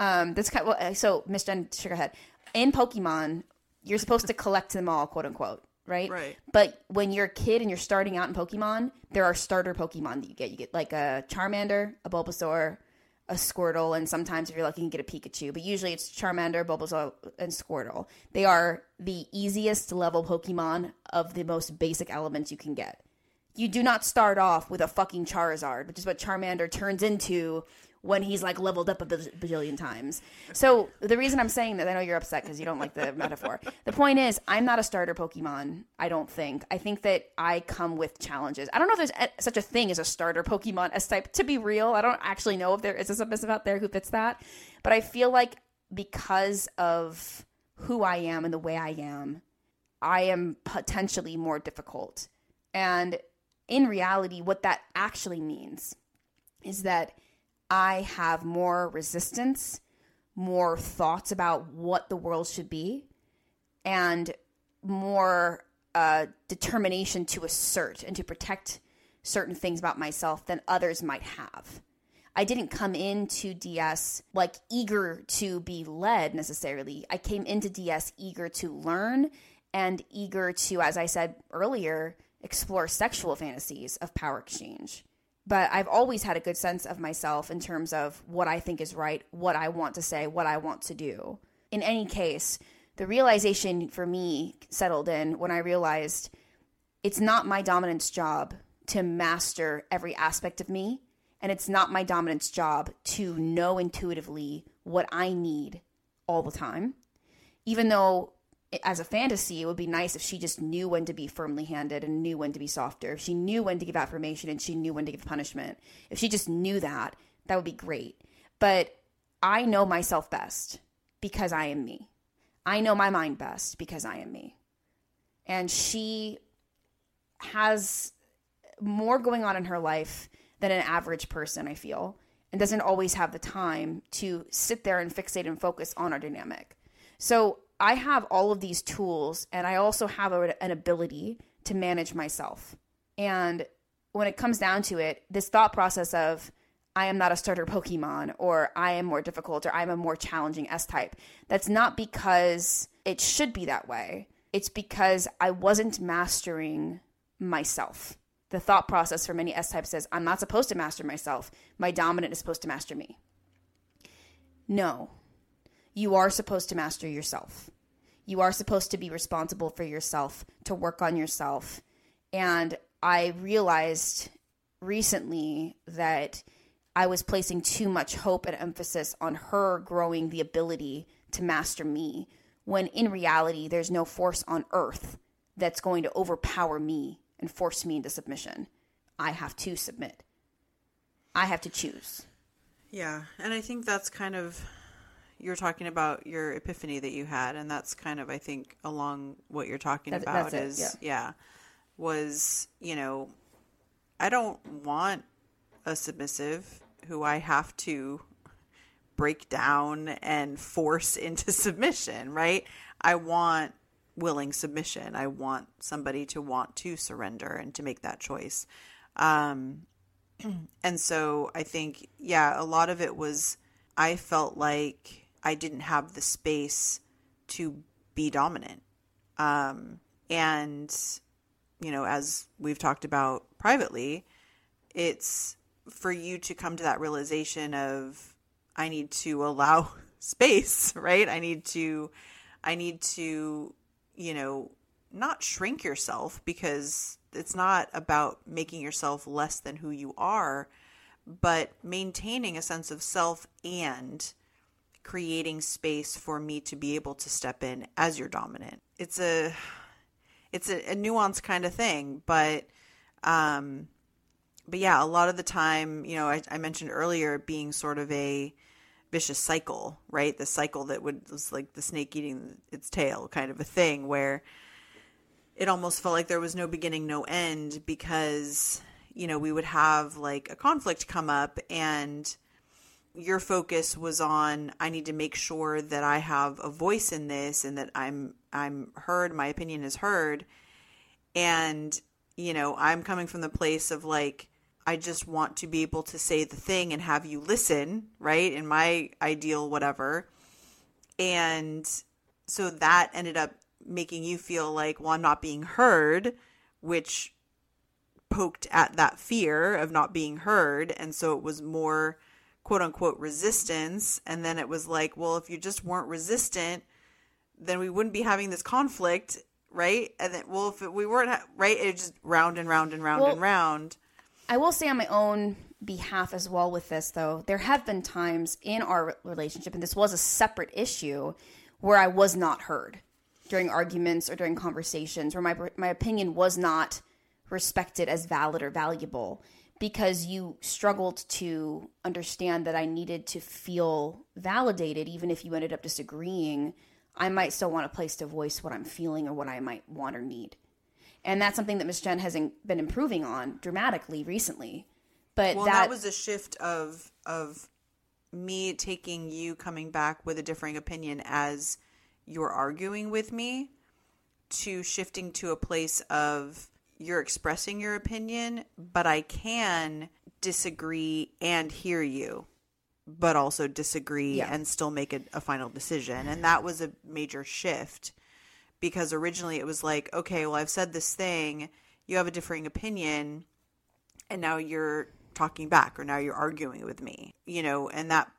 Um, 0.00 0.34
that's 0.34 0.50
kind 0.50 0.66
of, 0.66 0.76
well, 0.76 0.94
so 0.96 1.22
Miss 1.28 1.44
Jenn 1.44 1.66
Sugarhead 1.66 2.14
in 2.52 2.72
Pokemon, 2.72 3.44
you're 3.84 3.98
supposed 3.98 4.26
to 4.26 4.34
collect 4.34 4.72
them 4.72 4.88
all, 4.88 5.06
quote 5.06 5.26
unquote, 5.26 5.62
right? 5.90 6.08
Right. 6.08 6.36
But 6.52 6.82
when 6.88 7.12
you're 7.12 7.26
a 7.26 7.28
kid 7.28 7.60
and 7.60 7.68
you're 7.68 7.76
starting 7.76 8.16
out 8.16 8.28
in 8.28 8.34
Pokemon, 8.34 8.92
there 9.10 9.24
are 9.24 9.34
starter 9.34 9.74
Pokemon 9.74 10.22
that 10.22 10.28
you 10.28 10.34
get. 10.34 10.50
You 10.50 10.56
get 10.56 10.72
like 10.72 10.92
a 10.92 11.24
Charmander, 11.28 11.94
a 12.04 12.10
Bulbasaur, 12.10 12.78
a 13.28 13.34
Squirtle, 13.34 13.96
and 13.96 14.08
sometimes 14.08 14.48
if 14.48 14.56
you're 14.56 14.64
lucky, 14.64 14.82
you 14.82 14.90
can 14.90 14.98
get 14.98 15.00
a 15.00 15.18
Pikachu. 15.18 15.52
But 15.52 15.62
usually 15.62 15.92
it's 15.92 16.10
Charmander, 16.10 16.64
Bulbasaur, 16.64 17.12
and 17.38 17.52
Squirtle. 17.52 18.06
They 18.32 18.44
are 18.44 18.84
the 18.98 19.26
easiest 19.32 19.92
level 19.92 20.24
Pokemon 20.24 20.92
of 21.12 21.34
the 21.34 21.44
most 21.44 21.78
basic 21.78 22.10
elements 22.10 22.50
you 22.50 22.56
can 22.56 22.74
get. 22.74 23.02
You 23.56 23.68
do 23.68 23.82
not 23.82 24.04
start 24.04 24.38
off 24.38 24.70
with 24.70 24.80
a 24.80 24.88
fucking 24.88 25.26
Charizard, 25.26 25.88
which 25.88 25.98
is 25.98 26.06
what 26.06 26.18
Charmander 26.18 26.70
turns 26.70 27.02
into 27.02 27.64
when 28.02 28.22
he's 28.22 28.42
like 28.42 28.58
leveled 28.58 28.88
up 28.88 29.02
a 29.02 29.06
baj- 29.06 29.30
bajillion 29.38 29.76
times. 29.76 30.22
So 30.54 30.88
the 31.00 31.18
reason 31.18 31.38
I'm 31.38 31.50
saying 31.50 31.76
that, 31.76 31.88
I 31.88 31.92
know 31.92 32.00
you're 32.00 32.16
upset 32.16 32.42
because 32.42 32.58
you 32.58 32.64
don't 32.64 32.78
like 32.78 32.94
the 32.94 33.12
metaphor. 33.16 33.60
The 33.84 33.92
point 33.92 34.18
is, 34.18 34.40
I'm 34.48 34.64
not 34.64 34.78
a 34.78 34.82
starter 34.82 35.14
Pokemon. 35.14 35.84
I 35.98 36.08
don't 36.08 36.28
think. 36.30 36.64
I 36.70 36.78
think 36.78 37.02
that 37.02 37.26
I 37.36 37.60
come 37.60 37.96
with 37.96 38.18
challenges. 38.18 38.70
I 38.72 38.78
don't 38.78 38.88
know 38.88 38.92
if 38.94 38.98
there's 39.10 39.28
a- 39.28 39.42
such 39.42 39.56
a 39.58 39.62
thing 39.62 39.90
as 39.90 39.98
a 39.98 40.04
starter 40.04 40.42
Pokemon 40.42 40.90
S 40.94 41.08
type. 41.08 41.30
To 41.34 41.44
be 41.44 41.58
real, 41.58 41.88
I 41.88 42.00
don't 42.00 42.18
actually 42.22 42.56
know 42.56 42.72
if 42.74 42.80
there 42.80 42.94
is 42.94 43.10
a 43.10 43.14
submissive 43.14 43.50
out 43.50 43.64
there 43.66 43.78
who 43.78 43.88
fits 43.88 44.10
that. 44.10 44.42
But 44.82 44.94
I 44.94 45.02
feel 45.02 45.30
like 45.30 45.56
because 45.92 46.68
of 46.78 47.44
who 47.74 48.02
I 48.02 48.16
am 48.16 48.44
and 48.44 48.54
the 48.54 48.58
way 48.58 48.76
I 48.78 48.90
am, 48.90 49.42
I 50.00 50.22
am 50.22 50.56
potentially 50.64 51.36
more 51.36 51.58
difficult. 51.58 52.28
And 52.72 53.18
in 53.68 53.88
reality, 53.88 54.40
what 54.40 54.62
that 54.62 54.80
actually 54.94 55.40
means 55.40 55.94
is 56.62 56.84
that 56.84 57.12
I 57.70 58.02
have 58.02 58.44
more 58.44 58.88
resistance, 58.88 59.80
more 60.34 60.76
thoughts 60.76 61.30
about 61.30 61.72
what 61.72 62.08
the 62.08 62.16
world 62.16 62.48
should 62.48 62.68
be, 62.68 63.04
and 63.84 64.32
more 64.82 65.64
uh, 65.94 66.26
determination 66.48 67.24
to 67.26 67.44
assert 67.44 68.02
and 68.02 68.16
to 68.16 68.24
protect 68.24 68.80
certain 69.22 69.54
things 69.54 69.78
about 69.78 69.98
myself 69.98 70.46
than 70.46 70.60
others 70.66 71.02
might 71.02 71.22
have. 71.22 71.80
I 72.34 72.44
didn't 72.44 72.68
come 72.68 72.94
into 72.94 73.54
DS 73.54 74.22
like 74.32 74.56
eager 74.70 75.22
to 75.26 75.60
be 75.60 75.84
led 75.84 76.34
necessarily. 76.34 77.04
I 77.10 77.18
came 77.18 77.44
into 77.44 77.68
DS 77.68 78.12
eager 78.16 78.48
to 78.48 78.72
learn 78.72 79.30
and 79.72 80.02
eager 80.10 80.52
to, 80.52 80.80
as 80.80 80.96
I 80.96 81.06
said 81.06 81.34
earlier, 81.50 82.16
explore 82.42 82.88
sexual 82.88 83.36
fantasies 83.36 83.96
of 83.98 84.14
power 84.14 84.38
exchange. 84.38 85.04
But 85.50 85.68
I've 85.72 85.88
always 85.88 86.22
had 86.22 86.36
a 86.36 86.40
good 86.40 86.56
sense 86.56 86.86
of 86.86 87.00
myself 87.00 87.50
in 87.50 87.58
terms 87.58 87.92
of 87.92 88.22
what 88.28 88.46
I 88.46 88.60
think 88.60 88.80
is 88.80 88.94
right, 88.94 89.24
what 89.32 89.56
I 89.56 89.68
want 89.68 89.96
to 89.96 90.02
say, 90.02 90.28
what 90.28 90.46
I 90.46 90.58
want 90.58 90.82
to 90.82 90.94
do. 90.94 91.40
In 91.72 91.82
any 91.82 92.06
case, 92.06 92.60
the 92.94 93.06
realization 93.08 93.88
for 93.88 94.06
me 94.06 94.54
settled 94.70 95.08
in 95.08 95.40
when 95.40 95.50
I 95.50 95.58
realized 95.58 96.30
it's 97.02 97.18
not 97.18 97.48
my 97.48 97.62
dominant's 97.62 98.10
job 98.10 98.54
to 98.86 99.02
master 99.02 99.86
every 99.90 100.14
aspect 100.14 100.60
of 100.60 100.68
me, 100.68 101.00
and 101.40 101.50
it's 101.50 101.68
not 101.68 101.90
my 101.90 102.04
dominant's 102.04 102.52
job 102.52 102.90
to 103.06 103.36
know 103.36 103.78
intuitively 103.78 104.64
what 104.84 105.08
I 105.10 105.32
need 105.32 105.80
all 106.28 106.44
the 106.44 106.52
time. 106.52 106.94
Even 107.66 107.88
though, 107.88 108.34
as 108.84 109.00
a 109.00 109.04
fantasy, 109.04 109.62
it 109.62 109.66
would 109.66 109.76
be 109.76 109.86
nice 109.86 110.14
if 110.14 110.22
she 110.22 110.38
just 110.38 110.60
knew 110.60 110.88
when 110.88 111.04
to 111.06 111.12
be 111.12 111.26
firmly 111.26 111.64
handed 111.64 112.04
and 112.04 112.22
knew 112.22 112.38
when 112.38 112.52
to 112.52 112.58
be 112.58 112.68
softer. 112.68 113.12
If 113.12 113.20
she 113.20 113.34
knew 113.34 113.62
when 113.62 113.78
to 113.80 113.84
give 113.84 113.96
affirmation 113.96 114.48
and 114.48 114.62
she 114.62 114.76
knew 114.76 114.94
when 114.94 115.06
to 115.06 115.12
give 115.12 115.24
punishment. 115.24 115.78
If 116.08 116.18
she 116.18 116.28
just 116.28 116.48
knew 116.48 116.78
that, 116.80 117.16
that 117.46 117.56
would 117.56 117.64
be 117.64 117.72
great. 117.72 118.20
But 118.60 118.94
I 119.42 119.64
know 119.64 119.84
myself 119.84 120.30
best 120.30 120.78
because 121.20 121.52
I 121.52 121.66
am 121.66 121.84
me. 121.84 122.08
I 122.64 122.80
know 122.80 122.94
my 122.94 123.10
mind 123.10 123.38
best 123.38 123.78
because 123.78 124.04
I 124.04 124.18
am 124.18 124.30
me. 124.30 124.56
And 125.46 125.68
she 125.68 126.38
has 127.38 128.12
more 128.80 129.18
going 129.18 129.44
on 129.44 129.56
in 129.56 129.64
her 129.64 129.78
life 129.78 130.28
than 130.60 130.70
an 130.70 130.82
average 130.82 131.28
person, 131.28 131.66
I 131.66 131.74
feel, 131.74 132.16
and 132.52 132.60
doesn't 132.60 132.82
always 132.82 133.14
have 133.14 133.32
the 133.32 133.38
time 133.38 134.02
to 134.12 134.46
sit 134.50 134.84
there 134.84 135.00
and 135.00 135.12
fixate 135.12 135.46
and 135.46 135.60
focus 135.60 135.92
on 135.96 136.12
our 136.12 136.18
dynamic. 136.18 136.76
So 137.18 137.58
I 137.80 137.94
have 137.94 138.24
all 138.24 138.52
of 138.52 138.60
these 138.60 138.82
tools, 138.82 139.46
and 139.52 139.66
I 139.66 139.76
also 139.76 140.06
have 140.06 140.32
a, 140.32 140.62
an 140.62 140.70
ability 140.70 141.38
to 141.64 141.74
manage 141.74 142.14
myself. 142.14 142.76
And 143.16 143.66
when 144.12 144.28
it 144.28 144.36
comes 144.36 144.58
down 144.58 144.82
to 144.82 144.98
it, 144.98 145.22
this 145.30 145.48
thought 145.48 145.72
process 145.72 146.12
of, 146.14 146.52
I 146.94 147.06
am 147.06 147.18
not 147.18 147.32
a 147.32 147.36
starter 147.36 147.64
Pokemon, 147.64 148.34
or 148.38 148.70
I 148.76 148.92
am 148.92 149.06
more 149.06 149.22
difficult, 149.22 149.64
or 149.64 149.74
I'm 149.74 149.90
a 149.90 149.96
more 149.96 150.16
challenging 150.16 150.68
S 150.68 150.86
type. 150.86 151.16
That's 151.48 151.68
not 151.68 151.96
because 151.96 152.88
it 153.04 153.20
should 153.20 153.52
be 153.52 153.64
that 153.66 153.88
way. 153.88 154.28
It's 154.52 154.68
because 154.68 155.28
I 155.40 155.52
wasn't 155.52 156.00
mastering 156.00 157.00
myself. 157.38 158.18
the 158.50 158.60
thought 158.60 158.88
process 158.88 159.26
for 159.26 159.34
many 159.34 159.54
S 159.54 159.70
types 159.70 159.94
is 159.94 160.08
I'm 160.12 160.24
not 160.24 160.40
supposed 160.40 160.68
to 160.68 160.74
master 160.74 161.04
myself. 161.04 161.50
My 161.78 161.90
dominant 161.90 162.32
is 162.32 162.38
supposed 162.38 162.62
to 162.62 162.68
master 162.68 162.94
me. 162.94 163.18
No, 164.68 165.10
you 165.94 166.14
are 166.14 166.30
supposed 166.30 166.68
to 166.68 166.76
master 166.76 167.08
yourself. 167.08 167.70
You 168.26 168.40
are 168.40 168.52
supposed 168.52 168.90
to 168.92 168.98
be 168.98 169.10
responsible 169.10 169.70
for 169.70 169.82
yourself, 169.82 170.44
to 170.64 170.74
work 170.74 171.02
on 171.02 171.16
yourself. 171.16 171.80
And 172.32 172.76
I 173.02 173.34
realized 173.40 174.28
recently 174.80 175.76
that 175.86 176.42
I 176.94 177.06
was 177.06 177.22
placing 177.22 177.62
too 177.62 177.88
much 177.88 178.16
hope 178.16 178.46
and 178.46 178.56
emphasis 178.56 179.14
on 179.20 179.34
her 179.36 179.78
growing 179.80 180.28
the 180.28 180.40
ability 180.40 181.06
to 181.32 181.42
master 181.42 181.84
me, 181.84 182.28
when 182.64 182.86
in 182.88 183.10
reality, 183.10 183.68
there's 183.68 183.90
no 183.90 184.04
force 184.04 184.44
on 184.46 184.64
earth 184.72 185.18
that's 185.56 185.80
going 185.80 186.02
to 186.02 186.12
overpower 186.16 186.78
me 186.78 187.20
and 187.38 187.50
force 187.50 187.84
me 187.84 187.96
into 187.96 188.10
submission. 188.10 188.66
I 189.18 189.30
have 189.32 189.56
to 189.56 189.76
submit. 189.76 190.22
I 191.34 191.46
have 191.46 191.60
to 191.62 191.68
choose. 191.68 192.26
Yeah, 192.90 193.22
and 193.38 193.52
I 193.52 193.60
think 193.60 193.86
that's 193.86 194.10
kind 194.10 194.34
of 194.34 194.64
you're 195.40 195.56
talking 195.56 195.86
about 195.86 196.26
your 196.26 196.52
epiphany 196.52 196.98
that 196.98 197.12
you 197.12 197.24
had, 197.24 197.56
and 197.56 197.70
that's 197.70 197.94
kind 197.94 198.20
of 198.20 198.30
I 198.30 198.38
think 198.38 198.76
along 198.84 199.36
what 199.48 199.66
you're 199.66 199.78
talking 199.78 200.12
That's- 200.12 200.22
about 200.22 200.50
that's 200.50 200.80
it, 200.80 200.84
is 200.84 200.96
yeah. 201.00 201.08
yeah, 201.08 201.32
was 201.96 202.68
you 202.80 202.96
know 202.96 203.28
I 204.18 204.28
don't 204.28 204.58
want 204.84 205.24
a 205.86 205.96
submissive 205.96 206.80
who 207.06 207.22
I 207.22 207.38
have 207.38 207.74
to 207.78 208.20
break 209.16 209.48
down 209.48 210.08
and 210.08 210.58
force 210.58 211.16
into 211.28 211.52
submission, 211.52 212.32
right? 212.32 212.64
I 213.00 213.14
want 213.14 213.72
willing 214.16 214.52
submission. 214.52 215.14
I 215.14 215.26
want 215.26 215.68
somebody 215.80 216.26
to 216.26 216.42
want 216.42 216.76
to 216.76 216.96
surrender 216.96 217.48
and 217.48 217.74
to 217.74 217.82
make 217.82 218.02
that 218.02 218.20
choice. 218.20 218.66
Um, 219.16 219.82
and 220.84 221.00
so 221.00 221.50
I 221.54 221.62
think, 221.62 222.08
yeah, 222.18 222.60
a 222.60 222.64
lot 222.64 222.90
of 222.90 223.00
it 223.00 223.16
was 223.16 223.56
I 223.96 224.16
felt 224.16 224.56
like 224.56 225.28
I 225.42 225.54
didn't 225.54 225.80
have 225.80 226.14
the 226.14 226.20
space 226.20 227.00
to 227.48 227.82
be 228.14 228.30
dominant. 228.30 228.82
Um, 229.38 230.00
and, 230.28 230.94
you 231.80 231.90
know, 231.90 232.04
as 232.04 232.46
we've 232.58 232.78
talked 232.78 233.04
about 233.04 233.46
privately, 233.58 234.24
it's 234.94 235.56
for 235.88 236.12
you 236.12 236.38
to 236.38 236.54
come 236.54 236.76
to 236.76 236.82
that 236.82 237.00
realization 237.00 237.74
of 237.74 238.34
I 238.76 238.88
need 238.88 239.10
to 239.12 239.44
allow 239.46 239.90
space, 240.18 240.94
right? 240.94 241.28
I 241.28 241.40
need 241.40 241.64
to 241.66 242.10
I 242.62 242.74
need 242.74 243.00
to, 243.02 243.74
you 244.14 244.34
know, 244.34 244.70
not 245.10 245.42
shrink 245.42 245.82
yourself 245.82 246.42
because 246.44 247.18
it's 247.32 247.54
not 247.54 247.88
about 247.94 248.38
making 248.46 248.82
yourself 248.82 249.26
less 249.26 249.60
than 249.60 249.76
who 249.76 249.90
you 249.90 250.14
are, 250.18 250.68
but 251.26 251.72
maintaining 251.82 252.56
a 252.56 252.62
sense 252.62 252.90
of 252.90 253.02
self 253.02 253.46
and 253.64 254.32
creating 255.10 255.60
space 255.60 256.16
for 256.16 256.38
me 256.38 256.60
to 256.60 256.76
be 256.76 256.94
able 256.94 257.16
to 257.16 257.28
step 257.28 257.64
in 257.64 257.84
as 257.96 258.16
your 258.16 258.28
dominant. 258.28 258.80
It's 258.96 259.18
a 259.18 259.52
it's 260.52 260.70
a, 260.70 260.92
a 260.92 260.94
nuanced 260.94 261.42
kind 261.42 261.64
of 261.64 261.74
thing, 261.74 262.22
but 262.26 262.68
um 263.24 263.88
but 264.68 264.78
yeah, 264.78 265.02
a 265.02 265.04
lot 265.04 265.28
of 265.28 265.36
the 265.36 265.42
time, 265.42 266.04
you 266.04 266.14
know, 266.14 266.28
I, 266.28 266.42
I 266.48 266.58
mentioned 266.58 266.92
earlier 266.92 267.40
being 267.40 267.72
sort 267.72 267.98
of 267.98 268.12
a 268.12 268.54
vicious 269.10 269.38
cycle, 269.38 269.98
right? 270.12 270.38
The 270.38 270.46
cycle 270.46 270.84
that 270.84 271.02
would 271.02 271.28
was 271.28 271.50
like 271.50 271.72
the 271.72 271.82
snake 271.82 272.14
eating 272.14 272.58
its 272.70 272.88
tail 272.88 273.26
kind 273.26 273.50
of 273.50 273.58
a 273.58 273.64
thing 273.64 274.06
where 274.06 274.44
it 275.56 275.68
almost 275.68 276.00
felt 276.02 276.12
like 276.12 276.28
there 276.28 276.38
was 276.38 276.54
no 276.54 276.68
beginning, 276.68 277.08
no 277.08 277.24
end 277.24 277.82
because, 277.84 278.80
you 279.12 279.26
know, 279.26 279.40
we 279.40 279.50
would 279.50 279.64
have 279.64 280.16
like 280.16 280.50
a 280.52 280.54
conflict 280.54 281.08
come 281.08 281.28
up 281.28 281.58
and 281.68 282.36
your 283.14 283.40
focus 283.40 283.96
was 283.96 284.20
on 284.20 284.72
I 284.78 284.88
need 284.88 285.06
to 285.06 285.12
make 285.12 285.34
sure 285.34 285.82
that 285.82 286.04
I 286.04 286.18
have 286.18 286.60
a 286.62 286.70
voice 286.70 287.12
in 287.12 287.28
this 287.28 287.64
and 287.64 287.76
that 287.78 287.90
I'm 287.94 288.34
I'm 288.52 288.92
heard, 288.94 289.34
my 289.34 289.46
opinion 289.46 289.82
is 289.82 289.96
heard. 289.96 290.44
And, 291.34 291.98
you 292.36 292.54
know, 292.54 292.74
I'm 292.76 293.02
coming 293.02 293.26
from 293.26 293.40
the 293.40 293.48
place 293.48 293.90
of 293.90 294.04
like 294.04 294.48
I 294.86 294.96
just 294.96 295.28
want 295.28 295.56
to 295.58 295.66
be 295.66 295.82
able 295.82 296.02
to 296.04 296.18
say 296.18 296.44
the 296.44 296.56
thing 296.56 296.92
and 296.92 297.02
have 297.02 297.26
you 297.26 297.40
listen, 297.40 298.08
right? 298.18 298.52
In 298.52 298.66
my 298.66 299.10
ideal 299.20 299.68
whatever. 299.68 300.28
And 301.18 301.88
so 302.46 302.70
that 302.70 303.10
ended 303.12 303.36
up 303.36 303.52
making 303.84 304.24
you 304.24 304.38
feel 304.38 304.72
like, 304.72 305.00
well, 305.00 305.10
I'm 305.10 305.22
not 305.22 305.42
being 305.42 305.62
heard, 305.62 306.34
which 306.80 307.34
poked 308.30 308.66
at 308.70 308.96
that 308.96 309.18
fear 309.18 309.76
of 309.76 309.90
not 309.90 310.14
being 310.14 310.38
heard. 310.38 310.92
And 310.96 311.14
so 311.14 311.36
it 311.36 311.42
was 311.42 311.60
more 311.60 312.18
quote 312.70 312.82
unquote 312.82 313.18
resistance. 313.18 314.20
And 314.28 314.44
then 314.44 314.56
it 314.56 314.68
was 314.68 314.86
like, 314.86 315.16
well, 315.16 315.36
if 315.36 315.50
you 315.50 315.58
just 315.58 315.84
weren't 315.84 316.06
resistant, 316.06 316.84
then 317.58 317.80
we 317.80 317.90
wouldn't 317.90 318.12
be 318.12 318.22
having 318.22 318.48
this 318.50 318.62
conflict, 318.62 319.38
right? 319.72 320.12
And 320.20 320.32
then, 320.32 320.44
well, 320.46 320.68
if 320.68 320.80
we 320.80 321.04
weren't, 321.04 321.30
ha- 321.30 321.42
right, 321.56 321.76
it 321.76 321.96
just 321.96 322.14
round 322.22 322.58
and 322.58 322.68
round 322.68 322.92
and 322.92 323.02
round 323.02 323.22
Well- 323.22 323.32
and 323.32 323.40
round. 323.40 323.96
I 324.48 324.56
will 324.56 324.70
say 324.70 324.88
on 324.88 324.98
my 324.98 325.06
own 325.06 325.56
behalf 325.84 326.32
as 326.32 326.48
well 326.48 326.70
with 326.70 326.88
this, 326.88 327.10
though, 327.10 327.42
there 327.48 327.58
have 327.58 327.84
been 327.84 328.02
times 328.02 328.56
in 328.62 328.82
our 328.82 329.16
relationship, 329.24 329.74
and 329.74 329.82
this 329.82 329.96
was 329.96 330.12
a 330.12 330.18
separate 330.18 330.70
issue, 330.72 331.34
where 331.80 331.98
I 331.98 332.06
was 332.06 332.36
not 332.36 332.62
heard 332.62 333.00
during 333.48 333.68
arguments 333.68 334.30
or 334.30 334.36
during 334.36 334.54
conversations, 334.54 335.34
where 335.34 335.42
my 335.42 335.56
my 335.76 335.88
opinion 335.88 336.36
was 336.36 336.56
not 336.56 337.02
respected 337.48 338.08
as 338.08 338.26
valid 338.26 338.62
or 338.62 338.70
valuable 338.70 339.42
because 339.80 340.26
you 340.26 340.56
struggled 340.60 341.28
to 341.30 341.90
understand 342.04 342.66
that 342.66 342.76
I 342.76 342.86
needed 342.86 343.26
to 343.28 343.40
feel 343.40 344.20
validated, 344.36 345.08
even 345.08 345.32
if 345.32 345.44
you 345.44 345.54
ended 345.54 345.72
up 345.72 345.82
disagreeing. 345.82 346.74
I 347.16 347.28
might 347.28 347.52
still 347.52 347.72
want 347.72 347.86
a 347.86 347.88
place 347.88 348.14
to 348.16 348.26
voice 348.26 348.62
what 348.62 348.72
I'm 348.72 348.84
feeling 348.84 349.26
or 349.26 349.32
what 349.34 349.48
I 349.48 349.58
might 349.58 349.82
want 349.88 350.14
or 350.14 350.22
need 350.22 350.56
and 351.24 351.40
that's 351.40 351.56
something 351.56 351.78
that 351.78 351.86
Miss 351.86 352.00
Jenn 352.00 352.18
has 352.18 352.34
in, 352.34 352.52
been 352.64 352.78
improving 352.78 353.24
on 353.24 353.58
dramatically 353.60 354.24
recently. 354.24 354.86
But 355.34 355.56
Well, 355.56 355.66
that, 355.66 355.72
that, 355.72 355.88
was 355.88 356.04
a 356.04 356.12
shift 356.12 356.56
of 356.56 357.10
of 357.26 357.68
me 358.32 358.74
taking 358.74 359.30
you 359.30 359.54
coming 359.54 359.90
back 359.90 360.24
with 360.24 360.38
a 360.38 360.42
differing 360.42 360.76
opinion 360.76 361.20
as 361.24 361.78
you're 362.26 362.50
arguing 362.50 363.10
with 363.10 363.32
me 363.32 363.70
to 364.50 364.82
shifting 364.82 365.32
to 365.32 365.50
a 365.50 365.56
place 365.56 366.00
of 366.10 366.68
you're 367.00 367.20
expressing 367.20 367.80
your 367.80 367.94
opinion, 367.94 368.64
but 368.76 369.06
I 369.06 369.22
can 369.22 370.08
disagree 370.42 371.32
and 371.40 371.72
hear 371.72 372.02
you, 372.02 372.46
but 373.06 373.36
also 373.36 373.66
disagree 373.66 374.34
Yeah. 374.36 374.52
and 374.52 374.68
still 374.68 374.90
make 374.90 375.12
a, 375.12 375.22
a 375.32 375.40
final 375.40 375.68
decision. 375.70 376.26
And 376.28 376.44
that 376.44 376.62
was 376.62 376.80
a 376.80 376.92
major 377.02 377.42
shift 377.42 378.12
because 378.80 379.12
originally 379.12 379.56
it 379.58 379.66
was 379.66 379.82
like, 379.82 380.10
okay, 380.12 380.46
well, 380.46 380.56
I've 380.56 380.70
said 380.70 380.92
this 380.92 381.14
thing, 381.14 381.70
you 382.06 382.16
have 382.18 382.26
a 382.26 382.30
differing 382.30 382.66
opinion, 382.66 383.44
and 384.28 384.40
now 384.40 384.58
you're 384.58 385.08
talking 385.34 385.68
back 385.68 385.98
or 385.98 386.04
now 386.04 386.18
you're 386.18 386.34
arguing 386.34 386.84
with 386.84 387.00
me, 387.00 387.30
you 387.46 387.62
know, 387.62 387.88
and 387.88 388.10
that 388.10 388.30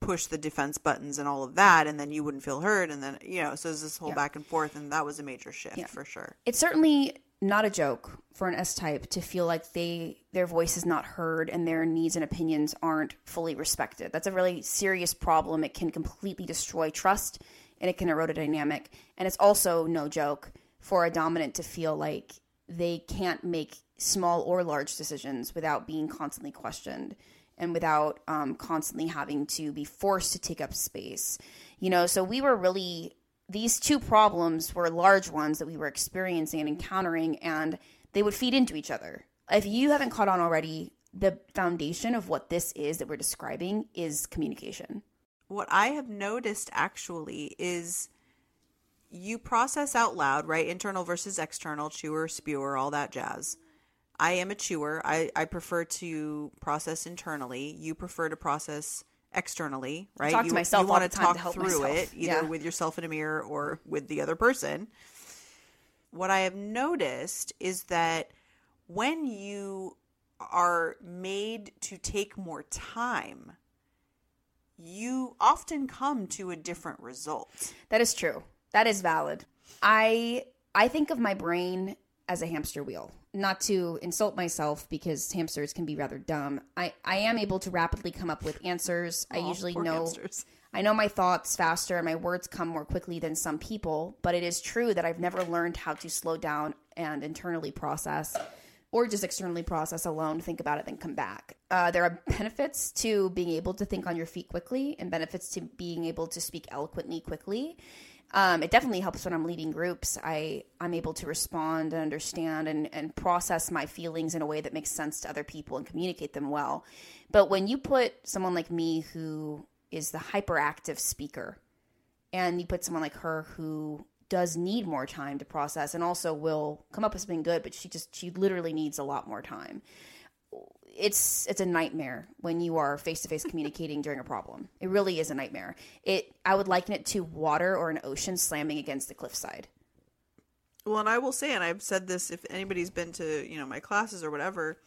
pushed 0.00 0.30
the 0.30 0.38
defense 0.38 0.76
buttons 0.78 1.18
and 1.18 1.26
all 1.26 1.42
of 1.42 1.54
that, 1.54 1.86
and 1.86 1.98
then 1.98 2.12
you 2.12 2.22
wouldn't 2.22 2.42
feel 2.42 2.60
heard, 2.60 2.90
and 2.90 3.02
then, 3.02 3.18
you 3.22 3.42
know, 3.42 3.54
so 3.54 3.70
it's 3.70 3.82
this 3.82 3.96
whole 3.98 4.10
Yeah. 4.10 4.14
back 4.14 4.36
and 4.36 4.44
forth, 4.46 4.76
and 4.76 4.92
that 4.92 5.04
was 5.04 5.18
a 5.18 5.22
major 5.22 5.50
shift 5.50 5.78
Yeah. 5.78 5.86
for 5.86 6.04
sure. 6.04 6.36
It 6.44 6.54
certainly 6.56 7.16
not 7.44 7.64
a 7.64 7.70
joke 7.70 8.18
for 8.32 8.48
an 8.48 8.54
S 8.54 8.74
type 8.74 9.08
to 9.10 9.20
feel 9.20 9.46
like 9.46 9.72
they 9.72 10.18
their 10.32 10.46
voice 10.46 10.76
is 10.76 10.84
not 10.84 11.04
heard 11.04 11.48
and 11.48 11.66
their 11.66 11.84
needs 11.84 12.16
and 12.16 12.24
opinions 12.24 12.74
aren't 12.82 13.14
fully 13.24 13.54
respected. 13.54 14.10
That's 14.12 14.26
a 14.26 14.32
really 14.32 14.62
serious 14.62 15.14
problem. 15.14 15.62
It 15.62 15.74
can 15.74 15.90
completely 15.90 16.46
destroy 16.46 16.90
trust 16.90 17.42
and 17.80 17.88
it 17.88 17.96
can 17.96 18.08
erode 18.08 18.30
a 18.30 18.34
dynamic. 18.34 18.90
And 19.16 19.26
it's 19.26 19.36
also 19.38 19.86
no 19.86 20.08
joke 20.08 20.50
for 20.80 21.04
a 21.04 21.10
dominant 21.10 21.54
to 21.56 21.62
feel 21.62 21.96
like 21.96 22.32
they 22.68 22.98
can't 22.98 23.44
make 23.44 23.76
small 23.98 24.42
or 24.42 24.64
large 24.64 24.96
decisions 24.96 25.54
without 25.54 25.86
being 25.86 26.08
constantly 26.08 26.50
questioned 26.50 27.14
and 27.56 27.72
without 27.72 28.20
um, 28.26 28.54
constantly 28.56 29.06
having 29.06 29.46
to 29.46 29.72
be 29.72 29.84
forced 29.84 30.32
to 30.32 30.38
take 30.38 30.60
up 30.60 30.74
space. 30.74 31.38
You 31.78 31.90
know, 31.90 32.06
so 32.06 32.24
we 32.24 32.40
were 32.40 32.56
really 32.56 33.14
these 33.48 33.78
two 33.78 34.00
problems 34.00 34.74
were 34.74 34.88
large 34.88 35.30
ones 35.30 35.58
that 35.58 35.66
we 35.66 35.76
were 35.76 35.86
experiencing 35.86 36.60
and 36.60 36.68
encountering, 36.68 37.36
and 37.38 37.78
they 38.12 38.22
would 38.22 38.34
feed 38.34 38.54
into 38.54 38.76
each 38.76 38.90
other. 38.90 39.26
If 39.50 39.66
you 39.66 39.90
haven't 39.90 40.10
caught 40.10 40.28
on 40.28 40.40
already, 40.40 40.92
the 41.12 41.38
foundation 41.54 42.14
of 42.14 42.28
what 42.28 42.48
this 42.48 42.72
is 42.72 42.98
that 42.98 43.08
we're 43.08 43.16
describing 43.16 43.86
is 43.94 44.26
communication. 44.26 45.02
What 45.48 45.68
I 45.70 45.88
have 45.88 46.08
noticed 46.08 46.70
actually 46.72 47.54
is 47.58 48.08
you 49.10 49.38
process 49.38 49.94
out 49.94 50.16
loud, 50.16 50.46
right? 50.46 50.66
Internal 50.66 51.04
versus 51.04 51.38
external, 51.38 51.90
chewer, 51.90 52.26
spewer, 52.26 52.76
all 52.76 52.90
that 52.90 53.12
jazz. 53.12 53.58
I 54.18 54.32
am 54.32 54.50
a 54.50 54.54
chewer. 54.54 55.02
I, 55.04 55.30
I 55.36 55.44
prefer 55.44 55.84
to 55.84 56.50
process 56.60 57.06
internally. 57.06 57.76
You 57.78 57.94
prefer 57.94 58.28
to 58.28 58.36
process 58.36 59.04
externally, 59.34 60.08
right? 60.16 60.32
talk 60.32 60.42
to 60.42 60.48
you, 60.48 60.54
myself 60.54 60.82
you 60.82 60.88
want 60.88 61.10
to 61.10 61.16
talk 61.18 61.36
to 61.36 61.50
through 61.52 61.80
myself. 61.80 61.96
it, 61.96 62.10
either 62.14 62.32
Yeah. 62.32 62.40
with 62.42 62.62
yourself 62.64 62.98
in 62.98 63.04
a 63.04 63.08
mirror 63.08 63.42
or 63.42 63.80
with 63.84 64.08
the 64.08 64.20
other 64.20 64.36
person. 64.36 64.88
What 66.10 66.30
I 66.30 66.40
have 66.40 66.54
noticed 66.54 67.52
is 67.58 67.84
that 67.84 68.30
when 68.86 69.26
you 69.26 69.96
are 70.40 70.96
made 71.02 71.72
to 71.82 71.98
take 71.98 72.36
more 72.36 72.62
time, 72.64 73.52
you 74.76 75.36
often 75.40 75.86
come 75.86 76.26
to 76.26 76.50
a 76.50 76.56
different 76.56 77.00
result. 77.00 77.72
That 77.88 78.00
is 78.00 78.14
true. 78.14 78.42
That 78.72 78.86
is 78.86 79.02
valid. 79.02 79.44
I 79.82 80.46
I 80.74 80.88
think 80.88 81.10
of 81.10 81.18
my 81.18 81.34
brain 81.34 81.96
as 82.28 82.42
a 82.42 82.46
hamster 82.46 82.82
wheel. 82.82 83.12
Not 83.32 83.60
to 83.62 83.98
insult 84.02 84.36
myself 84.36 84.88
because 84.88 85.30
hamsters 85.32 85.72
can 85.72 85.84
be 85.84 85.96
rather 85.96 86.18
dumb. 86.18 86.60
I, 86.76 86.94
I 87.04 87.18
am 87.18 87.38
able 87.38 87.58
to 87.60 87.70
rapidly 87.70 88.10
come 88.10 88.30
up 88.30 88.44
with 88.44 88.58
answers. 88.64 89.26
I 89.30 89.38
usually 89.38 89.74
know 89.74 90.04
hamsters. 90.04 90.46
I 90.72 90.82
know 90.82 90.94
my 90.94 91.08
thoughts 91.08 91.54
faster 91.54 91.96
and 91.96 92.04
my 92.04 92.16
words 92.16 92.46
come 92.46 92.68
more 92.68 92.84
quickly 92.84 93.18
than 93.20 93.36
some 93.36 93.58
people, 93.58 94.18
but 94.22 94.34
it 94.34 94.42
is 94.42 94.60
true 94.60 94.92
that 94.94 95.04
I've 95.04 95.20
never 95.20 95.44
learned 95.44 95.76
how 95.76 95.94
to 95.94 96.10
slow 96.10 96.36
down 96.36 96.74
and 96.96 97.22
internally 97.22 97.70
process 97.70 98.36
or 98.94 99.08
just 99.08 99.24
externally 99.24 99.64
process 99.64 100.06
alone, 100.06 100.40
think 100.40 100.60
about 100.60 100.78
it, 100.78 100.86
then 100.86 100.96
come 100.96 101.14
back. 101.14 101.56
Uh, 101.68 101.90
there 101.90 102.04
are 102.04 102.22
benefits 102.28 102.92
to 102.92 103.28
being 103.30 103.50
able 103.50 103.74
to 103.74 103.84
think 103.84 104.06
on 104.06 104.14
your 104.14 104.24
feet 104.24 104.48
quickly 104.48 104.94
and 105.00 105.10
benefits 105.10 105.48
to 105.50 105.60
being 105.60 106.04
able 106.04 106.28
to 106.28 106.40
speak 106.40 106.66
eloquently 106.70 107.20
quickly. 107.20 107.76
Um, 108.34 108.64
it 108.64 108.72
definitely 108.72 108.98
helps 108.98 109.24
when 109.24 109.32
I'm 109.32 109.44
leading 109.44 109.70
groups. 109.70 110.18
I, 110.22 110.64
I'm 110.80 110.92
able 110.92 111.14
to 111.14 111.26
respond 111.26 111.92
and 111.92 112.02
understand 112.02 112.66
and, 112.66 112.92
and 112.92 113.14
process 113.14 113.70
my 113.70 113.86
feelings 113.86 114.34
in 114.34 114.42
a 114.42 114.46
way 114.46 114.60
that 114.60 114.74
makes 114.74 114.90
sense 114.90 115.20
to 115.20 115.30
other 115.30 115.44
people 115.44 115.76
and 115.76 115.86
communicate 115.86 116.32
them 116.32 116.50
well. 116.50 116.84
But 117.30 117.48
when 117.48 117.68
you 117.68 117.78
put 117.78 118.12
someone 118.24 118.52
like 118.52 118.72
me 118.72 119.02
who 119.12 119.64
is 119.92 120.10
the 120.10 120.18
hyperactive 120.18 120.98
speaker 120.98 121.58
and 122.32 122.60
you 122.60 122.66
put 122.66 122.84
someone 122.84 123.02
like 123.04 123.14
her 123.14 123.46
who 123.56 124.04
does 124.28 124.56
need 124.56 124.84
more 124.84 125.06
time 125.06 125.38
to 125.38 125.44
process 125.44 125.94
and 125.94 126.02
also 126.02 126.34
will 126.34 126.84
come 126.90 127.04
up 127.04 127.12
with 127.12 127.22
something 127.22 127.44
good 127.44 127.62
but 127.62 127.72
she 127.72 127.88
just 127.88 128.12
she 128.16 128.30
literally 128.30 128.72
needs 128.72 128.98
a 128.98 129.04
lot 129.04 129.28
more 129.28 129.42
time 129.42 129.82
it's 130.96 131.46
it's 131.46 131.60
a 131.60 131.66
nightmare 131.66 132.28
when 132.40 132.60
you 132.60 132.76
are 132.76 132.98
face 132.98 133.22
to 133.22 133.28
face 133.28 133.44
communicating 133.44 134.02
during 134.02 134.20
a 134.20 134.24
problem. 134.24 134.68
It 134.80 134.88
really 134.88 135.20
is 135.20 135.30
a 135.30 135.34
nightmare. 135.34 135.76
It 136.02 136.34
i 136.44 136.54
would 136.54 136.68
liken 136.68 136.94
it 136.94 137.06
to 137.06 137.24
water 137.24 137.76
or 137.76 137.90
an 137.90 138.00
ocean 138.04 138.36
slamming 138.36 138.78
against 138.78 139.08
the 139.08 139.14
cliffside. 139.14 139.68
Well, 140.86 140.98
and 140.98 141.08
I 141.08 141.18
will 141.18 141.32
say, 141.32 141.54
and 141.54 141.64
I've 141.64 141.82
said 141.82 142.06
this 142.06 142.30
if 142.30 142.44
anybody's 142.50 142.90
been 142.90 143.12
to, 143.12 143.50
you 143.50 143.58
know, 143.58 143.66
my 143.66 143.80
classes 143.80 144.22
or 144.22 144.30
whatever, 144.30 144.78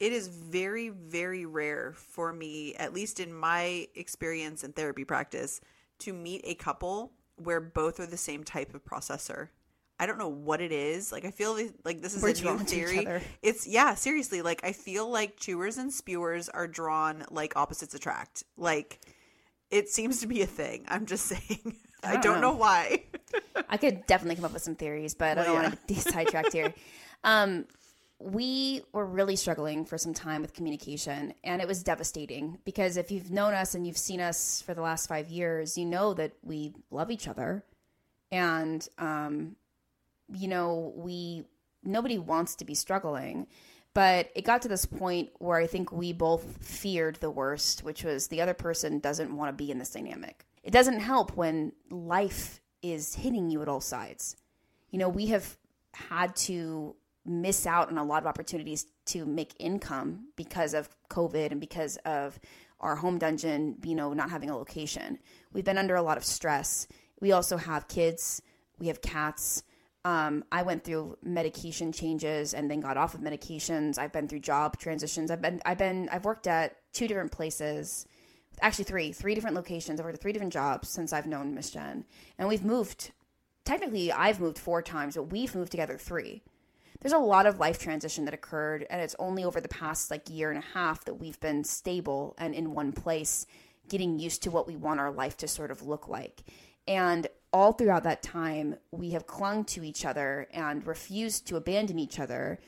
it 0.00 0.12
is 0.12 0.28
very, 0.28 0.88
very 0.88 1.44
rare 1.44 1.92
for 1.94 2.32
me, 2.32 2.74
at 2.76 2.94
least 2.94 3.20
in 3.20 3.34
my 3.34 3.86
experience 3.94 4.64
in 4.64 4.72
therapy 4.72 5.04
practice, 5.04 5.60
to 6.00 6.14
meet 6.14 6.40
a 6.44 6.54
couple 6.54 7.12
where 7.36 7.60
both 7.60 8.00
are 8.00 8.06
the 8.06 8.16
same 8.16 8.44
type 8.44 8.74
of 8.74 8.84
processor. 8.84 9.48
I 9.98 10.06
don't 10.06 10.18
know 10.18 10.28
what 10.28 10.60
it 10.60 10.72
is. 10.72 11.10
Like 11.10 11.24
I 11.24 11.30
feel 11.30 11.54
like- 11.54 11.74
like 11.84 12.02
this 12.02 12.14
is 12.14 12.22
We're 12.22 12.30
a 12.30 12.34
new 12.34 12.40
drawn 12.42 12.66
to 12.66 12.76
each 12.76 12.88
theory. 12.88 13.22
It's 13.42 13.66
yeah, 13.66 13.94
seriously. 13.94 14.42
Like 14.42 14.60
I 14.64 14.72
feel 14.72 15.08
like 15.08 15.38
chewers 15.38 15.78
and 15.78 15.92
spewers 15.92 16.48
are 16.48 16.66
drawn 16.68 17.24
like 17.30 17.56
opposites 17.56 17.94
attract. 17.94 18.44
Like 18.56 19.00
it 19.70 19.88
seems 19.88 20.20
to 20.20 20.26
be 20.26 20.42
a 20.42 20.46
thing. 20.46 20.84
I'm 20.88 21.06
just 21.06 21.26
saying. 21.26 21.76
I 22.02 22.12
don't 22.12 22.22
don't, 22.22 22.34
know. 22.40 22.52
know. 22.52 22.56
why. 22.56 23.04
I 23.68 23.78
could 23.78 24.06
definitely 24.06 24.36
come 24.36 24.44
up 24.44 24.52
with 24.52 24.62
some 24.62 24.76
theories, 24.76 25.14
but 25.14 25.38
I 25.38 25.44
don't 25.44 25.54
yeah. 25.54 25.62
want 25.62 25.74
to 25.74 25.94
be 25.94 26.00
sidetracked 26.00 26.52
here. 26.52 26.72
Um, 27.24 27.66
we 28.20 28.82
were 28.92 29.04
really 29.04 29.34
struggling 29.34 29.84
for 29.84 29.98
some 29.98 30.14
time 30.14 30.42
with 30.42 30.52
communication, 30.52 31.34
and 31.42 31.60
it 31.60 31.66
was 31.66 31.82
devastating 31.82 32.58
because 32.64 32.96
if 32.96 33.10
you've 33.10 33.32
known 33.32 33.52
us 33.52 33.74
and 33.74 33.84
you've 33.84 33.98
seen 33.98 34.20
us 34.20 34.62
for 34.62 34.74
the 34.74 34.80
last 34.80 35.08
five 35.08 35.28
years, 35.28 35.76
you 35.76 35.84
know 35.86 36.14
that 36.14 36.32
we 36.42 36.72
love 36.92 37.10
each 37.10 37.26
other, 37.26 37.64
and 38.30 38.86
um, 38.98 39.56
you 40.32 40.48
know 40.48 40.92
we 40.96 41.44
nobody 41.82 42.18
wants 42.18 42.56
to 42.56 42.64
be 42.64 42.74
struggling. 42.74 43.46
But 43.94 44.28
it 44.34 44.44
got 44.44 44.60
to 44.62 44.68
this 44.68 44.84
point 44.84 45.30
where 45.38 45.56
I 45.56 45.66
think 45.66 45.90
we 45.90 46.12
both 46.12 46.62
feared 46.62 47.16
the 47.16 47.30
worst, 47.30 47.82
which 47.82 48.04
was 48.04 48.28
the 48.28 48.42
other 48.42 48.52
person 48.52 48.98
doesn't 48.98 49.34
want 49.34 49.48
to 49.48 49.64
be 49.64 49.70
in 49.70 49.78
this 49.78 49.90
dynamic. 49.90 50.44
It 50.62 50.70
doesn't 50.70 51.00
help 51.00 51.34
when 51.34 51.72
life 51.90 52.60
is 52.82 53.14
hitting 53.14 53.48
you 53.48 53.62
at 53.62 53.68
all 53.68 53.80
sides. 53.80 54.36
You 54.90 54.98
know, 54.98 55.08
we 55.08 55.28
have 55.28 55.56
had 55.94 56.36
to 56.36 56.94
miss 57.24 57.66
out 57.66 57.88
on 57.88 57.96
a 57.96 58.04
lot 58.04 58.22
of 58.22 58.26
opportunities 58.26 58.86
to 59.06 59.24
make 59.24 59.54
income 59.58 60.28
because 60.36 60.74
of 60.74 60.88
COVID 61.08 61.52
and 61.52 61.60
because 61.60 61.96
of 62.04 62.38
our 62.80 62.96
home 62.96 63.18
dungeon, 63.18 63.76
you 63.82 63.94
know, 63.94 64.12
not 64.12 64.30
having 64.30 64.50
a 64.50 64.56
location. 64.56 65.18
We've 65.52 65.64
been 65.64 65.78
under 65.78 65.96
a 65.96 66.02
lot 66.02 66.18
of 66.18 66.24
stress. 66.24 66.86
We 67.20 67.32
also 67.32 67.56
have 67.56 67.88
kids, 67.88 68.42
we 68.78 68.88
have 68.88 69.00
cats. 69.00 69.62
Um, 70.06 70.44
I 70.52 70.62
went 70.62 70.84
through 70.84 71.18
medication 71.24 71.90
changes 71.90 72.54
and 72.54 72.70
then 72.70 72.78
got 72.78 72.96
off 72.96 73.14
of 73.14 73.22
medications. 73.22 73.98
I've 73.98 74.12
been 74.12 74.28
through 74.28 74.38
job 74.38 74.78
transitions. 74.78 75.32
I've 75.32 75.42
been, 75.42 75.60
I've 75.66 75.78
been, 75.78 76.08
I've 76.12 76.24
worked 76.24 76.46
at 76.46 76.76
two 76.92 77.08
different 77.08 77.32
places, 77.32 78.06
actually 78.60 78.84
three, 78.84 79.10
three 79.10 79.34
different 79.34 79.56
locations. 79.56 79.98
I've 79.98 80.06
worked 80.06 80.18
at 80.18 80.22
three 80.22 80.32
different 80.32 80.52
jobs 80.52 80.88
since 80.90 81.12
I've 81.12 81.26
known 81.26 81.56
Miss 81.56 81.70
Jenn, 81.72 82.04
and 82.38 82.46
we've 82.46 82.64
moved. 82.64 83.10
Technically, 83.64 84.12
I've 84.12 84.38
moved 84.38 84.60
four 84.60 84.80
times, 84.80 85.16
but 85.16 85.24
we've 85.24 85.52
moved 85.56 85.72
together 85.72 85.98
three. 85.98 86.44
There's 87.00 87.12
a 87.12 87.18
lot 87.18 87.46
of 87.46 87.58
life 87.58 87.80
transition 87.80 88.26
that 88.26 88.34
occurred, 88.34 88.86
and 88.88 89.00
it's 89.00 89.16
only 89.18 89.42
over 89.42 89.60
the 89.60 89.66
past 89.66 90.12
like 90.12 90.30
year 90.30 90.50
and 90.50 90.62
a 90.62 90.78
half 90.78 91.04
that 91.06 91.14
we've 91.14 91.40
been 91.40 91.64
stable 91.64 92.36
and 92.38 92.54
in 92.54 92.74
one 92.74 92.92
place, 92.92 93.44
getting 93.88 94.20
used 94.20 94.44
to 94.44 94.52
what 94.52 94.68
we 94.68 94.76
want 94.76 95.00
our 95.00 95.10
life 95.10 95.36
to 95.38 95.48
sort 95.48 95.72
of 95.72 95.82
look 95.82 96.06
like. 96.06 96.44
And 96.86 97.26
all 97.52 97.72
throughout 97.72 98.04
that 98.04 98.22
time, 98.22 98.76
we 98.90 99.10
have 99.10 99.26
clung 99.26 99.64
to 99.66 99.84
each 99.84 100.04
other 100.04 100.48
and 100.52 100.86
refused 100.86 101.46
to 101.48 101.56
abandon 101.56 101.98
each 101.98 102.18
other, 102.18 102.58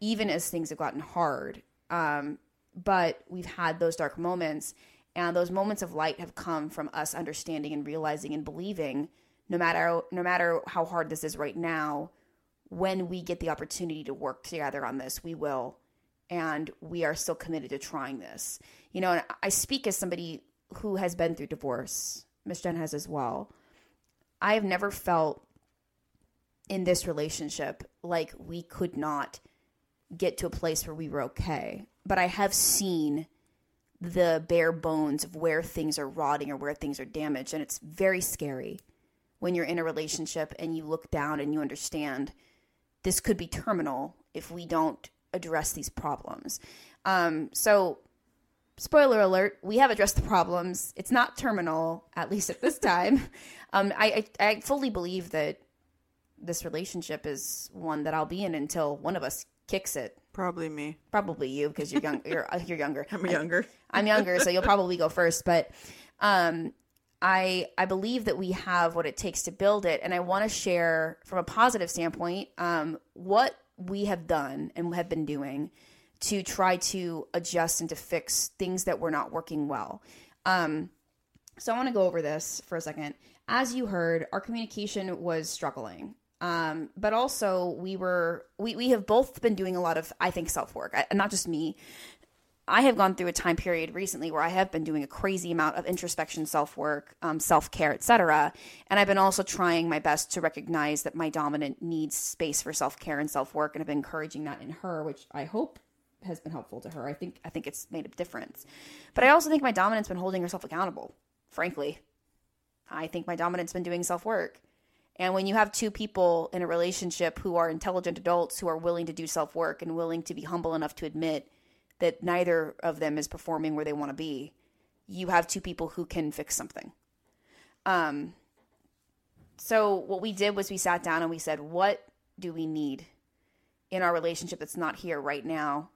even 0.00 0.30
as 0.30 0.48
things 0.48 0.70
have 0.70 0.78
gotten 0.78 1.00
hard. 1.00 1.62
Um, 1.90 2.38
but 2.74 3.20
we've 3.28 3.46
had 3.46 3.78
those 3.78 3.96
dark 3.96 4.18
moments, 4.18 4.74
and 5.14 5.36
those 5.36 5.50
moments 5.50 5.82
of 5.82 5.94
light 5.94 6.18
have 6.20 6.34
come 6.34 6.70
from 6.70 6.90
us 6.92 7.14
understanding 7.14 7.72
and 7.72 7.86
realizing 7.86 8.34
and 8.34 8.44
believing, 8.44 9.08
no 9.48 9.58
matter 9.58 10.00
no 10.10 10.22
matter 10.22 10.60
how 10.66 10.84
hard 10.84 11.10
this 11.10 11.22
is 11.22 11.36
right 11.36 11.56
now, 11.56 12.10
when 12.70 13.08
we 13.08 13.22
get 13.22 13.40
the 13.40 13.50
opportunity 13.50 14.04
to 14.04 14.14
work 14.14 14.42
together 14.42 14.84
on 14.84 14.98
this, 14.98 15.22
we 15.22 15.34
will. 15.34 15.78
And 16.30 16.70
we 16.80 17.04
are 17.04 17.14
still 17.14 17.34
committed 17.34 17.70
to 17.70 17.78
trying 17.78 18.18
this. 18.18 18.58
You 18.92 19.00
know, 19.02 19.12
and 19.12 19.22
I 19.42 19.50
speak 19.50 19.86
as 19.86 19.96
somebody 19.96 20.42
who 20.78 20.96
has 20.96 21.14
been 21.14 21.34
through 21.34 21.48
divorce. 21.48 22.24
Miss 22.46 22.62
Jenn 22.62 22.76
has 22.76 22.94
as 22.94 23.06
well. 23.06 23.52
I 24.44 24.54
have 24.54 24.64
never 24.64 24.90
felt 24.90 25.42
in 26.68 26.84
this 26.84 27.06
relationship 27.06 27.82
like 28.02 28.34
we 28.36 28.62
could 28.62 28.94
not 28.94 29.40
get 30.14 30.36
to 30.38 30.46
a 30.46 30.50
place 30.50 30.86
where 30.86 30.94
we 30.94 31.08
were 31.08 31.22
okay. 31.22 31.86
But 32.04 32.18
I 32.18 32.26
have 32.26 32.52
seen 32.52 33.26
the 34.02 34.44
bare 34.46 34.70
bones 34.70 35.24
of 35.24 35.34
where 35.34 35.62
things 35.62 35.98
are 35.98 36.06
rotting 36.06 36.50
or 36.50 36.56
where 36.56 36.74
things 36.74 37.00
are 37.00 37.06
damaged. 37.06 37.54
And 37.54 37.62
it's 37.62 37.78
very 37.78 38.20
scary 38.20 38.80
when 39.38 39.54
you're 39.54 39.64
in 39.64 39.78
a 39.78 39.84
relationship 39.84 40.54
and 40.58 40.76
you 40.76 40.84
look 40.84 41.10
down 41.10 41.40
and 41.40 41.54
you 41.54 41.62
understand 41.62 42.32
this 43.02 43.20
could 43.20 43.38
be 43.38 43.46
terminal 43.46 44.14
if 44.34 44.50
we 44.50 44.66
don't 44.66 45.08
address 45.32 45.72
these 45.72 45.88
problems. 45.88 46.60
Um, 47.06 47.48
so, 47.54 48.00
spoiler 48.76 49.20
alert, 49.20 49.58
we 49.62 49.78
have 49.78 49.90
addressed 49.90 50.16
the 50.16 50.22
problems. 50.22 50.92
It's 50.96 51.10
not 51.10 51.38
terminal, 51.38 52.04
at 52.14 52.30
least 52.30 52.50
at 52.50 52.60
this 52.60 52.78
time. 52.78 53.22
um, 53.74 53.92
I, 53.98 54.24
I, 54.40 54.46
I 54.46 54.60
fully 54.60 54.88
believe 54.88 55.30
that 55.30 55.58
this 56.38 56.64
relationship 56.64 57.26
is 57.26 57.68
one 57.72 58.04
that 58.04 58.14
I'll 58.14 58.24
be 58.24 58.44
in 58.44 58.54
until 58.54 58.96
one 58.96 59.16
of 59.16 59.22
us 59.22 59.46
kicks 59.66 59.96
it. 59.96 60.16
Probably 60.32 60.68
me. 60.68 60.96
Probably 61.10 61.48
you 61.48 61.68
because 61.68 61.92
you're 61.92 62.02
young. 62.02 62.22
You're 62.24 62.52
uh, 62.52 62.60
you're 62.64 62.78
younger. 62.78 63.06
I'm 63.10 63.26
younger. 63.26 63.66
I'm 63.90 64.06
younger, 64.06 64.38
so 64.38 64.50
you'll 64.50 64.62
probably 64.62 64.96
go 64.96 65.08
first. 65.08 65.44
But 65.44 65.70
um, 66.20 66.72
I 67.20 67.66
I 67.76 67.86
believe 67.86 68.26
that 68.26 68.38
we 68.38 68.52
have 68.52 68.94
what 68.94 69.06
it 69.06 69.16
takes 69.16 69.42
to 69.42 69.52
build 69.52 69.86
it, 69.86 70.00
and 70.02 70.14
I 70.14 70.20
want 70.20 70.44
to 70.44 70.48
share 70.48 71.18
from 71.24 71.38
a 71.38 71.44
positive 71.44 71.90
standpoint 71.90 72.48
um, 72.58 72.98
what 73.14 73.56
we 73.76 74.04
have 74.04 74.26
done 74.26 74.70
and 74.76 74.94
have 74.94 75.08
been 75.08 75.26
doing 75.26 75.70
to 76.20 76.42
try 76.42 76.76
to 76.76 77.26
adjust 77.34 77.80
and 77.80 77.90
to 77.90 77.96
fix 77.96 78.48
things 78.58 78.84
that 78.84 79.00
were 79.00 79.10
not 79.10 79.32
working 79.32 79.68
well. 79.68 80.02
Um, 80.46 80.90
so 81.58 81.72
I 81.72 81.76
want 81.76 81.88
to 81.88 81.94
go 81.94 82.02
over 82.02 82.22
this 82.22 82.60
for 82.66 82.76
a 82.76 82.80
second. 82.80 83.14
As 83.48 83.74
you 83.74 83.86
heard, 83.86 84.26
our 84.32 84.40
communication 84.40 85.20
was 85.20 85.48
struggling. 85.50 86.14
Um, 86.40 86.90
but 86.96 87.12
also 87.12 87.70
we 87.78 87.96
were 87.96 88.44
we, 88.58 88.76
we 88.76 88.90
have 88.90 89.06
both 89.06 89.40
been 89.40 89.54
doing 89.54 89.76
a 89.76 89.80
lot 89.80 89.96
of 89.96 90.12
I 90.20 90.30
think 90.30 90.50
self 90.50 90.74
work. 90.74 90.94
Not 91.12 91.30
just 91.30 91.48
me. 91.48 91.76
I 92.66 92.80
have 92.82 92.96
gone 92.96 93.14
through 93.14 93.26
a 93.26 93.32
time 93.32 93.56
period 93.56 93.94
recently 93.94 94.30
where 94.30 94.40
I 94.40 94.48
have 94.48 94.70
been 94.70 94.84
doing 94.84 95.02
a 95.02 95.06
crazy 95.06 95.52
amount 95.52 95.76
of 95.76 95.84
introspection, 95.84 96.46
self 96.46 96.76
work, 96.76 97.14
um, 97.22 97.38
self 97.38 97.70
care, 97.70 97.92
etc. 97.92 98.52
And 98.88 98.98
I've 98.98 99.06
been 99.06 99.18
also 99.18 99.42
trying 99.42 99.88
my 99.88 99.98
best 99.98 100.32
to 100.32 100.40
recognize 100.40 101.02
that 101.02 101.14
my 101.14 101.28
dominant 101.28 101.82
needs 101.82 102.16
space 102.16 102.62
for 102.62 102.72
self 102.72 102.98
care 102.98 103.20
and 103.20 103.30
self 103.30 103.54
work, 103.54 103.74
and 103.74 103.82
I've 103.82 103.86
been 103.86 103.98
encouraging 103.98 104.44
that 104.44 104.62
in 104.62 104.70
her, 104.70 105.02
which 105.04 105.26
I 105.32 105.44
hope 105.44 105.78
has 106.24 106.40
been 106.40 106.52
helpful 106.52 106.80
to 106.80 106.90
her. 106.90 107.06
I 107.06 107.12
think 107.12 107.38
I 107.44 107.50
think 107.50 107.66
it's 107.66 107.86
made 107.90 108.06
a 108.06 108.08
difference. 108.08 108.64
But 109.12 109.24
I 109.24 109.28
also 109.28 109.50
think 109.50 109.62
my 109.62 109.72
dominant's 109.72 110.08
been 110.08 110.16
holding 110.16 110.40
herself 110.40 110.64
accountable. 110.64 111.14
Frankly, 111.50 111.98
I 112.90 113.06
think 113.06 113.26
my 113.26 113.36
dominant's 113.36 113.72
been 113.72 113.82
doing 113.82 114.02
self 114.02 114.24
work, 114.24 114.60
And 115.16 115.34
when 115.34 115.46
you 115.46 115.54
have 115.54 115.72
two 115.72 115.90
people 115.90 116.50
in 116.52 116.62
a 116.62 116.66
relationship 116.66 117.38
who 117.38 117.56
are 117.56 117.70
intelligent 117.70 118.18
adults 118.18 118.58
who 118.60 118.66
are 118.66 118.76
willing 118.76 119.06
to 119.06 119.12
do 119.12 119.26
self 119.26 119.54
work 119.54 119.82
and 119.82 119.96
willing 119.96 120.22
to 120.24 120.34
be 120.34 120.42
humble 120.42 120.74
enough 120.74 120.94
to 120.96 121.06
admit 121.06 121.50
that 122.00 122.22
neither 122.22 122.74
of 122.82 123.00
them 123.00 123.18
is 123.18 123.28
performing 123.28 123.76
where 123.76 123.84
they 123.84 123.92
want 123.92 124.10
to 124.10 124.14
be, 124.14 124.52
you 125.06 125.28
have 125.28 125.46
two 125.46 125.60
people 125.60 125.88
who 125.90 126.04
can 126.04 126.32
fix 126.32 126.56
something. 126.56 126.92
Um, 127.86 128.34
so 129.56 129.94
what 129.94 130.20
we 130.20 130.32
did 130.32 130.56
was 130.56 130.70
we 130.70 130.76
sat 130.76 131.02
down 131.02 131.22
and 131.22 131.30
we 131.30 131.38
said, 131.38 131.60
what 131.60 132.04
do 132.38 132.52
we 132.52 132.66
need 132.66 133.06
in 133.90 134.02
our 134.02 134.12
relationship 134.12 134.58
that's 134.58 134.76
not 134.76 134.96
here 134.96 135.20
right 135.20 135.44
now 135.44 135.90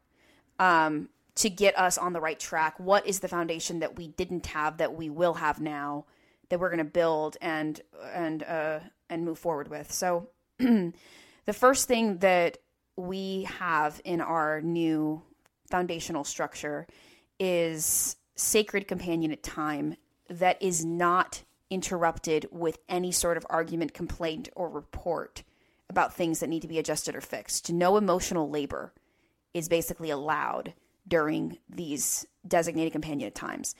um, 0.58 1.08
to 1.34 1.50
get 1.50 1.76
us 1.76 1.98
on 1.98 2.12
the 2.12 2.20
right 2.20 2.38
track? 2.38 2.78
What 2.78 3.06
is 3.06 3.20
the 3.20 3.28
foundation 3.28 3.80
that 3.80 3.96
we 3.96 4.08
didn't 4.08 4.46
have 4.46 4.76
that 4.78 4.94
we 4.94 5.10
will 5.10 5.34
have 5.34 5.60
now 5.60 6.04
that 6.48 6.60
we're 6.60 6.70
going 6.70 6.78
to 6.78 6.84
build 6.84 7.36
and 7.40 7.80
and 8.12 8.42
uh, 8.42 8.80
and 9.08 9.24
move 9.24 9.38
forward 9.38 9.68
with? 9.68 9.92
So 9.92 10.28
the 10.58 10.92
first 11.52 11.88
thing 11.88 12.18
that 12.18 12.58
we 12.96 13.44
have 13.44 14.00
in 14.04 14.20
our 14.20 14.60
new 14.60 15.22
foundational 15.70 16.24
structure 16.24 16.86
is 17.38 18.16
sacred 18.34 18.88
companionate 18.88 19.42
time 19.42 19.96
that 20.28 20.60
is 20.62 20.84
not 20.84 21.42
interrupted 21.70 22.46
with 22.50 22.78
any 22.88 23.12
sort 23.12 23.36
of 23.36 23.46
argument, 23.50 23.94
complaint, 23.94 24.48
or 24.56 24.68
report 24.68 25.42
about 25.90 26.14
things 26.14 26.40
that 26.40 26.48
need 26.48 26.62
to 26.62 26.68
be 26.68 26.78
adjusted 26.78 27.14
or 27.14 27.20
fixed. 27.20 27.72
No 27.72 27.96
emotional 27.96 28.48
labor 28.48 28.92
is 29.54 29.68
basically 29.68 30.10
allowed 30.10 30.74
during 31.06 31.58
these 31.68 32.26
designated 32.46 33.00
companionate 33.00 33.34
times. 33.34 33.74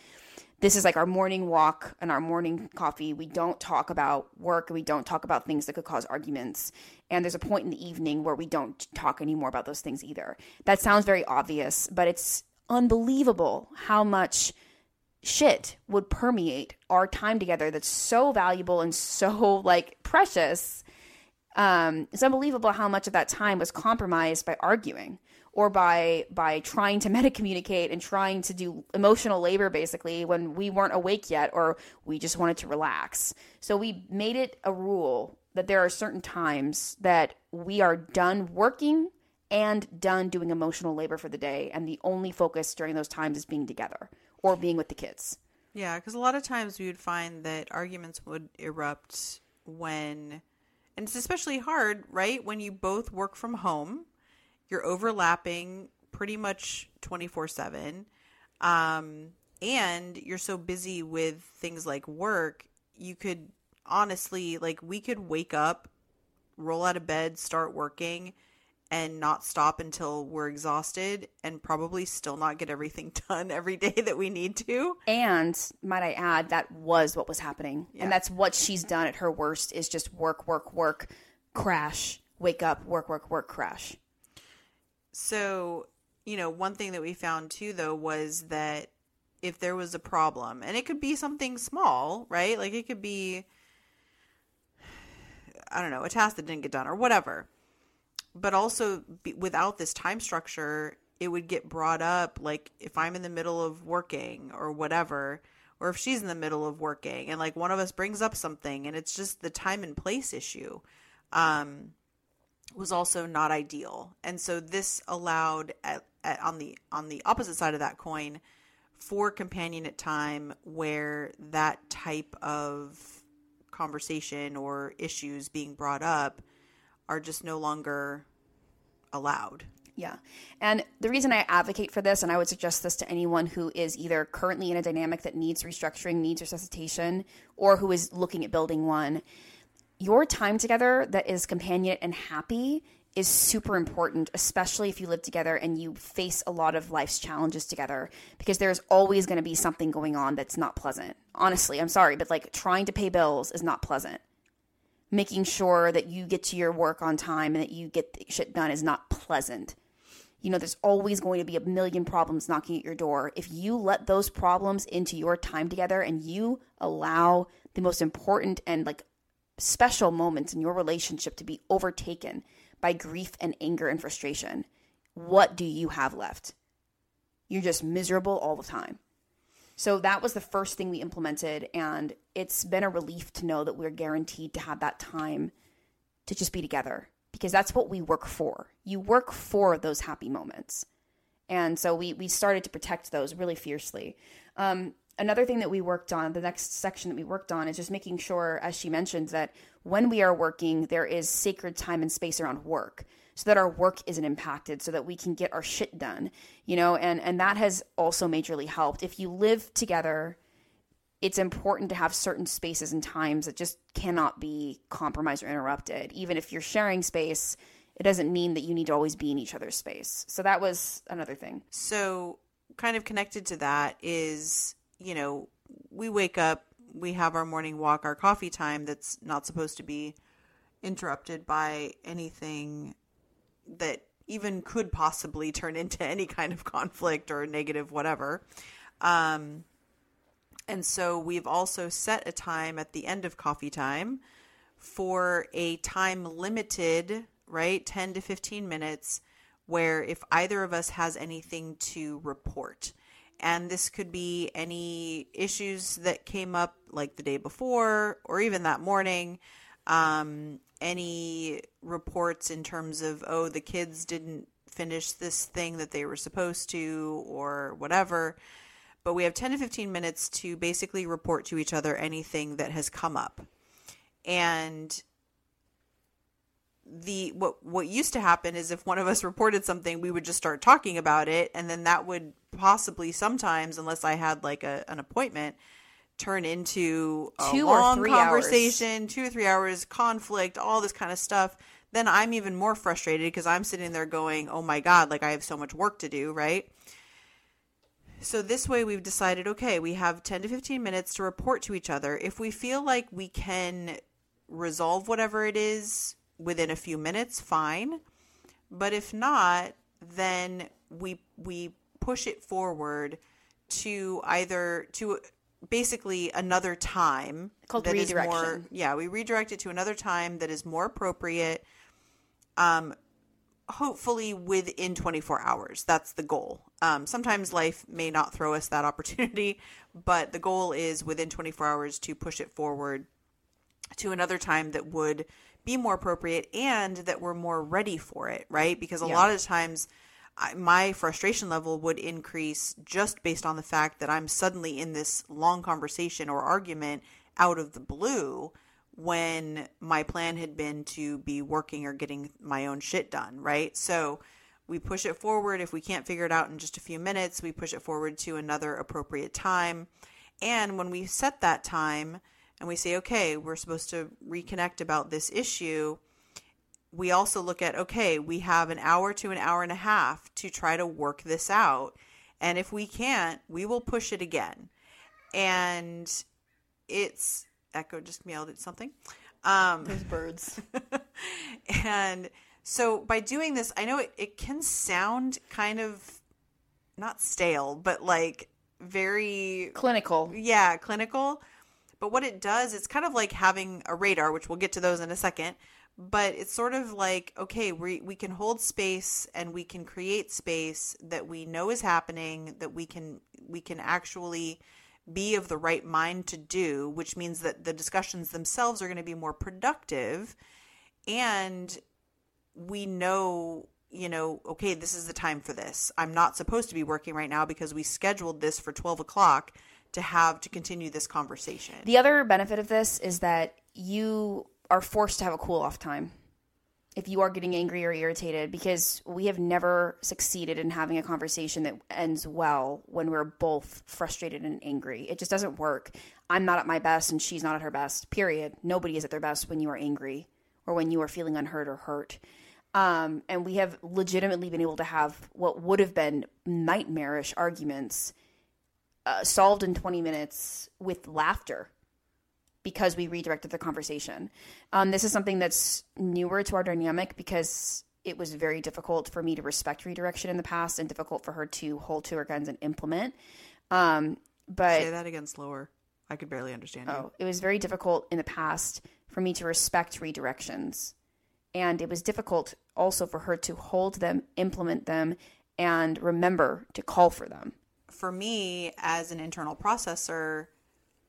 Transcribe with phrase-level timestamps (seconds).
[0.61, 3.13] This is like our morning walk and our morning coffee.
[3.13, 6.73] We don't talk about work we don't talk about things that could cause arguments.
[7.11, 10.03] And there's a point in the evening where we don't talk anymore about those things
[10.03, 10.37] either.
[10.65, 14.53] That sounds very obvious, but it's unbelievable how much
[15.23, 20.85] shit would permeate our time together that's so valuable and so like precious
[21.57, 25.19] um, it's unbelievable how much of that time was compromised by arguing
[25.59, 30.55] or by by trying to meta communicate and trying to do emotional labor basically when
[30.55, 34.73] we weren't awake yet or we just wanted to relax so we made it a
[34.73, 39.09] rule that there are certain times that we are done working
[39.51, 43.37] and done doing emotional labor for the day and the only focus during those times
[43.37, 44.09] is being together
[44.45, 45.39] or being with the kids.
[45.75, 50.43] Yeah, because a lot of times we would find that arguments would erupt when,
[50.97, 52.45] and it's especially hard, right?
[52.45, 54.05] When you both work from home,
[54.69, 58.07] you're overlapping pretty much 24 7.
[58.61, 62.67] Um, and you're so busy with things like work,
[62.97, 63.49] you could
[63.87, 65.89] honestly, like, we could wake up,
[66.57, 68.35] roll out of bed, start working
[68.91, 73.95] and not stop until we're exhausted and probably still not get everything done every day
[74.05, 74.97] that we need to.
[75.07, 77.87] And might I add, that was what was happening.
[77.93, 78.05] Yeah.
[78.05, 81.11] And that's what she's done at her worst is just work, work, work,
[81.53, 83.97] crash, wake up, work, work, work, crash.
[85.21, 85.87] So,
[86.25, 88.91] you know, one thing that we found too, though, was that
[89.43, 92.59] if there was a problem, and it could be something small, right?
[92.59, 93.45] Like it could be,
[95.71, 97.47] I don't know, a task that didn't get done or whatever
[98.41, 103.17] but also be, without this time structure, it would get brought up like if I'm
[103.17, 105.43] in the middle of working or whatever,
[105.81, 108.35] or if she's in the middle of working and like one of us brings up
[108.35, 110.81] something and it's just the time and place issue
[111.33, 111.93] um,
[112.75, 114.17] was also not ideal.
[114.23, 118.41] And so this allowed at, at, on the on the opposite side of that coin
[118.99, 123.23] for companionate time where that type of
[123.71, 126.43] conversation or issues being brought up
[127.09, 128.27] are just no longer
[129.13, 129.65] allowed.
[129.99, 130.17] Yeah.
[130.61, 133.73] And the reason I advocate for this, and I would suggest this to anyone who
[133.75, 137.25] is either currently in a dynamic that needs restructuring, needs resuscitation,
[137.57, 139.23] or who is looking at building one,
[139.99, 142.85] your time together that is companionate and happy
[143.17, 147.19] is super important, especially if you live together and you face a lot of life's
[147.19, 151.17] challenges together, because there's always going to be something going on that's not pleasant.
[151.35, 154.21] Honestly, I'm sorry, but like trying to pay bills is not pleasant
[155.11, 158.55] making sure that you get to your work on time and that you get shit
[158.55, 159.75] done is not pleasant.
[160.41, 163.33] You know, there's always going to be a million problems knocking at your door.
[163.35, 168.61] If you let those problems into your time together and you allow the most important
[168.67, 169.03] and like
[169.59, 172.43] special moments in your relationship to be overtaken
[172.81, 174.65] by grief and anger and frustration,
[175.15, 176.55] what do you have left?
[177.49, 178.99] You're just miserable all the time.
[179.77, 181.69] So that was the first thing we implemented.
[181.73, 185.53] And it's been a relief to know that we're guaranteed to have that time
[186.27, 188.69] to just be together because that's what we work for.
[188.85, 190.85] You work for those happy moments.
[191.49, 194.17] And so we, we started to protect those really fiercely.
[194.57, 197.77] Um, another thing that we worked on, the next section that we worked on, is
[197.77, 202.03] just making sure, as she mentioned, that when we are working, there is sacred time
[202.03, 203.05] and space around work
[203.35, 206.29] so that our work isn't impacted so that we can get our shit done
[206.69, 206.95] you know?
[206.97, 209.03] And and that has also majorly helped.
[209.03, 210.37] If you live together
[211.21, 216.13] it's important to have certain spaces and times that just cannot be compromised or interrupted.
[216.13, 217.57] Even if you're sharing space
[217.97, 220.25] it doesn't mean that you need to always be in each other's space.
[220.29, 221.63] So that was another thing.
[221.71, 222.39] So
[222.77, 225.49] kind of connected to that is you know
[225.91, 229.83] we wake up we have our morning walk our coffee time that's not supposed to
[229.83, 230.15] be
[230.83, 232.95] interrupted by anything
[233.67, 238.43] that even could possibly turn into any kind of conflict or negative whatever.
[239.01, 239.65] Um,
[240.69, 244.21] and so we've also set a time at the end of coffee time
[244.77, 247.85] for a time limited, right?
[247.85, 249.23] 10 to 15 minutes
[249.67, 252.93] where if either of us has anything to report.
[253.41, 258.65] And this could be any issues that came up like the day before or even
[258.65, 259.39] that morning.
[259.87, 266.05] Um, any reports in terms of, oh, the kids didn't finish this thing that they
[266.05, 268.37] were supposed to or whatever.
[269.05, 272.73] But we have 10 to 15 minutes to basically report to each other anything that
[272.73, 273.41] has come up.
[274.25, 275.03] And
[276.91, 280.25] the what what used to happen is if one of us reported something we would
[280.25, 284.65] just start talking about it and then that would possibly sometimes unless i had like
[284.65, 285.55] a, an appointment
[286.19, 291.13] turn into a Two or long conversation two or three hours conflict all this kind
[291.13, 291.57] of stuff.
[291.93, 295.31] Then i'm even more frustrated because i'm sitting there going oh my god like i
[295.31, 296.69] have so much work to do right?
[298.21, 301.75] So this way we've decided okay we have 10 to 15 minutes to report to
[301.75, 302.19] each other.
[302.19, 303.97] If we feel like we can
[304.49, 308.01] resolve whatever it is within a few minutes, fine.
[308.71, 309.73] But if not,
[310.15, 313.19] then we we push it forward
[313.69, 315.19] to either to
[315.71, 318.31] basically another time Called that is redirection.
[318.33, 321.65] more yeah, we redirect it to another time that is more appropriate
[322.57, 322.95] um
[323.71, 325.85] hopefully within 24 hours.
[325.85, 326.63] That's the goal.
[326.81, 329.61] Um, sometimes life may not throw us that opportunity,
[330.07, 333.07] but the goal is within 24 hours to push it forward
[333.97, 335.27] to another time that would
[335.69, 338.81] be more appropriate and that we're more ready for it, right?
[338.81, 339.15] Because a Yeah.
[339.15, 339.87] lot of times
[340.39, 344.95] I, my frustration level would increase just based on the fact that I'm suddenly in
[344.95, 347.03] this long conversation or argument
[347.37, 348.51] out of the blue
[348.97, 353.77] when my plan had been to be working or getting my own shit done, right?
[353.77, 354.21] So
[354.69, 355.61] we push it forward.
[355.61, 358.17] If we can't figure it out in just a few minutes, we push it forward
[358.19, 359.87] to another appropriate time.
[360.41, 362.23] And when we set that time
[362.61, 365.99] and we say, okay, we're supposed to reconnect about this issue,
[366.93, 370.35] we also look at, okay, we have an hour to an hour and a half
[370.37, 371.95] to try to work this out.
[372.41, 374.69] And if we can't, we will push it again.
[375.35, 376.11] And
[376.89, 378.91] it's Echo just meowed at something.
[379.45, 380.61] Um, Those birds.
[381.85, 382.31] and
[382.63, 386.21] so by doing this, I know it, it can sound kind of
[386.97, 388.49] not stale, but like
[388.81, 390.31] very Clinical.
[390.35, 391.43] yeah, clinical.
[392.01, 394.81] But what it does, it's kind of like having a radar, which we'll get to
[394.81, 395.57] those in a second.
[395.97, 400.31] But it's sort of like, okay, we, we can hold space and we can create
[400.31, 404.61] space that we know is happening, that we can we can actually
[405.13, 408.99] be of the right mind to do, which means that the discussions themselves are going
[408.99, 410.37] to be more productive
[411.09, 411.79] and
[412.55, 416.75] we know you know okay this is the time for this i'm not supposed to
[416.75, 419.53] be working right now because we scheduled this for 12 o'clock
[419.93, 424.81] to have to continue this conversation The other benefit of this is that you are
[424.81, 426.11] forced to have a cool off time
[426.99, 431.03] if you are getting angry or irritated because we have never succeeded in having a
[431.03, 435.03] conversation that ends well when we're both frustrated and angry.
[435.09, 435.93] It just doesn't work.
[436.29, 438.11] I'm not at my best and she's not at her best.
[438.11, 438.55] Period.
[438.65, 440.27] Nobody is at their best when you are angry
[440.67, 442.19] or when you are feeling unheard or hurt.
[442.75, 448.13] Um, and we have legitimately been able to have what would have been nightmarish arguments
[449.09, 451.71] uh, solved in 20 minutes with laughter
[452.63, 454.29] because we redirected the conversation.
[454.71, 459.23] Um, this is something that's newer to our dynamic because it was very difficult for
[459.23, 462.27] me to respect redirection in the past and difficult for her to hold to her
[462.27, 463.15] guns and implement.
[463.71, 465.69] Um, but say that again slower
[466.09, 469.33] i could barely understand you Oh, it was very difficult in the past for me
[469.35, 470.95] to respect redirections.
[471.55, 475.17] And it was difficult also for her to hold them, implement them,
[475.59, 477.53] and remember to call for them.
[477.99, 480.47] For me as an internal processor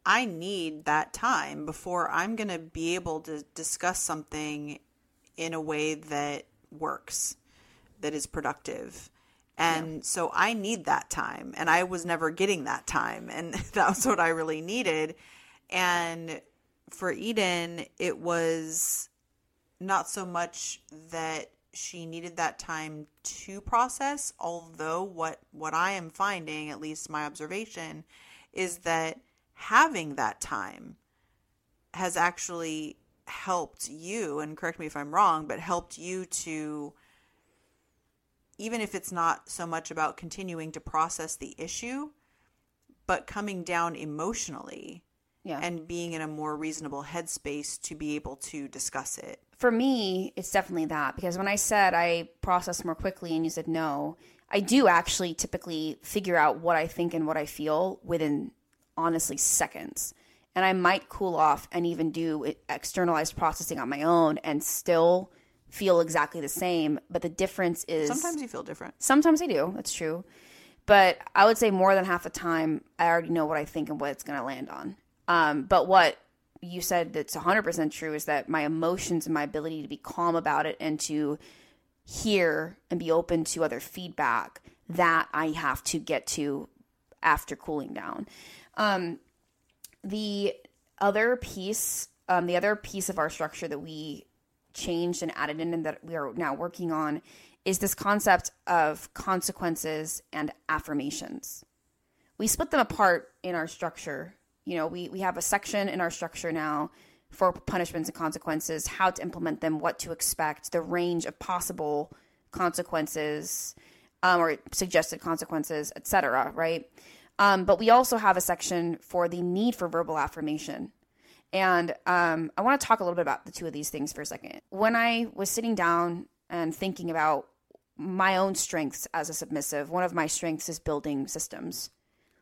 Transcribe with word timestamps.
i 0.10 0.26
need 0.26 0.86
that 0.86 1.14
time 1.14 1.64
before 1.64 2.10
i'm 2.10 2.36
going 2.36 2.48
to 2.48 2.58
be 2.58 2.96
able 2.96 3.20
to 3.20 3.46
discuss 3.54 4.02
something 4.02 4.80
in 5.38 5.54
a 5.54 5.62
way 5.62 5.94
that 5.94 6.46
works 6.72 7.38
that 8.02 8.16
is 8.16 8.26
productive. 8.26 9.12
And 9.56 10.04
so 10.04 10.32
i 10.34 10.54
need 10.54 10.86
that 10.86 11.12
time 11.12 11.54
and 11.58 11.70
i 11.70 11.84
was 11.84 12.08
never 12.08 12.32
getting 12.32 12.64
that 12.64 12.88
time 12.88 13.30
and 13.30 13.54
that 13.74 13.90
was 13.90 14.08
what 14.08 14.20
i 14.20 14.30
really 14.30 14.62
needed. 14.62 15.14
And 15.70 16.42
for 16.90 17.12
Eden 17.12 17.86
it 18.00 18.18
was 18.18 19.10
not 19.80 20.10
so 20.10 20.26
much 20.26 20.82
that 21.12 21.52
she 21.74 22.06
needed 22.06 22.36
that 22.38 22.58
time 22.58 23.06
to 23.24 23.62
process 23.62 24.34
although 24.40 25.04
what 25.04 25.40
what 25.52 25.74
i 25.74 25.92
am 25.92 26.10
finding 26.10 26.70
at 26.70 26.82
least 26.82 27.10
my 27.10 27.26
observation 27.26 28.04
is 28.54 28.80
that 28.80 29.20
having 29.54 30.16
that 30.16 30.42
time 30.42 30.96
has 31.94 32.18
actually 32.18 32.98
helped 33.28 33.88
you 33.90 34.40
and 34.40 34.58
correct 34.58 34.80
me 34.80 34.86
if 34.88 34.98
i'm 34.98 35.14
wrong 35.14 35.48
but 35.48 35.60
helped 35.60 35.98
you 35.98 36.26
to 36.26 36.94
even 38.58 38.82
if 38.82 38.94
it's 38.96 39.12
not 39.12 39.50
so 39.50 39.66
much 39.66 39.92
about 39.92 40.18
continuing 40.18 40.72
to 40.72 40.80
process 40.80 41.36
the 41.36 41.54
issue 41.58 42.10
but 43.06 43.28
coming 43.28 43.64
down 43.64 43.96
emotionally 43.96 45.04
Yeah. 45.44 45.60
and 45.62 45.88
being 45.88 46.14
in 46.14 46.22
a 46.22 46.28
more 46.28 46.56
reasonable 46.58 47.04
headspace 47.04 47.80
to 47.84 47.96
be 47.96 48.16
able 48.16 48.36
to 48.38 48.68
discuss 48.68 49.18
it 49.20 49.44
for 49.60 49.70
me, 49.72 50.34
it's 50.36 50.52
definitely 50.52 50.86
that 50.86 51.16
because 51.16 51.38
when 51.38 51.48
I 51.48 51.56
said 51.56 51.94
I 51.94 52.30
process 52.42 52.84
more 52.84 52.96
quickly 52.96 53.36
and 53.36 53.46
you 53.46 53.50
said 53.52 53.68
no, 53.68 54.18
I 54.50 54.62
do 54.62 54.88
actually 54.88 55.34
typically 55.36 56.00
figure 56.02 56.38
out 56.38 56.60
what 56.60 56.76
I 56.76 56.88
think 56.88 57.14
and 57.14 57.28
what 57.28 57.38
I 57.38 57.46
feel 57.46 58.00
within 58.04 58.52
honestly 58.98 59.38
seconds. 59.38 60.14
and 60.56 60.66
I 60.66 60.74
might 60.74 61.08
cool 61.10 61.36
off 61.36 61.68
and 61.72 61.86
even 61.86 62.12
do 62.12 62.54
externalized 62.68 63.38
processing 63.38 63.80
on 63.80 63.88
my 63.88 64.02
own 64.04 64.40
and 64.40 64.64
still 64.64 65.32
feel 65.70 66.02
exactly 66.02 66.42
the 66.42 66.50
same. 66.50 67.00
But 67.10 67.22
the 67.22 67.30
difference 67.30 67.84
is 67.86 68.08
Sometimes 68.08 68.42
you 68.42 68.48
feel 68.48 68.64
different. 68.64 68.96
Sometimes 68.98 69.42
I 69.42 69.48
do. 69.48 69.72
That's 69.76 69.94
true. 69.94 70.26
But 70.86 71.20
I 71.36 71.46
would 71.46 71.58
say 71.58 71.70
more 71.70 71.94
than 71.94 72.04
half 72.04 72.24
the 72.24 72.30
time, 72.32 72.84
I 72.98 73.06
already 73.08 73.30
know 73.30 73.46
what 73.46 73.58
I 73.58 73.66
think 73.66 73.90
and 73.90 74.02
what 74.02 74.10
it's 74.12 74.24
going 74.24 74.40
to 74.40 74.44
land 74.44 74.70
on. 74.70 74.96
Um, 75.28 75.64
but 75.64 75.88
what 75.88 76.18
you 76.62 76.82
said 76.82 77.14
that's 77.14 77.36
100% 77.36 77.92
true 77.92 78.14
is 78.14 78.26
that 78.26 78.50
my 78.50 78.62
emotions 78.62 79.26
and 79.26 79.34
my 79.34 79.44
ability 79.44 79.82
to 79.82 79.88
be 79.88 79.98
calm 79.98 80.36
about 80.36 80.66
it 80.66 80.78
and 80.80 81.00
to 81.02 81.38
hear 82.06 82.78
and 82.90 83.00
be 83.00 83.12
open 83.12 83.44
to 83.46 83.64
other 83.64 83.80
feedback 83.80 84.62
that 84.90 85.30
I 85.34 85.50
have 85.50 85.84
to 85.86 86.00
get 86.00 86.26
to 86.28 86.68
after 87.22 87.56
cooling 87.56 87.94
down. 87.94 88.28
Um, 88.76 89.20
the 90.04 90.54
other 91.00 91.36
piece, 91.36 92.10
um, 92.28 92.48
the 92.48 92.58
other 92.58 92.76
piece 92.76 93.10
of 93.10 93.20
our 93.20 93.30
structure 93.30 93.68
that 93.68 93.80
we 93.80 94.26
changed 94.74 95.22
and 95.22 95.32
added 95.36 95.60
in 95.60 95.74
and 95.74 95.86
that 95.86 96.04
we 96.04 96.16
are 96.16 96.34
now 96.34 96.54
working 96.54 96.92
on 96.92 97.22
is 97.66 97.80
this 97.80 97.94
concept 97.94 98.52
of 98.68 99.14
consequences 99.14 100.24
and 100.32 100.52
affirmations. 100.68 101.64
We 102.38 102.48
split 102.48 102.72
them 102.72 102.80
apart 102.80 103.30
in 103.44 103.54
our 103.54 103.68
structure. 103.68 104.36
You 104.70 104.76
know, 104.76 104.86
we, 104.86 105.10
we 105.10 105.22
have 105.22 105.36
a 105.36 105.42
section 105.42 105.90
in 105.90 106.00
our 106.00 106.12
structure 106.12 106.52
now 106.52 106.92
for 107.32 107.52
punishments 107.52 108.08
and 108.08 108.16
consequences, 108.16 108.86
how 108.86 109.10
to 109.10 109.22
implement 109.22 109.62
them, 109.62 109.80
what 109.80 109.98
to 110.00 110.12
expect, 110.12 110.72
the 110.72 110.82
range 110.82 111.26
of 111.26 111.40
possible 111.40 112.12
consequences 112.52 113.74
um, 114.22 114.40
or 114.40 114.58
suggested 114.72 115.22
consequences, 115.22 115.92
etc. 115.96 116.52
Right? 116.54 116.88
Um, 117.40 117.66
but 117.66 117.80
we 117.80 117.90
also 117.90 118.18
have 118.18 118.38
a 118.38 118.42
section 118.42 119.00
for 119.02 119.28
the 119.28 119.42
need 119.42 119.76
for 119.76 119.88
verbal 119.88 120.20
affirmation. 120.20 120.92
And 121.52 121.96
um, 122.06 122.52
I 122.56 122.62
want 122.62 122.80
to 122.80 122.86
talk 122.86 123.00
a 123.00 123.04
little 123.04 123.16
bit 123.16 123.24
about 123.24 123.48
the 123.48 123.52
two 123.52 123.66
of 123.66 123.74
these 123.74 123.90
things 123.90 124.14
for 124.14 124.22
a 124.22 124.26
second. 124.26 124.62
When 124.70 124.96
I 124.96 125.28
was 125.34 125.50
sitting 125.50 125.74
down 125.74 126.28
and 126.48 126.76
thinking 126.76 127.10
about 127.10 127.48
my 127.98 128.38
own 128.38 128.54
strengths 128.54 129.08
as 129.16 129.30
a 129.30 129.34
submissive, 129.34 129.90
one 129.90 130.04
of 130.04 130.14
my 130.14 130.28
strengths 130.28 130.70
is 130.70 130.78
building 130.78 131.28
systems. 131.28 131.90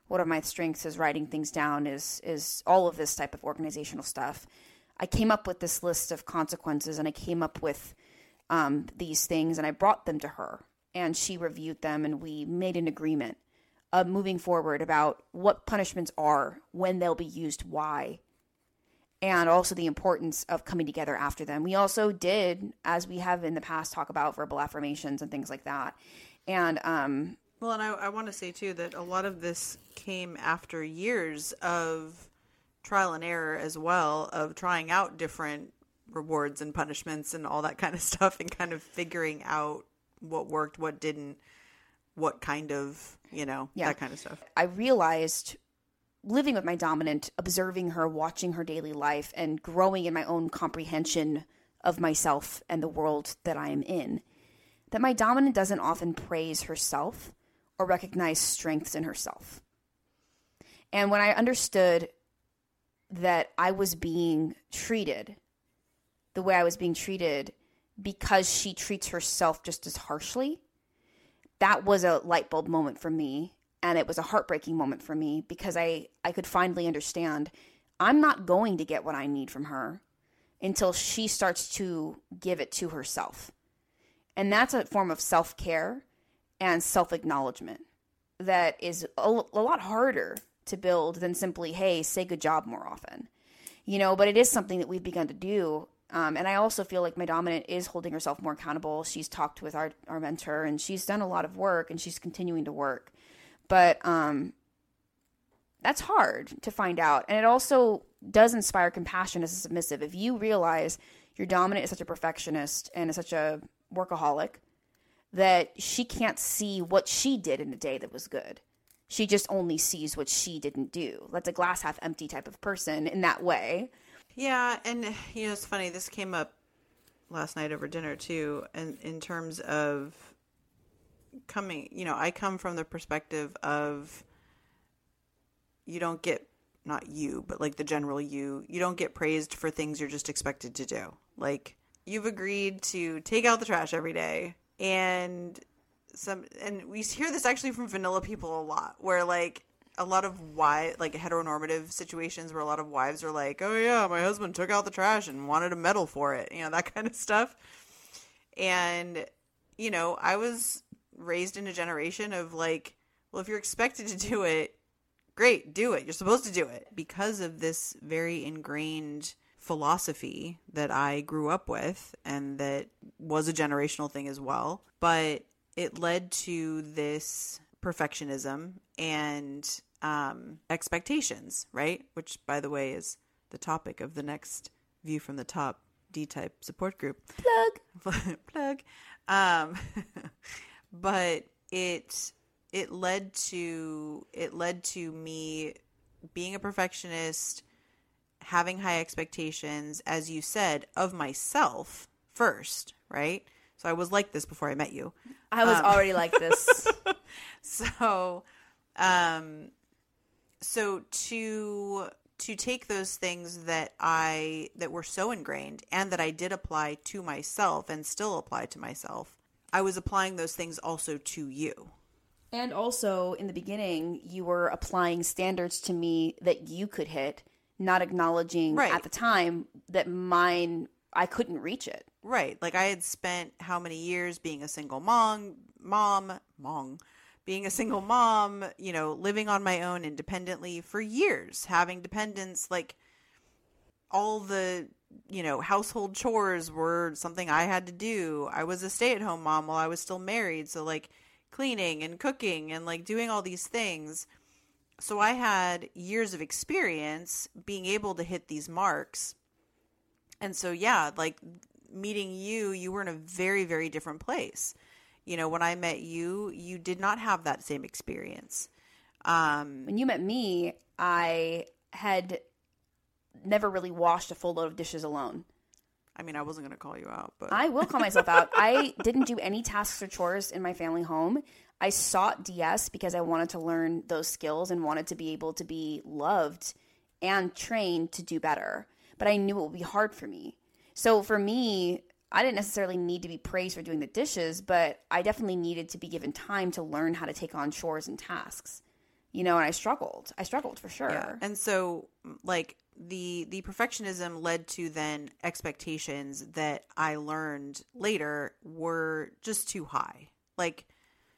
One 0.08 0.22
of 0.22 0.28
my 0.28 0.42
strengths 0.42 0.86
is 0.86 0.98
writing 0.98 1.28
things 1.28 1.52
down, 1.52 1.88
is 1.88 2.22
is 2.24 2.64
all 2.66 2.88
of 2.88 2.98
this 2.98 3.16
type 3.16 3.34
of 3.34 3.44
organizational 3.44 4.04
stuff. 4.04 4.46
I 5.00 5.06
came 5.06 5.32
up 5.32 5.48
with 5.48 5.60
this 5.60 5.84
list 5.84 6.12
of 6.12 6.26
consequences, 6.26 6.98
and 6.98 7.08
I 7.08 7.12
came 7.12 7.44
up 7.44 7.62
with 7.62 7.94
um, 8.50 8.88
these 8.96 9.28
things, 9.28 9.58
and 9.58 9.68
I 9.68 9.72
brought 9.72 10.06
them 10.06 10.20
to 10.20 10.28
her, 10.28 10.64
and 10.96 11.16
she 11.16 11.38
reviewed 11.38 11.82
them, 11.82 12.06
and 12.06 12.22
we 12.22 12.46
made 12.46 12.78
an 12.78 12.88
agreement 12.88 13.38
of 13.94 14.08
moving 14.08 14.38
forward 14.38 14.82
about 14.82 15.24
what 15.32 15.66
punishments 15.66 16.12
are, 16.18 16.60
when 16.72 17.00
they'll 17.00 17.16
be 17.16 17.26
used, 17.26 17.64
why, 17.64 18.20
and 19.22 19.50
also 19.50 19.76
the 19.76 19.86
importance 19.86 20.46
of 20.50 20.66
coming 20.66 20.86
together 20.86 21.16
after 21.16 21.46
them. 21.46 21.64
We 21.64 21.76
also 21.76 22.12
did, 22.12 22.74
as 22.84 23.08
we 23.08 23.20
have 23.20 23.44
in 23.44 23.56
the 23.56 23.62
past, 23.62 23.94
talk 23.94 24.10
about 24.10 24.36
verbal 24.36 24.60
affirmations 24.60 25.22
and 25.22 25.32
things 25.32 25.50
like 25.50 25.64
that. 25.64 25.96
And 26.48 26.80
um, 26.84 27.38
well, 27.60 27.72
and 27.72 27.82
I, 27.82 27.92
I 27.94 28.10
want 28.10 28.28
to 28.28 28.34
say 28.34 28.52
too 28.52 28.74
that 28.74 28.94
a 28.94 29.02
lot 29.02 29.26
of 29.26 29.42
this 29.42 29.78
came 29.96 30.38
after 30.40 30.84
years 30.84 31.54
of 31.54 32.30
trial 32.84 33.14
and 33.14 33.24
error 33.24 33.58
as 33.58 33.78
well, 33.78 34.30
of 34.32 34.56
trying 34.56 34.92
out 34.92 35.18
different 35.18 35.74
rewards 36.12 36.62
and 36.62 36.74
punishments 36.74 37.34
and 37.34 37.46
all 37.46 37.64
that 37.64 37.78
kind 37.78 37.94
of 37.94 38.02
stuff, 38.02 38.40
and 38.40 38.50
kind 38.50 38.74
of 38.74 38.82
figuring 38.82 39.44
out 39.44 39.86
what 40.20 40.48
worked, 40.48 40.80
what 40.80 41.00
didn't, 41.00 41.38
what 42.16 42.42
kind 42.42 42.72
of, 42.72 43.18
you 43.32 43.46
know, 43.46 43.70
yeah. 43.76 43.88
that 43.88 44.00
kind 44.00 44.14
of 44.14 44.20
stuff. 44.20 44.42
I 44.56 44.64
realized 44.64 45.58
living 46.24 46.56
with 46.56 46.66
my 46.66 46.76
dominant, 46.76 47.30
observing 47.38 47.92
her, 47.92 48.08
watching 48.08 48.54
her 48.54 48.64
daily 48.64 48.94
life, 48.94 49.32
and 49.36 49.62
growing 49.62 50.06
in 50.06 50.14
my 50.14 50.24
own 50.26 50.50
comprehension 50.50 51.46
of 51.84 52.00
myself 52.00 52.62
and 52.68 52.84
the 52.84 52.88
world 52.88 53.36
that 53.44 53.56
I 53.56 53.70
am 53.70 53.82
in, 53.84 54.22
that 54.92 55.02
my 55.02 55.14
dominant 55.14 55.56
doesn't 55.56 55.80
often 55.80 56.14
praise 56.14 56.64
herself 56.64 57.32
or 57.80 57.86
recognize 57.86 58.40
strengths 58.40 58.96
in 58.96 59.04
herself. 59.04 59.62
And 60.92 61.12
when 61.12 61.22
I 61.22 61.34
understood 61.34 62.10
that 63.12 63.50
I 63.58 63.72
was 63.72 63.96
being 63.96 64.56
treated 64.72 65.36
the 66.34 66.44
way 66.44 66.54
I 66.54 66.64
was 66.64 66.78
being 66.78 66.94
treated 66.94 67.52
because 68.00 68.48
she 68.48 68.76
treats 68.76 69.08
herself 69.08 69.64
just 69.64 69.88
as 69.88 69.98
harshly, 69.98 70.60
that 71.58 71.84
was 71.84 72.04
a 72.04 72.22
light 72.24 72.52
bulb 72.52 72.68
moment 72.68 73.00
for 73.00 73.10
me 73.10 73.56
and 73.82 73.98
it 73.98 74.08
was 74.08 74.18
a 74.18 74.24
heartbreaking 74.24 74.76
moment 74.76 75.02
for 75.02 75.16
me 75.16 75.44
because 75.48 75.76
I 75.76 76.08
I 76.24 76.32
could 76.32 76.46
finally 76.46 76.86
understand 76.86 77.50
I'm 78.00 78.22
not 78.22 78.46
going 78.46 78.78
to 78.78 78.86
get 78.86 79.04
what 79.04 79.16
I 79.16 79.26
need 79.26 79.50
from 79.50 79.66
her 79.66 80.02
until 80.62 80.94
she 80.94 81.28
starts 81.28 81.70
to 81.76 82.22
give 82.40 82.60
it 82.60 82.72
to 82.74 82.90
herself. 82.90 83.52
And 84.36 84.54
that's 84.54 84.76
a 84.76 84.86
form 84.86 85.10
of 85.10 85.20
self-care 85.20 86.04
and 86.60 86.82
self-acknowledgement 86.82 87.82
that 88.40 88.76
is 88.80 89.06
a, 89.18 89.42
a 89.54 89.62
lot 89.62 89.82
harder 89.82 90.36
to 90.66 90.78
build 90.78 91.18
than 91.18 91.34
simply 91.34 91.72
hey, 91.72 92.04
say 92.04 92.26
good 92.26 92.42
job 92.42 92.66
more 92.66 92.88
often. 92.88 93.28
You 93.86 94.00
know, 94.00 94.16
but 94.16 94.28
it 94.28 94.36
is 94.36 94.50
something 94.50 94.80
that 94.80 94.88
we've 94.88 95.04
begun 95.04 95.28
to 95.28 95.34
do 95.34 95.88
um, 96.12 96.38
and 96.38 96.48
I 96.48 96.56
also 96.56 96.84
feel 96.84 97.02
like 97.02 97.18
my 97.18 97.26
dominant 97.26 97.66
is 97.68 97.88
holding 97.88 98.14
herself 98.14 98.42
more 98.42 98.54
accountable. 98.54 99.04
She's 99.04 99.28
talked 99.28 99.62
with 99.62 99.76
our, 99.76 99.92
our 100.08 100.20
mentor 100.20 100.64
and 100.64 100.80
she's 100.80 101.06
done 101.06 101.22
a 101.22 101.28
lot 101.28 101.44
of 101.44 101.58
work 101.58 101.92
and 101.92 102.00
she's 102.00 102.18
continuing 102.18 102.66
to 102.66 102.72
work. 102.72 103.12
But 103.68 104.04
um, 104.06 104.54
that's 105.82 106.02
hard 106.02 106.54
to 106.62 106.72
find 106.72 107.00
out. 107.00 107.26
And 107.28 107.38
it 107.38 107.44
also 107.44 108.04
does 108.30 108.54
inspire 108.54 108.90
compassion 108.90 109.44
as 109.44 109.52
a 109.52 109.58
submissive. 109.58 110.02
If 110.02 110.16
you 110.16 110.38
realize 110.38 110.98
your 111.36 111.46
dominant 111.46 111.84
is 111.84 111.90
such 111.90 112.02
a 112.02 112.06
perfectionist 112.06 112.90
and 112.96 113.10
is 113.10 113.18
such 113.18 113.34
a 113.34 113.60
workaholic 113.94 114.56
that 115.34 115.72
she 115.82 116.04
can't 116.06 116.40
see 116.40 116.82
what 116.82 117.08
she 117.08 117.38
did 117.38 117.60
in 117.60 117.74
a 117.74 117.78
day 117.78 117.98
that 117.98 118.14
was 118.14 118.28
good. 118.28 118.62
She 119.08 119.26
just 119.26 119.48
only 119.50 119.78
sees 119.78 120.18
what 120.18 120.30
she 120.30 120.60
didn't 120.60 120.92
do. 120.92 121.30
That's 121.32 121.48
a 121.48 121.54
glass 121.54 121.82
half 121.82 122.00
empty 122.02 122.28
type 122.28 122.48
of 122.48 122.60
person 122.60 123.08
in 123.08 123.22
that 123.22 123.44
way. 123.44 123.90
Yeah, 124.36 124.80
and 124.86 125.06
you 125.34 125.48
know 125.48 125.54
it's 125.54 125.66
funny. 125.66 125.90
This 125.90 126.10
came 126.10 126.34
up 126.34 126.54
last 127.30 127.56
night 127.56 127.72
over 127.72 127.88
dinner 127.88 128.16
too, 128.16 128.66
and 128.74 128.98
in 129.02 129.20
terms 129.20 129.60
of 129.62 130.14
coming, 131.48 131.90
you 131.92 132.06
know, 132.06 132.16
I 132.16 132.32
come 132.32 132.58
from 132.58 132.76
the 132.76 132.86
perspective 132.86 133.56
of 133.64 134.24
you 135.86 136.00
don't 136.00 136.22
get 136.22 136.48
not 136.86 137.08
you, 137.08 137.44
but 137.48 137.60
like 137.60 137.76
the 137.76 137.84
general 137.84 138.20
you, 138.20 138.64
you 138.68 138.80
don't 138.80 138.98
get 138.98 139.14
praised 139.14 139.54
for 139.54 139.70
things 139.70 140.00
you're 140.00 140.10
just 140.10 140.30
expected 140.30 140.76
to 140.76 140.86
do. 140.86 141.16
Like 141.38 141.76
you've 142.06 142.26
agreed 142.26 142.82
to 142.84 143.20
take 143.22 143.46
out 143.46 143.60
the 143.60 143.66
trash 143.66 143.94
every 143.94 144.14
day 144.14 144.56
and 144.80 145.60
some 146.14 146.46
and 146.62 146.86
we 146.86 147.02
hear 147.02 147.32
this 147.32 147.46
actually 147.46 147.72
from 147.72 147.88
vanilla 147.88 148.22
people 148.22 148.60
a 148.60 148.64
lot 148.64 148.96
where 149.00 149.24
like 149.24 149.64
a 149.98 150.06
lot 150.06 150.26
of 150.26 150.40
why 150.40 150.94
like 151.00 151.14
heteronormative 151.14 151.92
situations 151.92 152.54
where 152.54 152.62
a 152.62 152.66
lot 152.66 152.80
of 152.80 152.88
wives 152.88 153.24
are 153.24 153.32
like, 153.32 153.62
"Oh 153.62 153.76
yeah, 153.76 154.06
my 154.08 154.22
husband 154.22 154.54
took 154.54 154.70
out 154.70 154.86
the 154.86 154.92
trash 154.92 155.28
and 155.28 155.48
wanted 155.48 155.74
a 155.74 155.76
medal 155.76 156.06
for 156.06 156.36
it," 156.36 156.52
you 156.52 156.62
know 156.62 156.70
that 156.70 156.94
kind 156.94 157.08
of 157.08 157.16
stuff. 157.16 157.56
And 158.58 159.26
you 159.78 159.92
know, 159.92 160.18
I 160.22 160.38
was 160.38 160.84
raised 161.18 161.58
in 161.58 161.68
a 161.68 161.74
generation 161.74 162.34
of 162.34 162.54
like, 162.54 162.96
well, 163.32 163.42
if 163.42 163.48
you're 163.48 163.58
expected 163.58 164.08
to 164.08 164.18
do 164.18 164.44
it, 164.44 164.76
great, 165.36 165.74
do 165.74 165.94
it. 165.94 166.06
You're 166.06 166.14
supposed 166.14 166.46
to 166.46 166.52
do 166.52 166.68
it 166.68 166.88
because 166.96 167.40
of 167.40 167.60
this 167.60 167.96
very 168.02 168.46
ingrained 168.46 169.36
philosophy 169.68 170.58
that 170.74 170.90
I 170.90 171.22
grew 171.22 171.50
up 171.50 171.68
with 171.68 172.16
and 172.24 172.58
that 172.60 172.88
was 173.20 173.48
a 173.48 173.54
generational 173.54 174.10
thing 174.10 174.28
as 174.28 174.40
well. 174.40 174.84
But 175.00 175.44
it 175.76 176.00
led 176.00 176.32
to 176.32 176.82
this 176.82 177.60
perfectionism 177.84 178.74
and 178.98 179.82
um, 180.02 180.60
expectations, 180.70 181.68
right? 181.72 182.04
Which, 182.14 182.40
by 182.46 182.62
the 182.62 182.70
way, 182.70 182.94
is 182.94 183.18
the 183.50 183.58
topic 183.58 184.02
of 184.02 184.14
the 184.16 184.24
next 184.24 184.72
View 185.04 185.20
from 185.20 185.36
the 185.36 185.44
Top 185.44 185.82
D 186.12 186.26
type 186.26 186.56
support 186.62 186.98
group. 186.98 187.22
Plug. 187.38 188.36
Plug. 188.48 188.82
Um, 189.28 189.76
but 190.92 191.44
it 191.72 192.32
it 192.74 192.92
led 192.92 193.34
to 193.34 194.26
it 194.34 194.54
led 194.54 194.84
to 194.84 195.12
me 195.12 195.76
being 196.34 196.56
a 196.56 196.60
perfectionist 196.60 197.64
having 198.48 198.80
high 198.80 199.00
expectations 199.00 200.02
as 200.06 200.30
you 200.30 200.42
said 200.42 200.86
of 200.96 201.14
myself 201.14 202.08
first 202.34 202.94
right? 203.10 203.44
So 203.78 203.88
i 203.90 203.94
was 203.94 204.12
like 204.12 204.32
this 204.32 204.46
before 204.46 204.70
i 204.70 204.76
met 204.76 204.92
you. 204.92 205.14
I 205.52 205.66
was 205.66 205.78
um, 205.78 205.86
already 205.86 206.14
like 206.14 206.32
this. 206.40 206.88
So 207.62 208.44
um 208.96 209.72
so 210.62 211.04
to 211.12 212.10
to 212.40 212.56
take 212.56 212.88
those 212.88 213.16
things 213.16 213.66
that 213.66 213.94
I 214.00 214.70
that 214.76 214.92
were 214.92 215.04
so 215.04 215.32
ingrained 215.32 215.84
and 215.92 216.12
that 216.12 216.20
I 216.20 216.32
did 216.32 216.52
apply 216.52 216.98
to 217.06 217.24
myself 217.24 217.90
and 217.90 218.06
still 218.06 218.38
apply 218.38 218.68
to 218.68 218.80
myself, 218.80 219.36
I 219.74 219.82
was 219.82 219.98
applying 219.98 220.36
those 220.36 220.56
things 220.56 220.78
also 220.80 221.18
to 221.18 221.50
you. 221.50 221.92
And 222.52 222.72
also 222.72 223.34
in 223.34 223.48
the 223.48 223.54
beginning, 223.54 224.22
you 224.24 224.46
were 224.46 224.68
applying 224.68 225.24
standards 225.24 225.82
to 225.82 225.94
me 225.94 226.36
that 226.42 226.68
you 226.68 226.88
could 226.88 227.08
hit 227.08 227.44
not 227.80 228.02
acknowledging 228.02 228.76
Right. 228.76 228.94
at 228.94 229.04
the 229.04 229.10
time 229.10 229.68
that 229.90 230.08
mine 230.08 230.88
I 231.14 231.26
couldn't 231.26 231.60
reach 231.60 231.88
it. 231.88 232.06
Right. 232.22 232.62
Like 232.62 232.76
I 232.76 232.84
had 232.86 233.04
spent 233.04 233.54
how 233.60 233.80
many 233.80 233.98
years 233.98 234.38
being 234.40 234.62
a 234.62 234.68
single 234.68 235.00
mom, 235.00 235.56
mom, 235.82 236.34
mom, 236.60 236.98
being 237.46 237.66
a 237.66 237.72
single 237.72 238.02
mom, 238.02 238.66
you 238.78 238.92
know, 238.94 239.14
living 239.14 239.48
on 239.48 239.64
my 239.64 239.82
own 239.82 240.04
independently 240.04 240.82
for 240.82 241.00
years, 241.00 241.66
having 241.66 242.02
dependents 242.02 242.70
like 242.70 242.96
all 244.12 244.42
the, 244.42 244.88
you 245.30 245.42
know, 245.44 245.62
household 245.62 246.14
chores 246.14 246.70
were 246.72 247.14
something 247.16 247.50
I 247.50 247.64
had 247.64 247.86
to 247.88 247.94
do. 247.94 248.50
I 248.52 248.64
was 248.66 248.84
a 248.84 248.90
stay-at-home 248.90 249.44
mom 249.44 249.68
while 249.68 249.78
I 249.78 249.88
was 249.88 250.00
still 250.00 250.20
married, 250.20 250.70
so 250.70 250.84
like 250.84 251.10
cleaning 251.52 252.04
and 252.04 252.20
cooking 252.20 252.72
and 252.72 252.86
like 252.86 253.06
doing 253.06 253.30
all 253.30 253.42
these 253.42 253.66
things. 253.66 254.28
So 255.00 255.20
I 255.20 255.32
had 255.34 255.90
years 255.94 256.34
of 256.34 256.42
experience 256.42 257.48
being 257.66 257.86
able 257.86 258.16
to 258.16 258.24
hit 258.24 258.48
these 258.48 258.68
marks. 258.68 259.36
And 260.42 260.56
so 260.56 260.72
yeah, 260.72 261.12
like 261.16 261.38
meeting 261.94 262.36
you, 262.36 262.72
you 262.72 262.92
were 262.92 263.02
in 263.02 263.08
a 263.08 263.14
very, 263.14 263.64
very 263.66 263.90
different 263.90 264.20
place. 264.20 264.74
You 265.26 265.38
know, 265.38 265.50
when 265.50 265.62
I 265.62 265.76
met 265.76 266.00
you, 266.00 266.50
you 266.50 266.78
did 266.78 267.00
not 267.00 267.20
have 267.20 267.44
that 267.44 267.64
same 267.64 267.84
experience. 267.84 268.70
Um, 269.26 269.86
When 269.86 269.98
you 269.98 270.06
met 270.06 270.22
me, 270.22 270.74
I 270.98 271.66
had 271.92 272.40
never 273.44 273.70
really 273.70 273.92
washed 273.92 274.32
a 274.32 274.36
full 274.36 274.54
load 274.54 274.68
of 274.68 274.76
dishes 274.76 275.04
alone. 275.04 275.46
I 276.18 276.24
mean, 276.24 276.36
I 276.36 276.42
wasn't 276.42 276.66
going 276.66 276.76
to 276.76 276.78
call 276.78 276.98
you 276.98 277.08
out, 277.08 277.34
but 277.40 277.54
I 277.54 277.70
will 277.70 277.86
call 277.86 278.00
myself 278.00 278.28
out. 278.28 278.50
I 278.56 278.96
didn't 279.04 279.28
do 279.28 279.38
any 279.38 279.62
tasks 279.62 280.02
or 280.02 280.08
chores 280.08 280.52
in 280.52 280.62
my 280.62 280.74
family 280.74 281.04
home. 281.04 281.44
I 281.80 281.90
sought 281.90 282.44
DS 282.44 282.90
because 282.90 283.14
I 283.14 283.22
wanted 283.22 283.50
to 283.50 283.60
learn 283.60 284.04
those 284.08 284.28
skills 284.28 284.72
and 284.72 284.84
wanted 284.84 285.08
to 285.08 285.16
be 285.16 285.30
able 285.34 285.54
to 285.54 285.64
be 285.64 286.02
loved 286.04 286.74
and 287.22 287.54
trained 287.54 288.12
to 288.14 288.24
do 288.24 288.40
better. 288.40 288.88
But 289.20 289.28
I 289.28 289.38
knew 289.38 289.60
it 289.60 289.62
would 289.62 289.74
be 289.74 289.82
hard 289.82 290.16
for 290.16 290.28
me. 290.28 290.58
So 290.96 291.22
for 291.22 291.38
me, 291.38 292.02
I 292.32 292.42
didn't 292.42 292.56
necessarily 292.56 292.98
need 292.98 293.22
to 293.22 293.28
be 293.28 293.38
praised 293.38 293.76
for 293.76 293.84
doing 293.84 294.00
the 294.00 294.08
dishes, 294.08 294.62
but 294.62 295.00
I 295.12 295.22
definitely 295.22 295.56
needed 295.56 295.90
to 295.90 295.98
be 295.98 296.08
given 296.08 296.34
time 296.34 296.72
to 296.72 296.84
learn 296.84 297.14
how 297.14 297.28
to 297.28 297.34
take 297.34 297.54
on 297.54 297.72
chores 297.72 298.08
and 298.08 298.18
tasks. 298.18 298.82
You 299.32 299.44
know, 299.44 299.56
and 299.58 299.66
I 299.66 299.72
struggled. 299.72 300.32
I 300.38 300.44
struggled 300.44 300.80
for 300.80 300.90
sure. 300.90 301.12
Yeah. 301.12 301.36
And 301.42 301.56
so 301.58 302.10
like 302.44 302.76
the 303.00 303.46
the 303.50 303.62
perfectionism 303.62 304.42
led 304.42 304.68
to 304.68 304.90
then 304.90 305.30
expectations 305.44 306.46
that 306.54 306.86
I 306.96 307.16
learned 307.16 307.82
later 307.94 308.56
were 308.64 309.32
just 309.42 309.70
too 309.70 309.86
high. 309.86 310.30
Like 310.58 310.86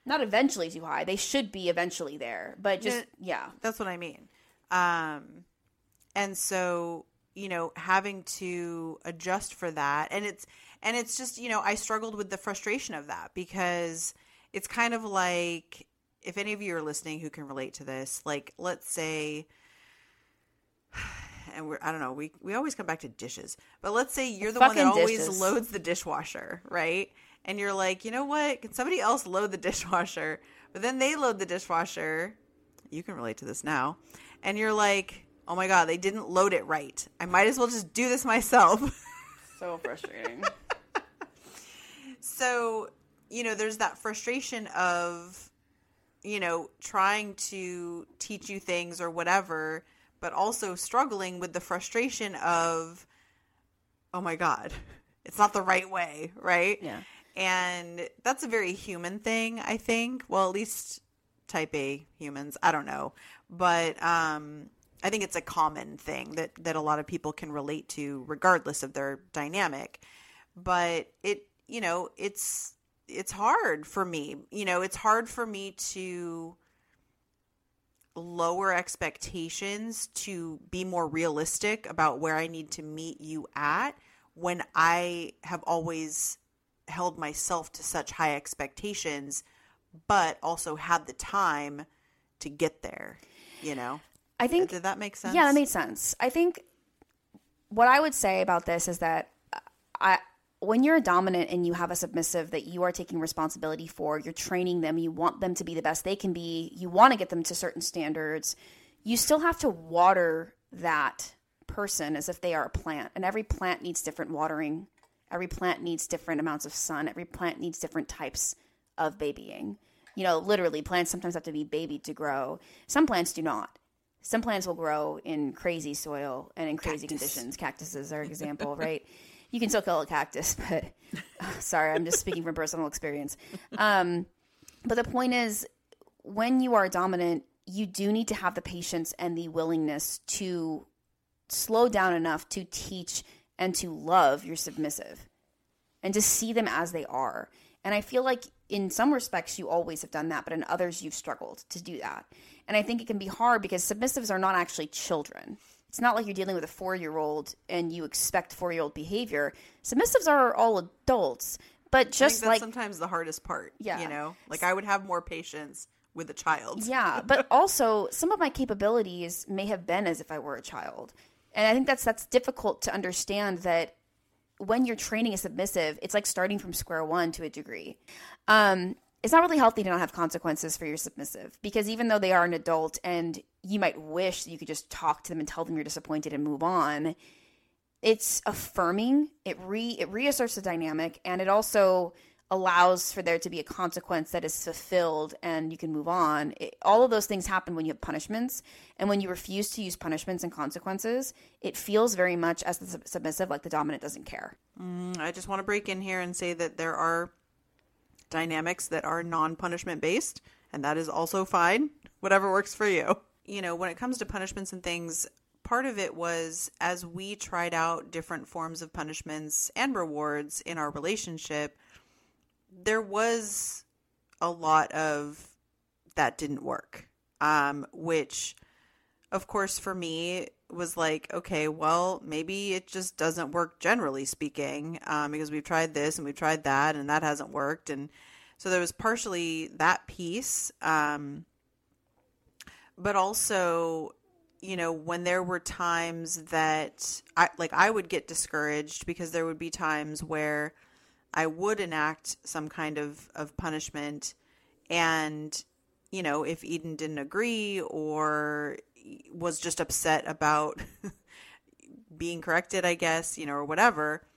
Not 0.05 0.21
eventually 0.21 0.69
too 0.69 0.85
high. 0.85 1.03
They 1.03 1.15
should 1.15 1.51
be 1.51 1.69
eventually 1.69 2.17
there, 2.17 2.55
but 2.61 2.81
just 2.81 3.05
yeah. 3.19 3.49
That's 3.61 3.79
what 3.79 3.87
I 3.87 3.97
mean. 3.97 4.29
Um, 4.71 5.45
and 6.15 6.37
so 6.37 7.05
you 7.35 7.49
know, 7.49 7.71
having 7.75 8.23
to 8.23 8.99
adjust 9.05 9.53
for 9.53 9.71
that, 9.71 10.09
and 10.11 10.25
it's 10.25 10.45
and 10.81 10.95
it's 10.95 11.17
just 11.17 11.37
you 11.37 11.49
know, 11.49 11.61
I 11.61 11.75
struggled 11.75 12.15
with 12.15 12.29
the 12.29 12.37
frustration 12.37 12.95
of 12.95 13.07
that 13.07 13.31
because 13.33 14.13
it's 14.53 14.67
kind 14.67 14.93
of 14.93 15.03
like 15.03 15.87
if 16.21 16.37
any 16.37 16.53
of 16.53 16.61
you 16.61 16.75
are 16.75 16.81
listening 16.81 17.19
who 17.19 17.29
can 17.29 17.47
relate 17.47 17.75
to 17.75 17.83
this, 17.83 18.21
like 18.25 18.53
let's 18.57 18.89
say. 18.89 19.47
And 21.55 21.67
we're, 21.67 21.79
I 21.81 21.91
don't 21.91 22.01
know, 22.01 22.13
we, 22.13 22.31
we 22.41 22.53
always 22.53 22.75
come 22.75 22.85
back 22.85 22.99
to 22.99 23.07
dishes, 23.07 23.57
but 23.81 23.93
let's 23.93 24.13
say 24.13 24.29
you're 24.29 24.51
the 24.51 24.59
one 24.59 24.75
that 24.75 24.83
Fucking 24.83 24.99
always 24.99 25.39
loads 25.39 25.69
the 25.69 25.79
dishwasher, 25.79 26.61
right? 26.69 27.09
And 27.45 27.59
you're 27.59 27.73
like, 27.73 28.05
you 28.05 28.11
know 28.11 28.25
what? 28.25 28.61
Can 28.61 28.73
somebody 28.73 28.99
else 28.99 29.25
load 29.25 29.51
the 29.51 29.57
dishwasher? 29.69 30.39
But 30.73 30.81
then 30.81 30.99
they 30.99 31.15
load 31.15 31.39
the 31.39 31.45
dishwasher 31.45 32.35
you 32.91 33.03
can 33.03 33.15
relate 33.15 33.37
to 33.37 33.45
this 33.45 33.63
now. 33.63 33.97
And 34.43 34.57
you're 34.57 34.73
like, 34.73 35.25
oh 35.47 35.55
my 35.55 35.67
God, 35.67 35.85
they 35.85 35.97
didn't 35.97 36.29
load 36.29 36.53
it 36.53 36.65
right. 36.65 37.05
I 37.19 37.25
might 37.25 37.47
as 37.47 37.57
well 37.57 37.67
just 37.67 37.93
do 37.93 38.09
this 38.09 38.25
myself. 38.25 39.05
So 39.59 39.77
frustrating. 39.77 40.41
so, 42.21 42.87
you 43.29 43.43
know, 43.43 43.55
there's 43.55 43.75
that 43.79 43.97
frustration 43.97 44.67
of, 44.67 45.51
you 46.23 46.39
know, 46.39 46.69
trying 46.79 47.33
to 47.49 48.07
teach 48.19 48.49
you 48.49 48.61
things 48.61 49.01
or 49.01 49.09
whatever, 49.09 49.83
but 50.19 50.33
also 50.33 50.75
struggling 50.75 51.39
with 51.39 51.53
the 51.53 51.59
frustration 51.59 52.35
of, 52.35 53.05
oh 54.13 54.21
my 54.21 54.35
God, 54.35 54.71
it's 55.25 55.37
not 55.37 55.53
the 55.53 55.61
right 55.61 55.89
way, 55.89 56.31
right? 56.35 56.79
Yeah. 56.81 57.01
And 57.35 58.09
that's 58.23 58.43
a 58.43 58.47
very 58.47 58.73
human 58.73 59.19
thing, 59.19 59.59
I 59.59 59.77
think. 59.77 60.23
Well, 60.27 60.49
at 60.49 60.53
least 60.53 61.01
type 61.47 61.73
A 61.75 62.05
humans. 62.17 62.57
I 62.61 62.71
don't 62.71 62.85
know. 62.85 63.13
But 63.49 64.01
um, 64.03 64.69
I 65.03 65.09
think 65.09 65.23
it's 65.23 65.35
a 65.35 65.41
common 65.41 65.97
thing 65.97 66.31
that, 66.35 66.51
that 66.59 66.75
a 66.75 66.81
lot 66.81 66.99
of 66.99 67.07
people 67.07 67.31
can 67.31 67.51
relate 67.51 67.87
to 67.89 68.23
regardless 68.27 68.83
of 68.83 68.93
their 68.93 69.19
dynamic. 69.33 70.01
But 70.55 71.11
it, 71.23 71.43
you 71.67 71.81
know, 71.81 72.09
it's 72.17 72.73
it's 73.07 73.31
hard 73.31 73.87
for 73.87 74.05
me. 74.05 74.35
You 74.51 74.65
know, 74.65 74.81
it's 74.81 74.95
hard 74.95 75.27
for 75.27 75.45
me 75.45 75.71
to 75.91 76.55
lower 78.15 78.73
expectations 78.73 80.07
to 80.07 80.59
be 80.71 80.83
more 80.83 81.07
realistic 81.07 81.89
about 81.89 82.19
where 82.19 82.35
I 82.35 82.47
need 82.47 82.71
to 82.71 82.83
meet 82.83 83.21
you 83.21 83.47
at 83.55 83.91
when 84.33 84.63
I 84.75 85.33
have 85.43 85.63
always 85.63 86.37
held 86.87 87.17
myself 87.17 87.71
to 87.73 87.83
such 87.83 88.11
high 88.11 88.35
expectations 88.35 89.43
but 90.07 90.37
also 90.43 90.75
had 90.75 91.07
the 91.07 91.13
time 91.13 91.85
to 92.39 92.49
get 92.49 92.81
there, 92.81 93.17
you 93.61 93.75
know. 93.75 93.99
I 94.39 94.47
think 94.47 94.69
Did 94.69 94.83
that 94.83 94.97
make 94.97 95.15
sense? 95.15 95.35
Yeah, 95.35 95.45
that 95.45 95.55
made 95.55 95.67
sense. 95.67 96.15
I 96.19 96.29
think 96.29 96.61
what 97.69 97.87
I 97.87 97.99
would 97.99 98.13
say 98.13 98.41
about 98.41 98.65
this 98.65 98.87
is 98.87 98.99
that 98.99 99.29
I 99.99 100.19
when 100.61 100.83
you're 100.83 100.97
a 100.97 101.01
dominant 101.01 101.49
and 101.49 101.65
you 101.65 101.73
have 101.73 101.91
a 101.91 101.95
submissive 101.95 102.51
that 102.51 102.67
you 102.67 102.83
are 102.83 102.91
taking 102.91 103.19
responsibility 103.19 103.87
for, 103.87 104.19
you're 104.19 104.33
training 104.33 104.81
them, 104.81 104.97
you 104.97 105.11
want 105.11 105.39
them 105.39 105.53
to 105.55 105.63
be 105.63 105.73
the 105.73 105.81
best 105.81 106.03
they 106.03 106.15
can 106.15 106.33
be, 106.33 106.71
you 106.75 106.89
want 106.89 107.13
to 107.13 107.19
get 107.19 107.29
them 107.29 107.43
to 107.43 107.55
certain 107.55 107.81
standards, 107.81 108.55
you 109.03 109.15
still 109.15 109.39
have 109.39 109.57
to 109.59 109.69
water 109.69 110.53
that 110.71 111.33
person 111.67 112.15
as 112.15 112.27
if 112.27 112.41
they 112.41 112.53
are 112.53 112.65
a 112.65 112.69
plant. 112.69 113.11
And 113.15 113.23
every 113.23 113.43
plant 113.43 113.81
needs 113.81 114.01
different 114.01 114.31
watering. 114.31 114.87
Every 115.31 115.47
plant 115.47 115.81
needs 115.81 116.07
different 116.07 116.41
amounts 116.41 116.65
of 116.65 116.73
sun. 116.73 117.07
Every 117.07 117.25
plant 117.25 117.59
needs 117.59 117.79
different 117.79 118.09
types 118.09 118.55
of 118.97 119.17
babying. 119.17 119.77
You 120.15 120.23
know, 120.23 120.39
literally, 120.39 120.81
plants 120.81 121.11
sometimes 121.11 121.35
have 121.35 121.43
to 121.43 121.51
be 121.53 121.63
babied 121.63 122.03
to 122.05 122.13
grow. 122.13 122.59
Some 122.87 123.05
plants 123.05 123.31
do 123.31 123.41
not. 123.41 123.69
Some 124.21 124.41
plants 124.41 124.67
will 124.67 124.73
grow 124.73 125.19
in 125.23 125.53
crazy 125.53 125.93
soil 125.93 126.51
and 126.57 126.69
in 126.69 126.75
crazy 126.75 127.07
conditions. 127.07 127.55
Cactuses 127.55 128.11
are 128.11 128.21
an 128.21 128.27
example, 128.27 128.75
right? 128.75 129.05
You 129.51 129.59
can 129.59 129.69
still 129.69 129.81
kill 129.81 130.01
a 130.01 130.05
cactus, 130.05 130.55
but 130.69 130.85
sorry, 131.59 131.91
I'm 131.91 132.05
just 132.05 132.19
speaking 132.19 132.43
from 132.43 132.55
personal 132.55 132.87
experience. 132.87 133.37
Um, 133.77 134.25
but 134.85 134.95
the 134.95 135.03
point 135.03 135.33
is, 135.33 135.67
when 136.23 136.59
you 136.59 136.75
are 136.75 136.87
dominant, 136.89 137.43
you 137.65 137.85
do 137.85 138.11
need 138.11 138.27
to 138.29 138.35
have 138.35 138.55
the 138.55 138.61
patience 138.61 139.13
and 139.19 139.37
the 139.37 139.47
willingness 139.47 140.19
to 140.27 140.87
slow 141.49 141.89
down 141.89 142.13
enough 142.13 142.47
to 142.49 142.63
teach 142.65 143.23
and 143.57 143.75
to 143.75 143.91
love 143.91 144.45
your 144.45 144.55
submissive 144.55 145.27
and 146.01 146.13
to 146.13 146.21
see 146.21 146.53
them 146.53 146.67
as 146.67 146.91
they 146.91 147.05
are. 147.05 147.49
And 147.83 147.93
I 147.93 148.01
feel 148.01 148.23
like 148.23 148.43
in 148.69 148.89
some 148.89 149.13
respects 149.13 149.57
you 149.57 149.69
always 149.69 150.01
have 150.01 150.11
done 150.11 150.29
that, 150.29 150.45
but 150.45 150.53
in 150.53 150.63
others 150.65 151.01
you've 151.01 151.13
struggled 151.13 151.63
to 151.69 151.81
do 151.81 151.99
that. 151.99 152.25
And 152.67 152.77
I 152.77 152.83
think 152.83 153.01
it 153.01 153.07
can 153.07 153.17
be 153.17 153.27
hard 153.27 153.61
because 153.61 153.83
submissives 153.83 154.31
are 154.31 154.39
not 154.39 154.55
actually 154.55 154.87
children. 154.87 155.57
It's 155.89 155.99
not 155.99 156.15
like 156.15 156.27
you're 156.27 156.35
dealing 156.35 156.55
with 156.55 156.63
a 156.63 156.67
four 156.67 156.95
year 156.95 157.17
old 157.17 157.55
and 157.67 157.91
you 157.91 158.05
expect 158.05 158.53
four 158.53 158.71
year 158.71 158.83
old 158.83 158.93
behavior. 158.93 159.53
Submissives 159.83 160.27
are 160.27 160.53
all 160.55 160.77
adults, 160.77 161.57
but 161.91 162.11
just 162.11 162.41
that's 162.41 162.47
like 162.47 162.59
sometimes 162.59 162.99
the 162.99 163.07
hardest 163.07 163.43
part. 163.43 163.73
Yeah. 163.79 163.99
You 163.99 164.07
know? 164.07 164.35
Like 164.47 164.63
I 164.63 164.73
would 164.73 164.85
have 164.85 165.05
more 165.05 165.21
patience 165.21 165.87
with 166.13 166.29
a 166.29 166.33
child. 166.33 166.85
Yeah, 166.85 167.21
but 167.25 167.47
also 167.51 168.07
some 168.11 168.31
of 168.31 168.39
my 168.39 168.49
capabilities 168.49 169.45
may 169.49 169.65
have 169.65 169.85
been 169.85 170.05
as 170.07 170.21
if 170.21 170.31
I 170.31 170.39
were 170.39 170.55
a 170.55 170.61
child. 170.61 171.13
And 171.53 171.65
I 171.65 171.73
think 171.73 171.87
that's 171.87 172.03
that's 172.03 172.27
difficult 172.27 172.83
to 172.83 172.93
understand 172.93 173.59
that 173.59 173.95
when 174.59 174.85
you're 174.85 174.95
training 174.95 175.33
a 175.33 175.37
submissive, 175.37 175.97
it's 176.01 176.13
like 176.13 176.27
starting 176.27 176.59
from 176.59 176.73
square 176.73 177.03
one 177.03 177.31
to 177.33 177.43
a 177.43 177.49
degree. 177.49 177.97
Um, 178.47 178.95
it's 179.23 179.33
not 179.33 179.41
really 179.41 179.57
healthy 179.57 179.83
to 179.83 179.89
not 179.89 179.99
have 179.99 180.13
consequences 180.13 180.77
for 180.77 180.85
your 180.85 180.97
submissive 180.97 181.57
because 181.61 181.89
even 181.89 182.07
though 182.07 182.19
they 182.19 182.31
are 182.31 182.45
an 182.45 182.53
adult 182.53 182.97
and 183.03 183.41
you 183.63 183.79
might 183.79 183.99
wish 183.99 184.47
you 184.47 184.57
could 184.57 184.67
just 184.67 184.89
talk 184.89 185.23
to 185.23 185.29
them 185.29 185.39
and 185.39 185.47
tell 185.47 185.65
them 185.65 185.75
you're 185.75 185.83
disappointed 185.83 186.33
and 186.33 186.43
move 186.43 186.63
on, 186.63 187.15
it's 188.01 188.41
affirming. 188.45 189.29
It 189.43 189.57
re 189.61 189.97
it 189.99 190.09
reasserts 190.09 190.55
the 190.55 190.61
dynamic 190.61 191.19
and 191.25 191.41
it 191.41 191.49
also 191.49 192.13
allows 192.51 193.11
for 193.11 193.21
there 193.21 193.37
to 193.37 193.49
be 193.49 193.59
a 193.59 193.63
consequence 193.63 194.31
that 194.31 194.43
is 194.43 194.63
fulfilled 194.63 195.35
and 195.43 195.71
you 195.71 195.77
can 195.77 195.91
move 195.91 196.07
on. 196.07 196.53
It, 196.57 196.75
all 196.81 197.03
of 197.03 197.11
those 197.11 197.27
things 197.27 197.45
happen 197.45 197.75
when 197.75 197.85
you 197.85 197.91
have 197.91 198.01
punishments 198.01 198.63
and 198.97 199.07
when 199.07 199.21
you 199.21 199.29
refuse 199.29 199.69
to 199.71 199.83
use 199.83 199.95
punishments 199.95 200.43
and 200.43 200.51
consequences, 200.51 201.33
it 201.61 201.77
feels 201.77 202.15
very 202.15 202.35
much 202.35 202.63
as 202.63 202.79
the 202.79 202.87
sub- 202.87 203.07
submissive 203.07 203.49
like 203.51 203.61
the 203.61 203.69
dominant 203.69 204.01
doesn't 204.01 204.25
care. 204.25 204.57
Mm, 204.81 205.19
I 205.19 205.31
just 205.31 205.47
want 205.47 205.59
to 205.59 205.63
break 205.63 205.89
in 205.89 206.01
here 206.01 206.21
and 206.21 206.35
say 206.35 206.53
that 206.53 206.77
there 206.77 206.95
are 206.95 207.31
dynamics 208.29 208.87
that 208.87 209.05
are 209.05 209.23
non 209.23 209.55
punishment 209.55 210.01
based, 210.01 210.41
and 210.71 210.83
that 210.83 210.97
is 210.97 211.09
also 211.09 211.45
fine. 211.45 211.89
Whatever 212.19 212.51
works 212.51 212.75
for 212.75 212.87
you. 212.87 213.17
You 213.45 213.61
know, 213.61 213.75
when 213.75 213.89
it 213.89 213.97
comes 213.97 214.17
to 214.17 214.25
punishments 214.25 214.73
and 214.73 214.83
things, 214.83 215.27
part 215.63 215.85
of 215.85 215.97
it 215.97 216.15
was 216.15 216.69
as 216.81 217.05
we 217.05 217.35
tried 217.35 217.73
out 217.73 218.11
different 218.11 218.47
forms 218.47 218.81
of 218.81 218.93
punishments 218.93 219.71
and 219.75 219.95
rewards 219.95 220.61
in 220.61 220.77
our 220.77 220.91
relationship, 220.91 221.77
there 222.83 223.01
was 223.01 223.83
a 224.41 224.49
lot 224.49 224.91
of 224.91 225.47
that 226.15 226.37
didn't 226.37 226.63
work. 226.63 227.07
Um, 227.41 227.87
which, 227.93 228.55
of 229.31 229.47
course, 229.47 229.77
for 229.77 229.93
me 229.93 230.47
was 230.71 230.97
like, 230.97 231.31
okay, 231.33 231.67
well, 231.67 232.21
maybe 232.23 232.73
it 232.73 232.87
just 232.87 233.17
doesn't 233.17 233.51
work 233.51 233.79
generally 233.79 234.25
speaking, 234.25 234.99
um, 235.05 235.31
because 235.31 235.51
we've 235.51 235.63
tried 235.63 235.93
this 235.93 236.17
and 236.17 236.25
we've 236.25 236.35
tried 236.35 236.63
that 236.63 236.95
and 236.95 237.09
that 237.09 237.23
hasn't 237.23 237.49
worked. 237.49 237.89
And 237.89 238.09
so 238.57 238.69
there 238.69 238.79
was 238.79 238.91
partially 238.91 239.67
that 239.77 240.05
piece. 240.07 240.71
Um, 240.81 241.45
but 242.97 243.15
also, 243.15 244.13
you 244.61 244.75
know, 244.75 244.91
when 244.91 245.23
there 245.23 245.41
were 245.41 245.59
times 245.59 246.43
that 246.45 247.21
I 247.37 247.49
like 247.57 247.71
I 247.73 247.89
would 247.89 248.09
get 248.09 248.27
discouraged 248.27 249.05
because 249.05 249.31
there 249.31 249.45
would 249.45 249.59
be 249.59 249.69
times 249.69 250.23
where 250.23 250.73
I 251.33 251.47
would 251.47 251.79
enact 251.79 252.35
some 252.43 252.67
kind 252.67 252.97
of, 252.97 253.29
of 253.35 253.55
punishment 253.55 254.33
and 254.89 255.63
you 256.11 256.23
know, 256.23 256.43
if 256.43 256.63
Eden 256.63 256.95
didn't 256.95 257.19
agree 257.19 257.81
or 257.81 258.77
was 259.31 259.59
just 259.59 259.79
upset 259.79 260.23
about 260.27 260.81
being 262.17 262.41
corrected, 262.41 262.85
I 262.85 262.95
guess, 262.95 263.37
you 263.37 263.45
know, 263.45 263.53
or 263.53 263.65
whatever, 263.65 264.27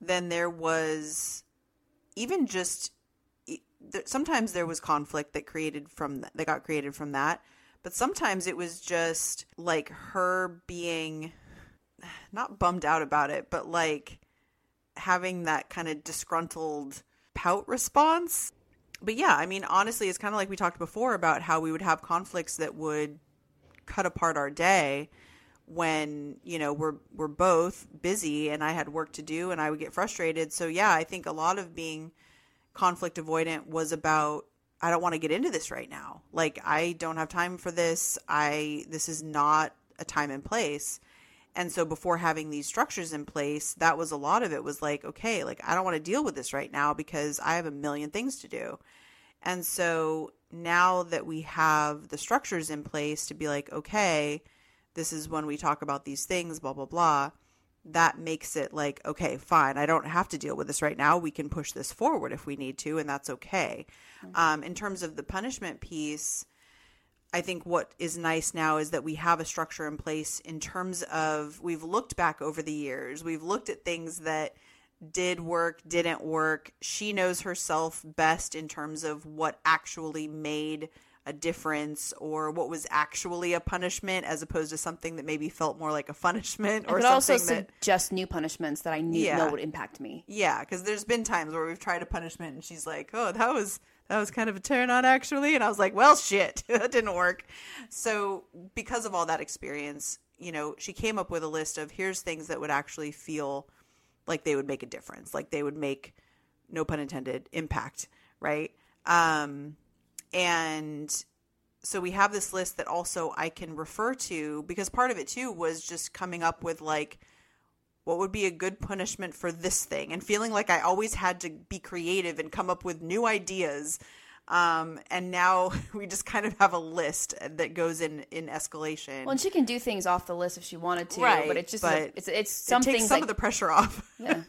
then 0.00 0.28
there 0.28 0.50
was 0.50 1.44
even 2.16 2.46
just 2.46 2.92
sometimes 4.04 4.52
there 4.52 4.66
was 4.66 4.80
conflict 4.80 5.32
that 5.32 5.46
created 5.46 5.88
from 5.88 6.20
that 6.20 6.46
got 6.46 6.64
created 6.64 6.94
from 6.94 7.12
that 7.12 7.40
but 7.82 7.94
sometimes 7.94 8.46
it 8.46 8.56
was 8.56 8.80
just 8.80 9.46
like 9.56 9.90
her 9.90 10.60
being 10.66 11.32
not 12.32 12.58
bummed 12.58 12.84
out 12.84 13.02
about 13.02 13.30
it, 13.30 13.48
but 13.50 13.68
like 13.68 14.18
having 14.96 15.44
that 15.44 15.70
kind 15.70 15.88
of 15.88 16.04
disgruntled 16.04 17.02
pout 17.34 17.68
response. 17.68 18.52
But 19.00 19.14
yeah, 19.14 19.34
I 19.36 19.46
mean, 19.46 19.64
honestly, 19.64 20.08
it's 20.08 20.18
kind 20.18 20.34
of 20.34 20.36
like 20.36 20.50
we 20.50 20.56
talked 20.56 20.78
before 20.78 21.14
about 21.14 21.42
how 21.42 21.60
we 21.60 21.70
would 21.70 21.82
have 21.82 22.02
conflicts 22.02 22.56
that 22.56 22.74
would 22.74 23.20
cut 23.88 24.06
apart 24.06 24.36
our 24.36 24.50
day 24.50 25.08
when 25.66 26.36
you 26.44 26.58
know 26.58 26.72
we're 26.72 26.94
we're 27.14 27.28
both 27.28 27.86
busy 28.00 28.48
and 28.50 28.62
I 28.62 28.72
had 28.72 28.88
work 28.88 29.12
to 29.12 29.22
do 29.22 29.50
and 29.50 29.60
I 29.60 29.70
would 29.70 29.78
get 29.80 29.92
frustrated. 29.92 30.52
So 30.52 30.66
yeah, 30.66 30.92
I 30.92 31.04
think 31.04 31.26
a 31.26 31.32
lot 31.32 31.58
of 31.58 31.74
being 31.74 32.12
conflict 32.74 33.16
avoidant 33.16 33.66
was 33.66 33.92
about 33.92 34.44
I 34.80 34.90
don't 34.90 35.02
want 35.02 35.14
to 35.14 35.18
get 35.18 35.32
into 35.32 35.50
this 35.50 35.70
right 35.70 35.90
now. 35.90 36.22
Like 36.32 36.58
I 36.64 36.92
don't 36.98 37.16
have 37.16 37.28
time 37.28 37.58
for 37.58 37.70
this. 37.70 38.18
I 38.28 38.84
this 38.88 39.08
is 39.08 39.22
not 39.22 39.74
a 39.98 40.04
time 40.04 40.30
and 40.30 40.44
place. 40.44 41.00
And 41.56 41.72
so 41.72 41.84
before 41.84 42.18
having 42.18 42.50
these 42.50 42.66
structures 42.66 43.12
in 43.12 43.24
place, 43.24 43.74
that 43.74 43.98
was 43.98 44.12
a 44.12 44.16
lot 44.16 44.44
of 44.44 44.52
it 44.52 44.62
was 44.62 44.80
like, 44.80 45.04
okay, 45.04 45.42
like 45.42 45.60
I 45.66 45.74
don't 45.74 45.84
want 45.84 45.96
to 45.96 46.02
deal 46.02 46.22
with 46.22 46.36
this 46.36 46.52
right 46.52 46.70
now 46.70 46.94
because 46.94 47.40
I 47.40 47.56
have 47.56 47.66
a 47.66 47.72
million 47.72 48.10
things 48.10 48.40
to 48.40 48.48
do. 48.48 48.78
And 49.42 49.66
so 49.66 50.32
now 50.50 51.02
that 51.04 51.26
we 51.26 51.42
have 51.42 52.08
the 52.08 52.18
structures 52.18 52.70
in 52.70 52.82
place 52.82 53.26
to 53.26 53.34
be 53.34 53.48
like, 53.48 53.70
okay, 53.72 54.42
this 54.94 55.12
is 55.12 55.28
when 55.28 55.46
we 55.46 55.56
talk 55.56 55.82
about 55.82 56.04
these 56.04 56.24
things, 56.24 56.60
blah 56.60 56.72
blah 56.72 56.86
blah 56.86 57.30
that 57.92 58.18
makes 58.18 58.56
it 58.56 58.72
like, 58.72 59.00
okay, 59.04 59.36
fine, 59.36 59.78
I 59.78 59.86
don't 59.86 60.06
have 60.06 60.28
to 60.28 60.38
deal 60.38 60.56
with 60.56 60.66
this 60.66 60.82
right 60.82 60.96
now. 60.96 61.18
We 61.18 61.30
can 61.30 61.48
push 61.48 61.72
this 61.72 61.92
forward 61.92 62.32
if 62.32 62.46
we 62.46 62.56
need 62.56 62.78
to, 62.78 62.98
and 62.98 63.08
that's 63.08 63.30
okay. 63.30 63.86
Mm-hmm. 64.24 64.40
Um, 64.40 64.62
in 64.62 64.74
terms 64.74 65.02
of 65.02 65.16
the 65.16 65.22
punishment 65.22 65.80
piece, 65.80 66.44
I 67.32 67.40
think 67.40 67.66
what 67.66 67.92
is 67.98 68.16
nice 68.16 68.54
now 68.54 68.78
is 68.78 68.90
that 68.90 69.04
we 69.04 69.14
have 69.16 69.40
a 69.40 69.44
structure 69.44 69.86
in 69.86 69.96
place 69.96 70.40
in 70.40 70.60
terms 70.60 71.02
of 71.04 71.60
we've 71.60 71.82
looked 71.82 72.16
back 72.16 72.40
over 72.40 72.62
the 72.62 72.72
years, 72.72 73.24
we've 73.24 73.42
looked 73.42 73.68
at 73.68 73.84
things 73.84 74.20
that 74.20 74.54
did 75.12 75.40
work, 75.40 75.80
didn't 75.86 76.22
work. 76.22 76.72
She 76.80 77.12
knows 77.12 77.42
herself 77.42 78.04
best 78.04 78.54
in 78.54 78.68
terms 78.68 79.04
of 79.04 79.24
what 79.26 79.58
actually 79.64 80.28
made 80.28 80.88
a 81.28 81.32
difference 81.32 82.14
or 82.16 82.50
what 82.50 82.70
was 82.70 82.86
actually 82.88 83.52
a 83.52 83.60
punishment 83.60 84.24
as 84.24 84.40
opposed 84.40 84.70
to 84.70 84.78
something 84.78 85.16
that 85.16 85.26
maybe 85.26 85.50
felt 85.50 85.78
more 85.78 85.92
like 85.92 86.08
a 86.08 86.14
punishment 86.14 86.86
or 86.88 87.00
but 87.00 87.04
also 87.04 87.36
that, 87.36 87.68
suggest 87.80 88.12
new 88.12 88.26
punishments 88.26 88.80
that 88.80 88.94
I 88.94 89.02
knew 89.02 89.20
yeah. 89.20 89.36
know 89.36 89.50
would 89.50 89.60
impact 89.60 90.00
me. 90.00 90.24
Yeah, 90.26 90.60
because 90.60 90.84
there's 90.84 91.04
been 91.04 91.24
times 91.24 91.52
where 91.52 91.66
we've 91.66 91.78
tried 91.78 92.02
a 92.02 92.06
punishment 92.06 92.54
and 92.54 92.64
she's 92.64 92.86
like, 92.86 93.10
"Oh, 93.12 93.30
that 93.32 93.52
was 93.52 93.78
that 94.08 94.18
was 94.18 94.30
kind 94.30 94.48
of 94.48 94.56
a 94.56 94.60
turn 94.60 94.88
on 94.88 95.04
actually," 95.04 95.54
and 95.54 95.62
I 95.62 95.68
was 95.68 95.78
like, 95.78 95.94
"Well, 95.94 96.16
shit, 96.16 96.64
that 96.68 96.90
didn't 96.90 97.14
work." 97.14 97.44
So 97.90 98.44
because 98.74 99.04
of 99.04 99.14
all 99.14 99.26
that 99.26 99.42
experience, 99.42 100.18
you 100.38 100.50
know, 100.50 100.76
she 100.78 100.94
came 100.94 101.18
up 101.18 101.30
with 101.30 101.42
a 101.42 101.48
list 101.48 101.76
of 101.76 101.90
here's 101.90 102.22
things 102.22 102.46
that 102.46 102.58
would 102.58 102.70
actually 102.70 103.12
feel 103.12 103.68
like 104.28 104.44
they 104.44 104.56
would 104.56 104.66
make 104.66 104.82
a 104.82 104.86
difference, 104.86 105.34
like 105.34 105.50
they 105.50 105.62
would 105.62 105.76
make, 105.76 106.14
no 106.70 106.84
pun 106.84 107.00
intended, 107.00 107.48
impact, 107.52 108.08
right? 108.40 108.70
Um, 109.06 109.76
and 110.32 111.24
so 111.82 112.00
we 112.00 112.10
have 112.10 112.32
this 112.32 112.52
list 112.52 112.76
that 112.76 112.86
also 112.86 113.32
I 113.36 113.48
can 113.48 113.76
refer 113.76 114.14
to 114.14 114.62
because 114.64 114.88
part 114.88 115.10
of 115.10 115.18
it 115.18 115.28
too 115.28 115.52
was 115.52 115.80
just 115.82 116.12
coming 116.12 116.42
up 116.42 116.62
with 116.62 116.80
like 116.80 117.18
what 118.04 118.18
would 118.18 118.32
be 118.32 118.46
a 118.46 118.50
good 118.50 118.80
punishment 118.80 119.34
for 119.34 119.52
this 119.52 119.84
thing 119.84 120.12
and 120.12 120.24
feeling 120.24 120.52
like 120.52 120.70
I 120.70 120.80
always 120.80 121.14
had 121.14 121.40
to 121.40 121.50
be 121.50 121.78
creative 121.78 122.38
and 122.38 122.50
come 122.50 122.70
up 122.70 122.84
with 122.84 123.02
new 123.02 123.26
ideas. 123.26 123.98
Um, 124.48 124.98
and 125.10 125.30
now 125.30 125.72
we 125.94 126.06
just 126.06 126.26
kind 126.26 126.46
of 126.46 126.56
have 126.58 126.72
a 126.72 126.78
list 126.78 127.34
that 127.40 127.74
goes 127.74 128.00
in 128.00 128.24
in 128.30 128.48
escalation. 128.48 129.24
Well, 129.24 129.32
and 129.32 129.40
she 129.40 129.50
can 129.50 129.64
do 129.64 129.78
things 129.78 130.06
off 130.06 130.26
the 130.26 130.34
list 130.34 130.58
if 130.58 130.64
she 130.64 130.76
wanted 130.76 131.10
to, 131.10 131.20
right? 131.20 131.46
But 131.46 131.56
it's 131.56 131.70
just 131.70 131.82
but 131.82 132.12
it's 132.16 132.28
it's 132.28 132.50
some 132.50 132.82
it 132.82 132.86
takes 132.86 133.06
some 133.06 133.16
like, 133.16 133.22
of 133.22 133.28
the 133.28 133.34
pressure 133.34 133.70
off. 133.70 134.10
yeah, 134.18 134.42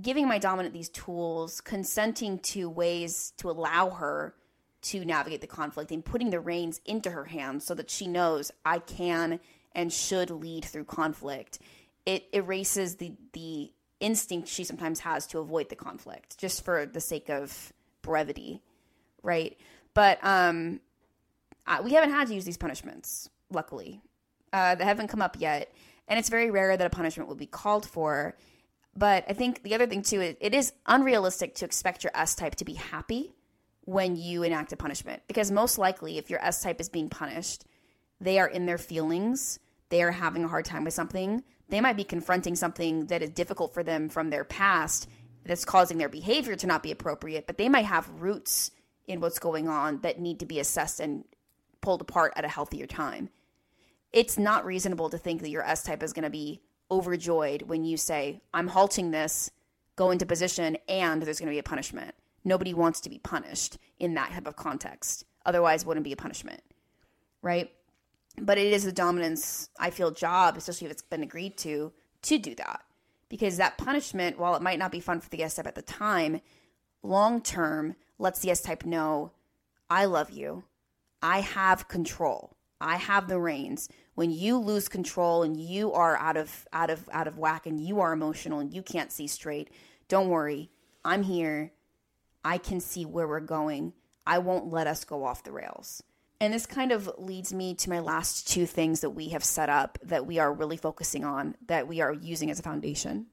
giving 0.00 0.28
my 0.28 0.38
dominant 0.38 0.74
these 0.74 0.88
tools, 0.88 1.60
consenting 1.60 2.38
to 2.40 2.68
ways 2.68 3.32
to 3.38 3.48
allow 3.50 3.90
her 3.90 4.34
to 4.82 5.04
navigate 5.04 5.40
the 5.40 5.46
conflict 5.46 5.90
and 5.90 6.04
putting 6.04 6.30
the 6.30 6.40
reins 6.40 6.80
into 6.84 7.10
her 7.10 7.24
hands 7.24 7.64
so 7.64 7.74
that 7.74 7.90
she 7.90 8.06
knows 8.06 8.52
I 8.64 8.78
can 8.78 9.40
and 9.74 9.92
should 9.92 10.30
lead 10.30 10.64
through 10.64 10.84
conflict. 10.84 11.58
It 12.04 12.24
erases 12.32 12.96
the 12.96 13.12
the 13.32 13.72
instinct 14.00 14.48
she 14.48 14.64
sometimes 14.64 15.00
has 15.00 15.26
to 15.28 15.38
avoid 15.38 15.68
the 15.70 15.76
conflict 15.76 16.36
just 16.38 16.64
for 16.64 16.84
the 16.84 17.00
sake 17.00 17.30
of 17.30 17.72
brevity, 18.02 18.62
right? 19.26 19.58
But 19.92 20.18
um, 20.24 20.80
I, 21.66 21.80
we 21.80 21.92
haven't 21.92 22.12
had 22.12 22.28
to 22.28 22.34
use 22.34 22.44
these 22.44 22.56
punishments, 22.56 23.28
luckily. 23.50 24.00
Uh, 24.52 24.76
they 24.76 24.84
haven't 24.84 25.08
come 25.08 25.20
up 25.20 25.36
yet, 25.38 25.74
and 26.08 26.18
it's 26.18 26.28
very 26.28 26.50
rare 26.50 26.76
that 26.76 26.86
a 26.86 26.90
punishment 26.90 27.28
will 27.28 27.36
be 27.36 27.46
called 27.46 27.86
for. 27.86 28.36
But 28.96 29.24
I 29.28 29.34
think 29.34 29.62
the 29.62 29.74
other 29.74 29.86
thing 29.86 30.02
too, 30.02 30.22
is 30.22 30.36
it 30.40 30.54
is 30.54 30.72
unrealistic 30.86 31.54
to 31.56 31.64
expect 31.64 32.04
your 32.04 32.12
S 32.14 32.34
type 32.34 32.54
to 32.56 32.64
be 32.64 32.74
happy 32.74 33.34
when 33.82 34.16
you 34.16 34.42
enact 34.42 34.72
a 34.72 34.76
punishment. 34.76 35.22
Because 35.26 35.50
most 35.50 35.76
likely, 35.76 36.16
if 36.16 36.30
your 36.30 36.42
S 36.42 36.62
type 36.62 36.80
is 36.80 36.88
being 36.88 37.08
punished, 37.08 37.64
they 38.20 38.38
are 38.38 38.48
in 38.48 38.64
their 38.64 38.78
feelings, 38.78 39.58
they 39.90 40.02
are 40.02 40.12
having 40.12 40.44
a 40.44 40.48
hard 40.48 40.64
time 40.64 40.84
with 40.84 40.94
something. 40.94 41.42
They 41.68 41.80
might 41.80 41.96
be 41.96 42.04
confronting 42.04 42.54
something 42.54 43.06
that 43.06 43.22
is 43.22 43.30
difficult 43.30 43.74
for 43.74 43.82
them 43.82 44.08
from 44.08 44.30
their 44.30 44.44
past 44.44 45.08
that's 45.44 45.64
causing 45.64 45.98
their 45.98 46.08
behavior 46.08 46.56
to 46.56 46.66
not 46.66 46.82
be 46.82 46.90
appropriate, 46.90 47.46
but 47.46 47.58
they 47.58 47.68
might 47.68 47.84
have 47.84 48.08
roots 48.20 48.70
in 49.06 49.20
what's 49.20 49.38
going 49.38 49.68
on 49.68 50.00
that 50.00 50.20
need 50.20 50.40
to 50.40 50.46
be 50.46 50.58
assessed 50.58 51.00
and 51.00 51.24
pulled 51.80 52.00
apart 52.00 52.32
at 52.36 52.44
a 52.44 52.48
healthier 52.48 52.86
time. 52.86 53.28
It's 54.12 54.38
not 54.38 54.64
reasonable 54.64 55.10
to 55.10 55.18
think 55.18 55.42
that 55.42 55.50
your 55.50 55.64
S 55.64 55.82
type 55.82 56.02
is 56.02 56.12
going 56.12 56.24
to 56.24 56.30
be 56.30 56.62
overjoyed 56.90 57.62
when 57.62 57.84
you 57.84 57.96
say, 57.96 58.40
I'm 58.54 58.68
halting 58.68 59.10
this, 59.10 59.50
go 59.96 60.10
into 60.10 60.26
position, 60.26 60.76
and 60.88 61.22
there's 61.22 61.38
going 61.38 61.48
to 61.48 61.54
be 61.54 61.58
a 61.58 61.62
punishment 61.62 62.14
nobody 62.46 62.72
wants 62.72 63.00
to 63.00 63.10
be 63.10 63.18
punished 63.18 63.76
in 63.98 64.14
that 64.14 64.30
type 64.30 64.46
of 64.46 64.56
context. 64.56 65.24
Otherwise, 65.44 65.84
wouldn't 65.84 66.04
be 66.04 66.12
a 66.12 66.16
punishment, 66.16 66.62
right? 67.42 67.70
But 68.40 68.56
it 68.56 68.72
is 68.72 68.84
the 68.84 68.92
dominance, 68.92 69.68
I 69.78 69.90
feel, 69.90 70.10
job, 70.12 70.56
especially 70.56 70.86
if 70.86 70.92
it's 70.92 71.02
been 71.02 71.22
agreed 71.22 71.58
to, 71.58 71.92
to 72.22 72.38
do 72.38 72.54
that. 72.54 72.82
Because 73.28 73.56
that 73.56 73.76
punishment, 73.76 74.38
while 74.38 74.54
it 74.54 74.62
might 74.62 74.78
not 74.78 74.92
be 74.92 75.00
fun 75.00 75.20
for 75.20 75.28
the 75.28 75.42
S 75.42 75.56
type 75.56 75.66
at 75.66 75.74
the 75.74 75.82
time, 75.82 76.40
long 77.02 77.42
term 77.42 77.96
lets 78.18 78.40
the 78.40 78.50
S 78.50 78.62
type 78.62 78.84
know, 78.84 79.32
I 79.88 80.06
love 80.06 80.30
you. 80.30 80.64
I 81.22 81.40
have 81.40 81.88
control. 81.88 82.56
I 82.80 82.96
have 82.96 83.28
the 83.28 83.40
reins. 83.40 83.88
When 84.14 84.30
you 84.30 84.58
lose 84.58 84.88
control 84.88 85.42
and 85.42 85.56
you 85.56 85.92
are 85.92 86.16
out 86.16 86.36
of 86.36 86.66
out 86.72 86.90
of 86.90 87.08
out 87.12 87.26
of 87.26 87.38
whack 87.38 87.66
and 87.66 87.80
you 87.80 88.00
are 88.00 88.12
emotional 88.12 88.60
and 88.60 88.72
you 88.72 88.82
can't 88.82 89.12
see 89.12 89.26
straight, 89.26 89.70
don't 90.08 90.28
worry. 90.28 90.70
I'm 91.04 91.22
here 91.22 91.72
I 92.46 92.58
can 92.58 92.78
see 92.78 93.04
where 93.04 93.26
we're 93.26 93.40
going. 93.40 93.92
I 94.24 94.38
won't 94.38 94.70
let 94.70 94.86
us 94.86 95.02
go 95.04 95.24
off 95.24 95.42
the 95.42 95.50
rails. 95.50 96.00
And 96.40 96.54
this 96.54 96.64
kind 96.64 96.92
of 96.92 97.10
leads 97.18 97.52
me 97.52 97.74
to 97.74 97.90
my 97.90 97.98
last 97.98 98.48
two 98.48 98.66
things 98.66 99.00
that 99.00 99.10
we 99.10 99.30
have 99.30 99.42
set 99.42 99.68
up 99.68 99.98
that 100.04 100.26
we 100.26 100.38
are 100.38 100.52
really 100.52 100.76
focusing 100.76 101.24
on, 101.24 101.56
that 101.66 101.88
we 101.88 102.00
are 102.00 102.12
using 102.12 102.48
as 102.48 102.60
a 102.60 102.62
foundation. 102.62 103.26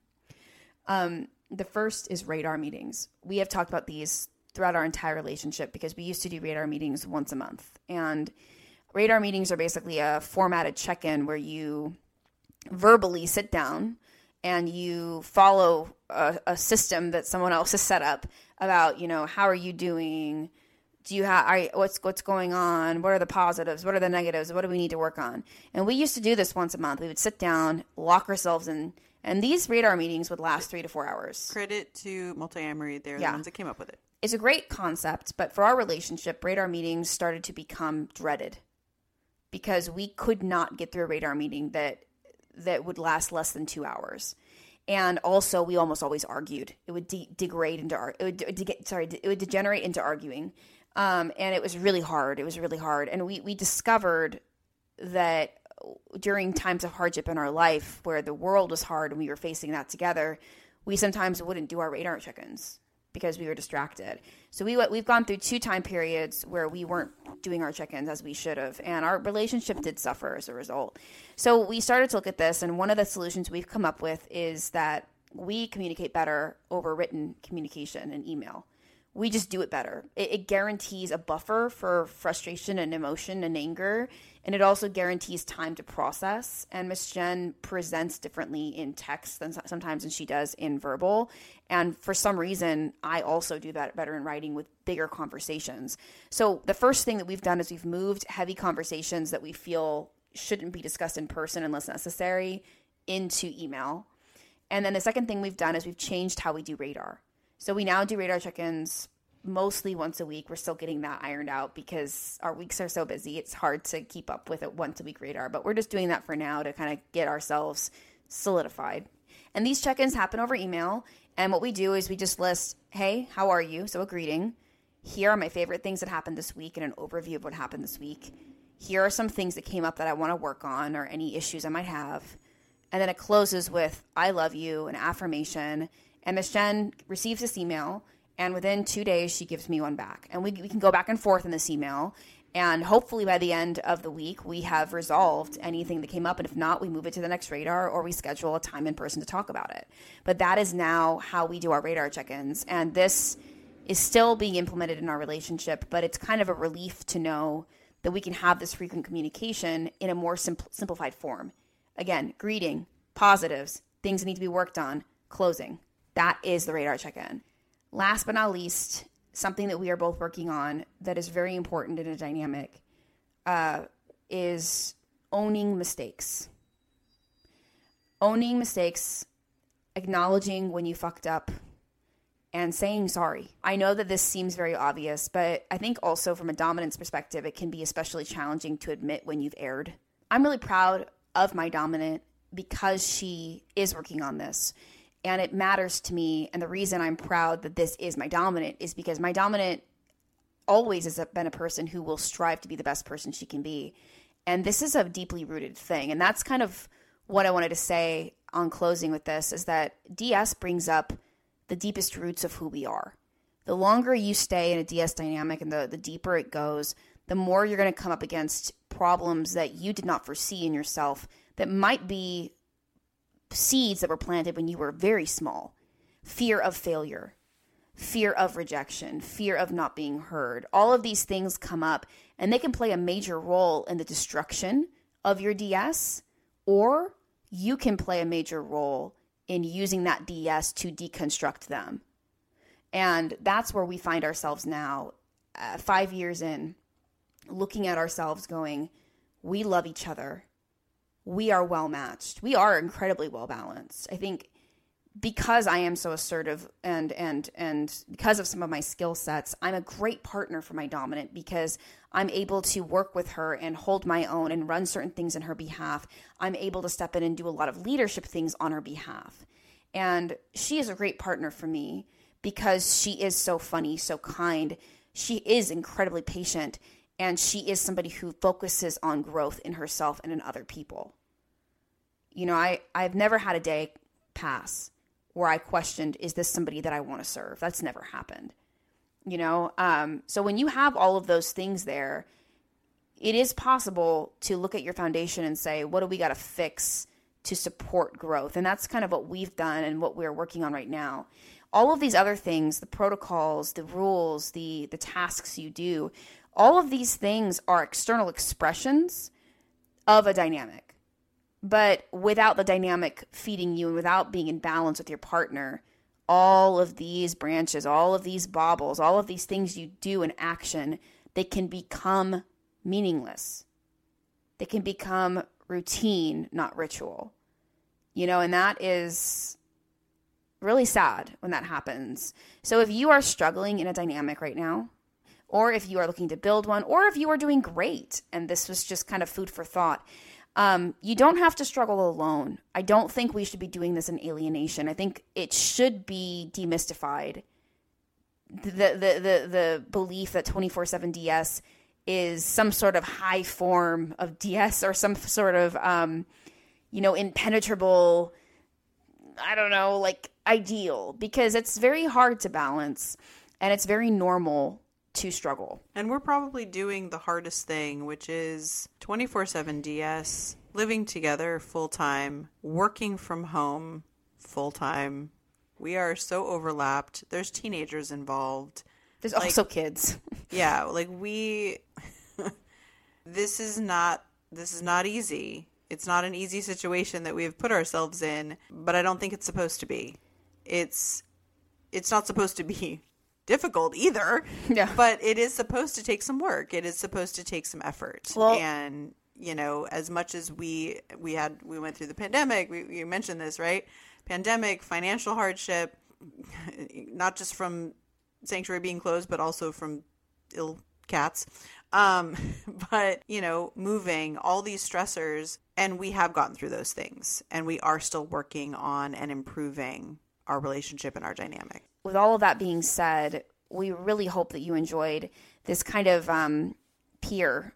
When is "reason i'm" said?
196.67-197.15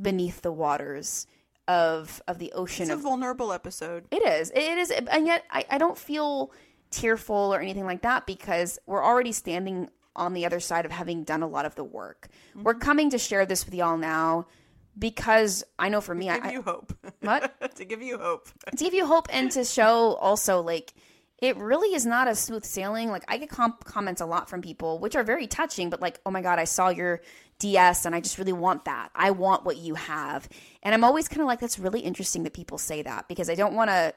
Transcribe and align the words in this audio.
beneath 0.00 0.42
the 0.42 0.52
waters 0.52 1.26
of 1.68 2.22
of 2.28 2.38
the 2.38 2.52
ocean. 2.52 2.84
It's 2.84 2.92
of, 2.92 3.00
a 3.00 3.02
vulnerable 3.02 3.52
episode. 3.52 4.06
It 4.10 4.24
is. 4.24 4.50
It 4.50 4.78
is, 4.78 4.90
and 4.90 5.26
yet 5.26 5.44
I, 5.50 5.64
I 5.70 5.78
don't 5.78 5.98
feel 5.98 6.52
tearful 6.90 7.52
or 7.54 7.60
anything 7.60 7.84
like 7.84 8.02
that 8.02 8.26
because 8.26 8.78
we're 8.86 9.04
already 9.04 9.32
standing 9.32 9.88
on 10.14 10.32
the 10.32 10.46
other 10.46 10.60
side 10.60 10.84
of 10.86 10.92
having 10.92 11.24
done 11.24 11.42
a 11.42 11.46
lot 11.46 11.66
of 11.66 11.74
the 11.74 11.84
work. 11.84 12.28
Mm-hmm. 12.50 12.62
We're 12.62 12.74
coming 12.74 13.10
to 13.10 13.18
share 13.18 13.44
this 13.46 13.64
with 13.64 13.74
y'all 13.74 13.98
now 13.98 14.46
because 14.98 15.64
I 15.78 15.88
know 15.88 16.00
for 16.00 16.14
me, 16.14 16.28
to 16.28 16.34
give 16.34 16.44
I, 16.44 16.52
you 16.52 16.62
hope. 16.62 16.92
What? 17.20 17.74
to 17.76 17.84
give 17.84 18.02
you 18.02 18.18
hope. 18.18 18.48
to 18.76 18.84
give 18.84 18.94
you 18.94 19.06
hope 19.06 19.28
and 19.30 19.50
to 19.52 19.64
show 19.64 20.14
also 20.14 20.62
like 20.62 20.94
it 21.38 21.56
really 21.56 21.94
is 21.94 22.06
not 22.06 22.28
a 22.28 22.34
smooth 22.34 22.64
sailing. 22.64 23.10
Like 23.10 23.24
I 23.28 23.36
get 23.38 23.50
comp- 23.50 23.84
comments 23.84 24.20
a 24.20 24.26
lot 24.26 24.48
from 24.48 24.62
people, 24.62 24.98
which 24.98 25.16
are 25.16 25.22
very 25.22 25.46
touching, 25.46 25.90
but 25.90 26.00
like, 26.00 26.20
oh 26.24 26.30
my 26.30 26.42
god, 26.42 26.58
I 26.58 26.64
saw 26.64 26.88
your 26.88 27.20
DS 27.58 28.06
and 28.06 28.14
I 28.14 28.20
just 28.20 28.38
really 28.38 28.52
want 28.52 28.84
that. 28.86 29.10
I 29.14 29.30
want 29.30 29.64
what 29.64 29.76
you 29.76 29.94
have, 29.94 30.48
and 30.82 30.94
I'm 30.94 31.04
always 31.04 31.28
kind 31.28 31.40
of 31.40 31.46
like, 31.46 31.60
that's 31.60 31.78
really 31.78 32.00
interesting 32.00 32.42
that 32.44 32.54
people 32.54 32.78
say 32.78 33.02
that 33.02 33.28
because 33.28 33.50
I 33.50 33.54
don't 33.54 33.74
want 33.74 33.90
to 33.90 34.14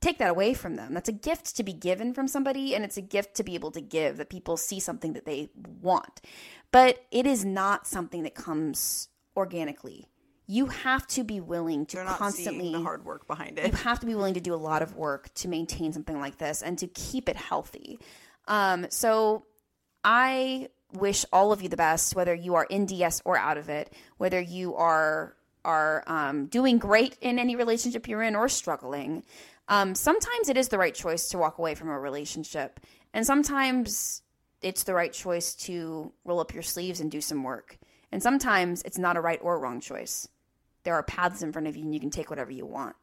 take 0.00 0.18
that 0.18 0.30
away 0.30 0.52
from 0.52 0.74
them. 0.74 0.94
That's 0.94 1.08
a 1.08 1.12
gift 1.12 1.56
to 1.56 1.62
be 1.62 1.72
given 1.72 2.12
from 2.12 2.26
somebody, 2.26 2.74
and 2.74 2.84
it's 2.84 2.96
a 2.96 3.02
gift 3.02 3.36
to 3.36 3.44
be 3.44 3.54
able 3.54 3.70
to 3.72 3.80
give 3.80 4.16
that 4.16 4.30
people 4.30 4.56
see 4.56 4.80
something 4.80 5.12
that 5.14 5.24
they 5.24 5.50
want, 5.80 6.20
but 6.70 7.04
it 7.10 7.26
is 7.26 7.44
not 7.44 7.86
something 7.86 8.22
that 8.24 8.34
comes 8.34 9.08
organically 9.36 10.06
you 10.52 10.66
have 10.66 11.06
to 11.06 11.24
be 11.24 11.40
willing 11.40 11.86
to 11.86 12.04
constantly 12.04 12.72
the 12.72 12.80
hard 12.82 13.06
work 13.06 13.26
behind 13.26 13.58
it. 13.58 13.66
You 13.68 13.72
have 13.72 14.00
to 14.00 14.06
be 14.06 14.14
willing 14.14 14.34
to 14.34 14.40
do 14.40 14.52
a 14.52 14.56
lot 14.56 14.82
of 14.82 14.94
work 14.96 15.32
to 15.36 15.48
maintain 15.48 15.94
something 15.94 16.20
like 16.20 16.36
this 16.36 16.60
and 16.60 16.76
to 16.78 16.86
keep 16.88 17.30
it 17.30 17.36
healthy. 17.36 17.98
Um, 18.46 18.86
so 18.90 19.46
I 20.04 20.68
wish 20.92 21.24
all 21.32 21.52
of 21.52 21.62
you 21.62 21.70
the 21.70 21.78
best, 21.78 22.14
whether 22.14 22.34
you 22.34 22.54
are 22.54 22.64
in 22.64 22.84
DS 22.84 23.22
or 23.24 23.38
out 23.38 23.56
of 23.56 23.70
it, 23.70 23.94
whether 24.18 24.38
you 24.38 24.74
are 24.74 25.34
are 25.64 26.04
um, 26.06 26.46
doing 26.46 26.76
great 26.76 27.16
in 27.22 27.38
any 27.38 27.56
relationship 27.56 28.06
you're 28.06 28.22
in 28.22 28.36
or 28.36 28.48
struggling. 28.48 29.22
Um, 29.68 29.94
sometimes 29.94 30.50
it 30.50 30.58
is 30.58 30.68
the 30.68 30.76
right 30.76 30.94
choice 30.94 31.28
to 31.28 31.38
walk 31.38 31.56
away 31.56 31.74
from 31.74 31.88
a 31.88 31.98
relationship, 31.98 32.78
and 33.14 33.24
sometimes 33.24 34.20
it's 34.60 34.82
the 34.82 34.92
right 34.92 35.14
choice 35.14 35.54
to 35.54 36.12
roll 36.26 36.40
up 36.40 36.52
your 36.52 36.62
sleeves 36.62 37.00
and 37.00 37.10
do 37.10 37.22
some 37.22 37.42
work. 37.42 37.78
And 38.10 38.22
sometimes 38.22 38.82
it's 38.82 38.98
not 38.98 39.16
a 39.16 39.20
right 39.22 39.40
or 39.42 39.58
wrong 39.58 39.80
choice. 39.80 40.28
There 40.84 40.94
are 40.94 41.02
paths 41.02 41.42
in 41.42 41.52
front 41.52 41.68
of 41.68 41.76
you 41.76 41.84
and 41.84 41.94
you 41.94 42.00
can 42.00 42.10
take 42.10 42.30
whatever 42.30 42.50
you 42.50 42.66
want. 42.66 42.96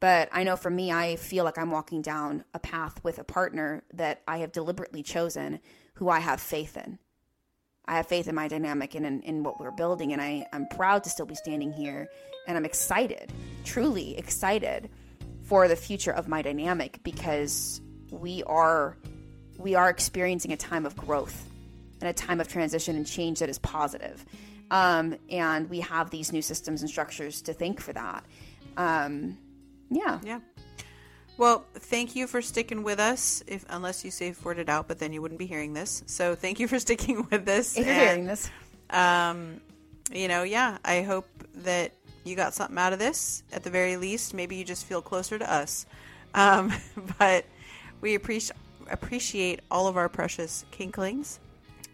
But 0.00 0.30
I 0.32 0.44
know 0.44 0.56
for 0.56 0.70
me, 0.70 0.90
I 0.90 1.16
feel 1.16 1.44
like 1.44 1.58
I'm 1.58 1.70
walking 1.70 2.00
down 2.00 2.44
a 2.54 2.58
path 2.58 3.02
with 3.04 3.18
a 3.18 3.24
partner 3.24 3.82
that 3.92 4.22
I 4.26 4.38
have 4.38 4.52
deliberately 4.52 5.02
chosen 5.02 5.60
who 5.94 6.08
I 6.08 6.20
have 6.20 6.40
faith 6.40 6.76
in. 6.76 6.98
I 7.84 7.96
have 7.96 8.06
faith 8.06 8.28
in 8.28 8.34
my 8.34 8.48
dynamic 8.48 8.94
and 8.94 9.04
in, 9.04 9.20
in 9.22 9.42
what 9.42 9.60
we're 9.60 9.72
building. 9.72 10.12
And 10.12 10.22
I, 10.22 10.46
I'm 10.52 10.66
proud 10.68 11.04
to 11.04 11.10
still 11.10 11.26
be 11.26 11.34
standing 11.34 11.72
here. 11.72 12.08
And 12.46 12.56
I'm 12.56 12.64
excited, 12.64 13.30
truly 13.64 14.16
excited 14.16 14.88
for 15.42 15.68
the 15.68 15.76
future 15.76 16.12
of 16.12 16.28
my 16.28 16.40
dynamic 16.40 17.00
because 17.02 17.80
we 18.10 18.42
are 18.44 18.96
we 19.58 19.74
are 19.74 19.90
experiencing 19.90 20.52
a 20.52 20.56
time 20.56 20.86
of 20.86 20.96
growth 20.96 21.46
and 22.00 22.08
a 22.08 22.12
time 22.12 22.40
of 22.40 22.48
transition 22.48 22.96
and 22.96 23.06
change 23.06 23.40
that 23.40 23.48
is 23.48 23.58
positive. 23.58 24.24
Um, 24.70 25.16
and 25.28 25.68
we 25.68 25.80
have 25.80 26.10
these 26.10 26.32
new 26.32 26.42
systems 26.42 26.82
and 26.82 26.90
structures 26.90 27.42
to 27.42 27.52
thank 27.52 27.80
for 27.80 27.92
that. 27.92 28.24
Um, 28.76 29.36
yeah. 29.90 30.20
Yeah. 30.22 30.40
Well, 31.36 31.64
thank 31.74 32.14
you 32.14 32.26
for 32.26 32.42
sticking 32.42 32.82
with 32.82 33.00
us. 33.00 33.42
If 33.46 33.64
unless 33.70 34.04
you 34.04 34.10
safe 34.10 34.44
worded 34.44 34.68
out, 34.68 34.88
but 34.88 34.98
then 34.98 35.12
you 35.12 35.22
wouldn't 35.22 35.38
be 35.38 35.46
hearing 35.46 35.72
this. 35.72 36.02
So 36.06 36.34
thank 36.34 36.60
you 36.60 36.68
for 36.68 36.78
sticking 36.86 37.26
with 37.30 37.44
this. 37.44 37.76
If 37.76 37.86
you're 37.86 37.94
and, 37.94 38.04
hearing 38.04 38.26
this, 38.26 38.50
um, 38.90 39.60
you 40.12 40.28
know, 40.28 40.42
yeah, 40.42 40.78
I 40.84 41.02
hope 41.02 41.26
that 41.56 41.92
you 42.24 42.36
got 42.36 42.54
something 42.54 42.78
out 42.78 42.92
of 42.92 42.98
this. 42.98 43.42
At 43.52 43.64
the 43.64 43.70
very 43.70 43.96
least, 43.96 44.34
maybe 44.34 44.56
you 44.56 44.64
just 44.64 44.84
feel 44.84 45.02
closer 45.02 45.38
to 45.38 45.52
us. 45.52 45.86
Um, 46.34 46.72
but 47.18 47.44
we 48.00 48.14
appreciate 48.14 48.56
appreciate 48.90 49.60
all 49.70 49.86
of 49.86 49.96
our 49.96 50.08
precious 50.08 50.64
kinklings 50.72 51.38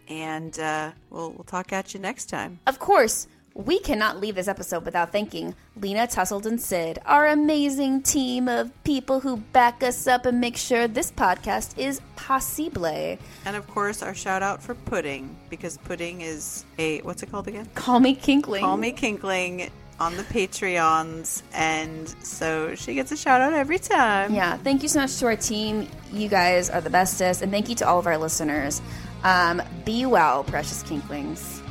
and 0.07 0.57
uh, 0.59 0.91
we'll, 1.09 1.31
we'll 1.31 1.43
talk 1.43 1.73
at 1.73 1.93
you 1.93 1.99
next 1.99 2.25
time. 2.27 2.59
Of 2.67 2.79
course, 2.79 3.27
we 3.53 3.79
cannot 3.79 4.19
leave 4.19 4.35
this 4.35 4.47
episode 4.47 4.85
without 4.85 5.11
thanking 5.11 5.55
Lena 5.81 6.05
Tussled 6.05 6.45
and 6.45 6.61
Sid, 6.61 6.99
our 7.05 7.27
amazing 7.27 8.03
team 8.03 8.47
of 8.47 8.71
people 8.83 9.19
who 9.19 9.37
back 9.37 9.81
us 9.81 10.05
up 10.05 10.27
and 10.27 10.39
make 10.39 10.55
sure 10.55 10.87
this 10.87 11.11
podcast 11.11 11.75
is 11.77 11.99
possible. 12.15 12.85
And 12.85 13.55
of 13.55 13.67
course, 13.67 14.03
our 14.03 14.13
shout 14.13 14.43
out 14.43 14.61
for 14.61 14.75
Pudding, 14.75 15.35
because 15.49 15.77
Pudding 15.77 16.21
is 16.21 16.65
a, 16.77 16.99
what's 16.99 17.23
it 17.23 17.31
called 17.31 17.47
again? 17.47 17.67
Call 17.73 17.99
Me 17.99 18.15
Kinkling. 18.15 18.61
Call 18.61 18.77
Me 18.77 18.91
Kinkling 18.91 19.71
on 19.99 20.15
the 20.15 20.23
Patreons. 20.23 21.41
And 21.53 22.07
so 22.23 22.75
she 22.75 22.93
gets 22.93 23.11
a 23.11 23.17
shout 23.17 23.41
out 23.41 23.53
every 23.53 23.79
time. 23.79 24.35
Yeah. 24.35 24.57
Thank 24.57 24.83
you 24.83 24.89
so 24.89 24.99
much 24.99 25.17
to 25.17 25.25
our 25.25 25.35
team. 25.35 25.87
You 26.13 26.29
guys 26.29 26.69
are 26.69 26.81
the 26.81 26.91
bestest. 26.91 27.41
And 27.41 27.51
thank 27.51 27.69
you 27.69 27.75
to 27.75 27.87
all 27.87 27.97
of 27.97 28.05
our 28.05 28.19
listeners. 28.19 28.83
Um, 29.23 29.61
be 29.85 30.05
well, 30.05 30.43
precious 30.43 30.83
kinklings. 30.83 31.61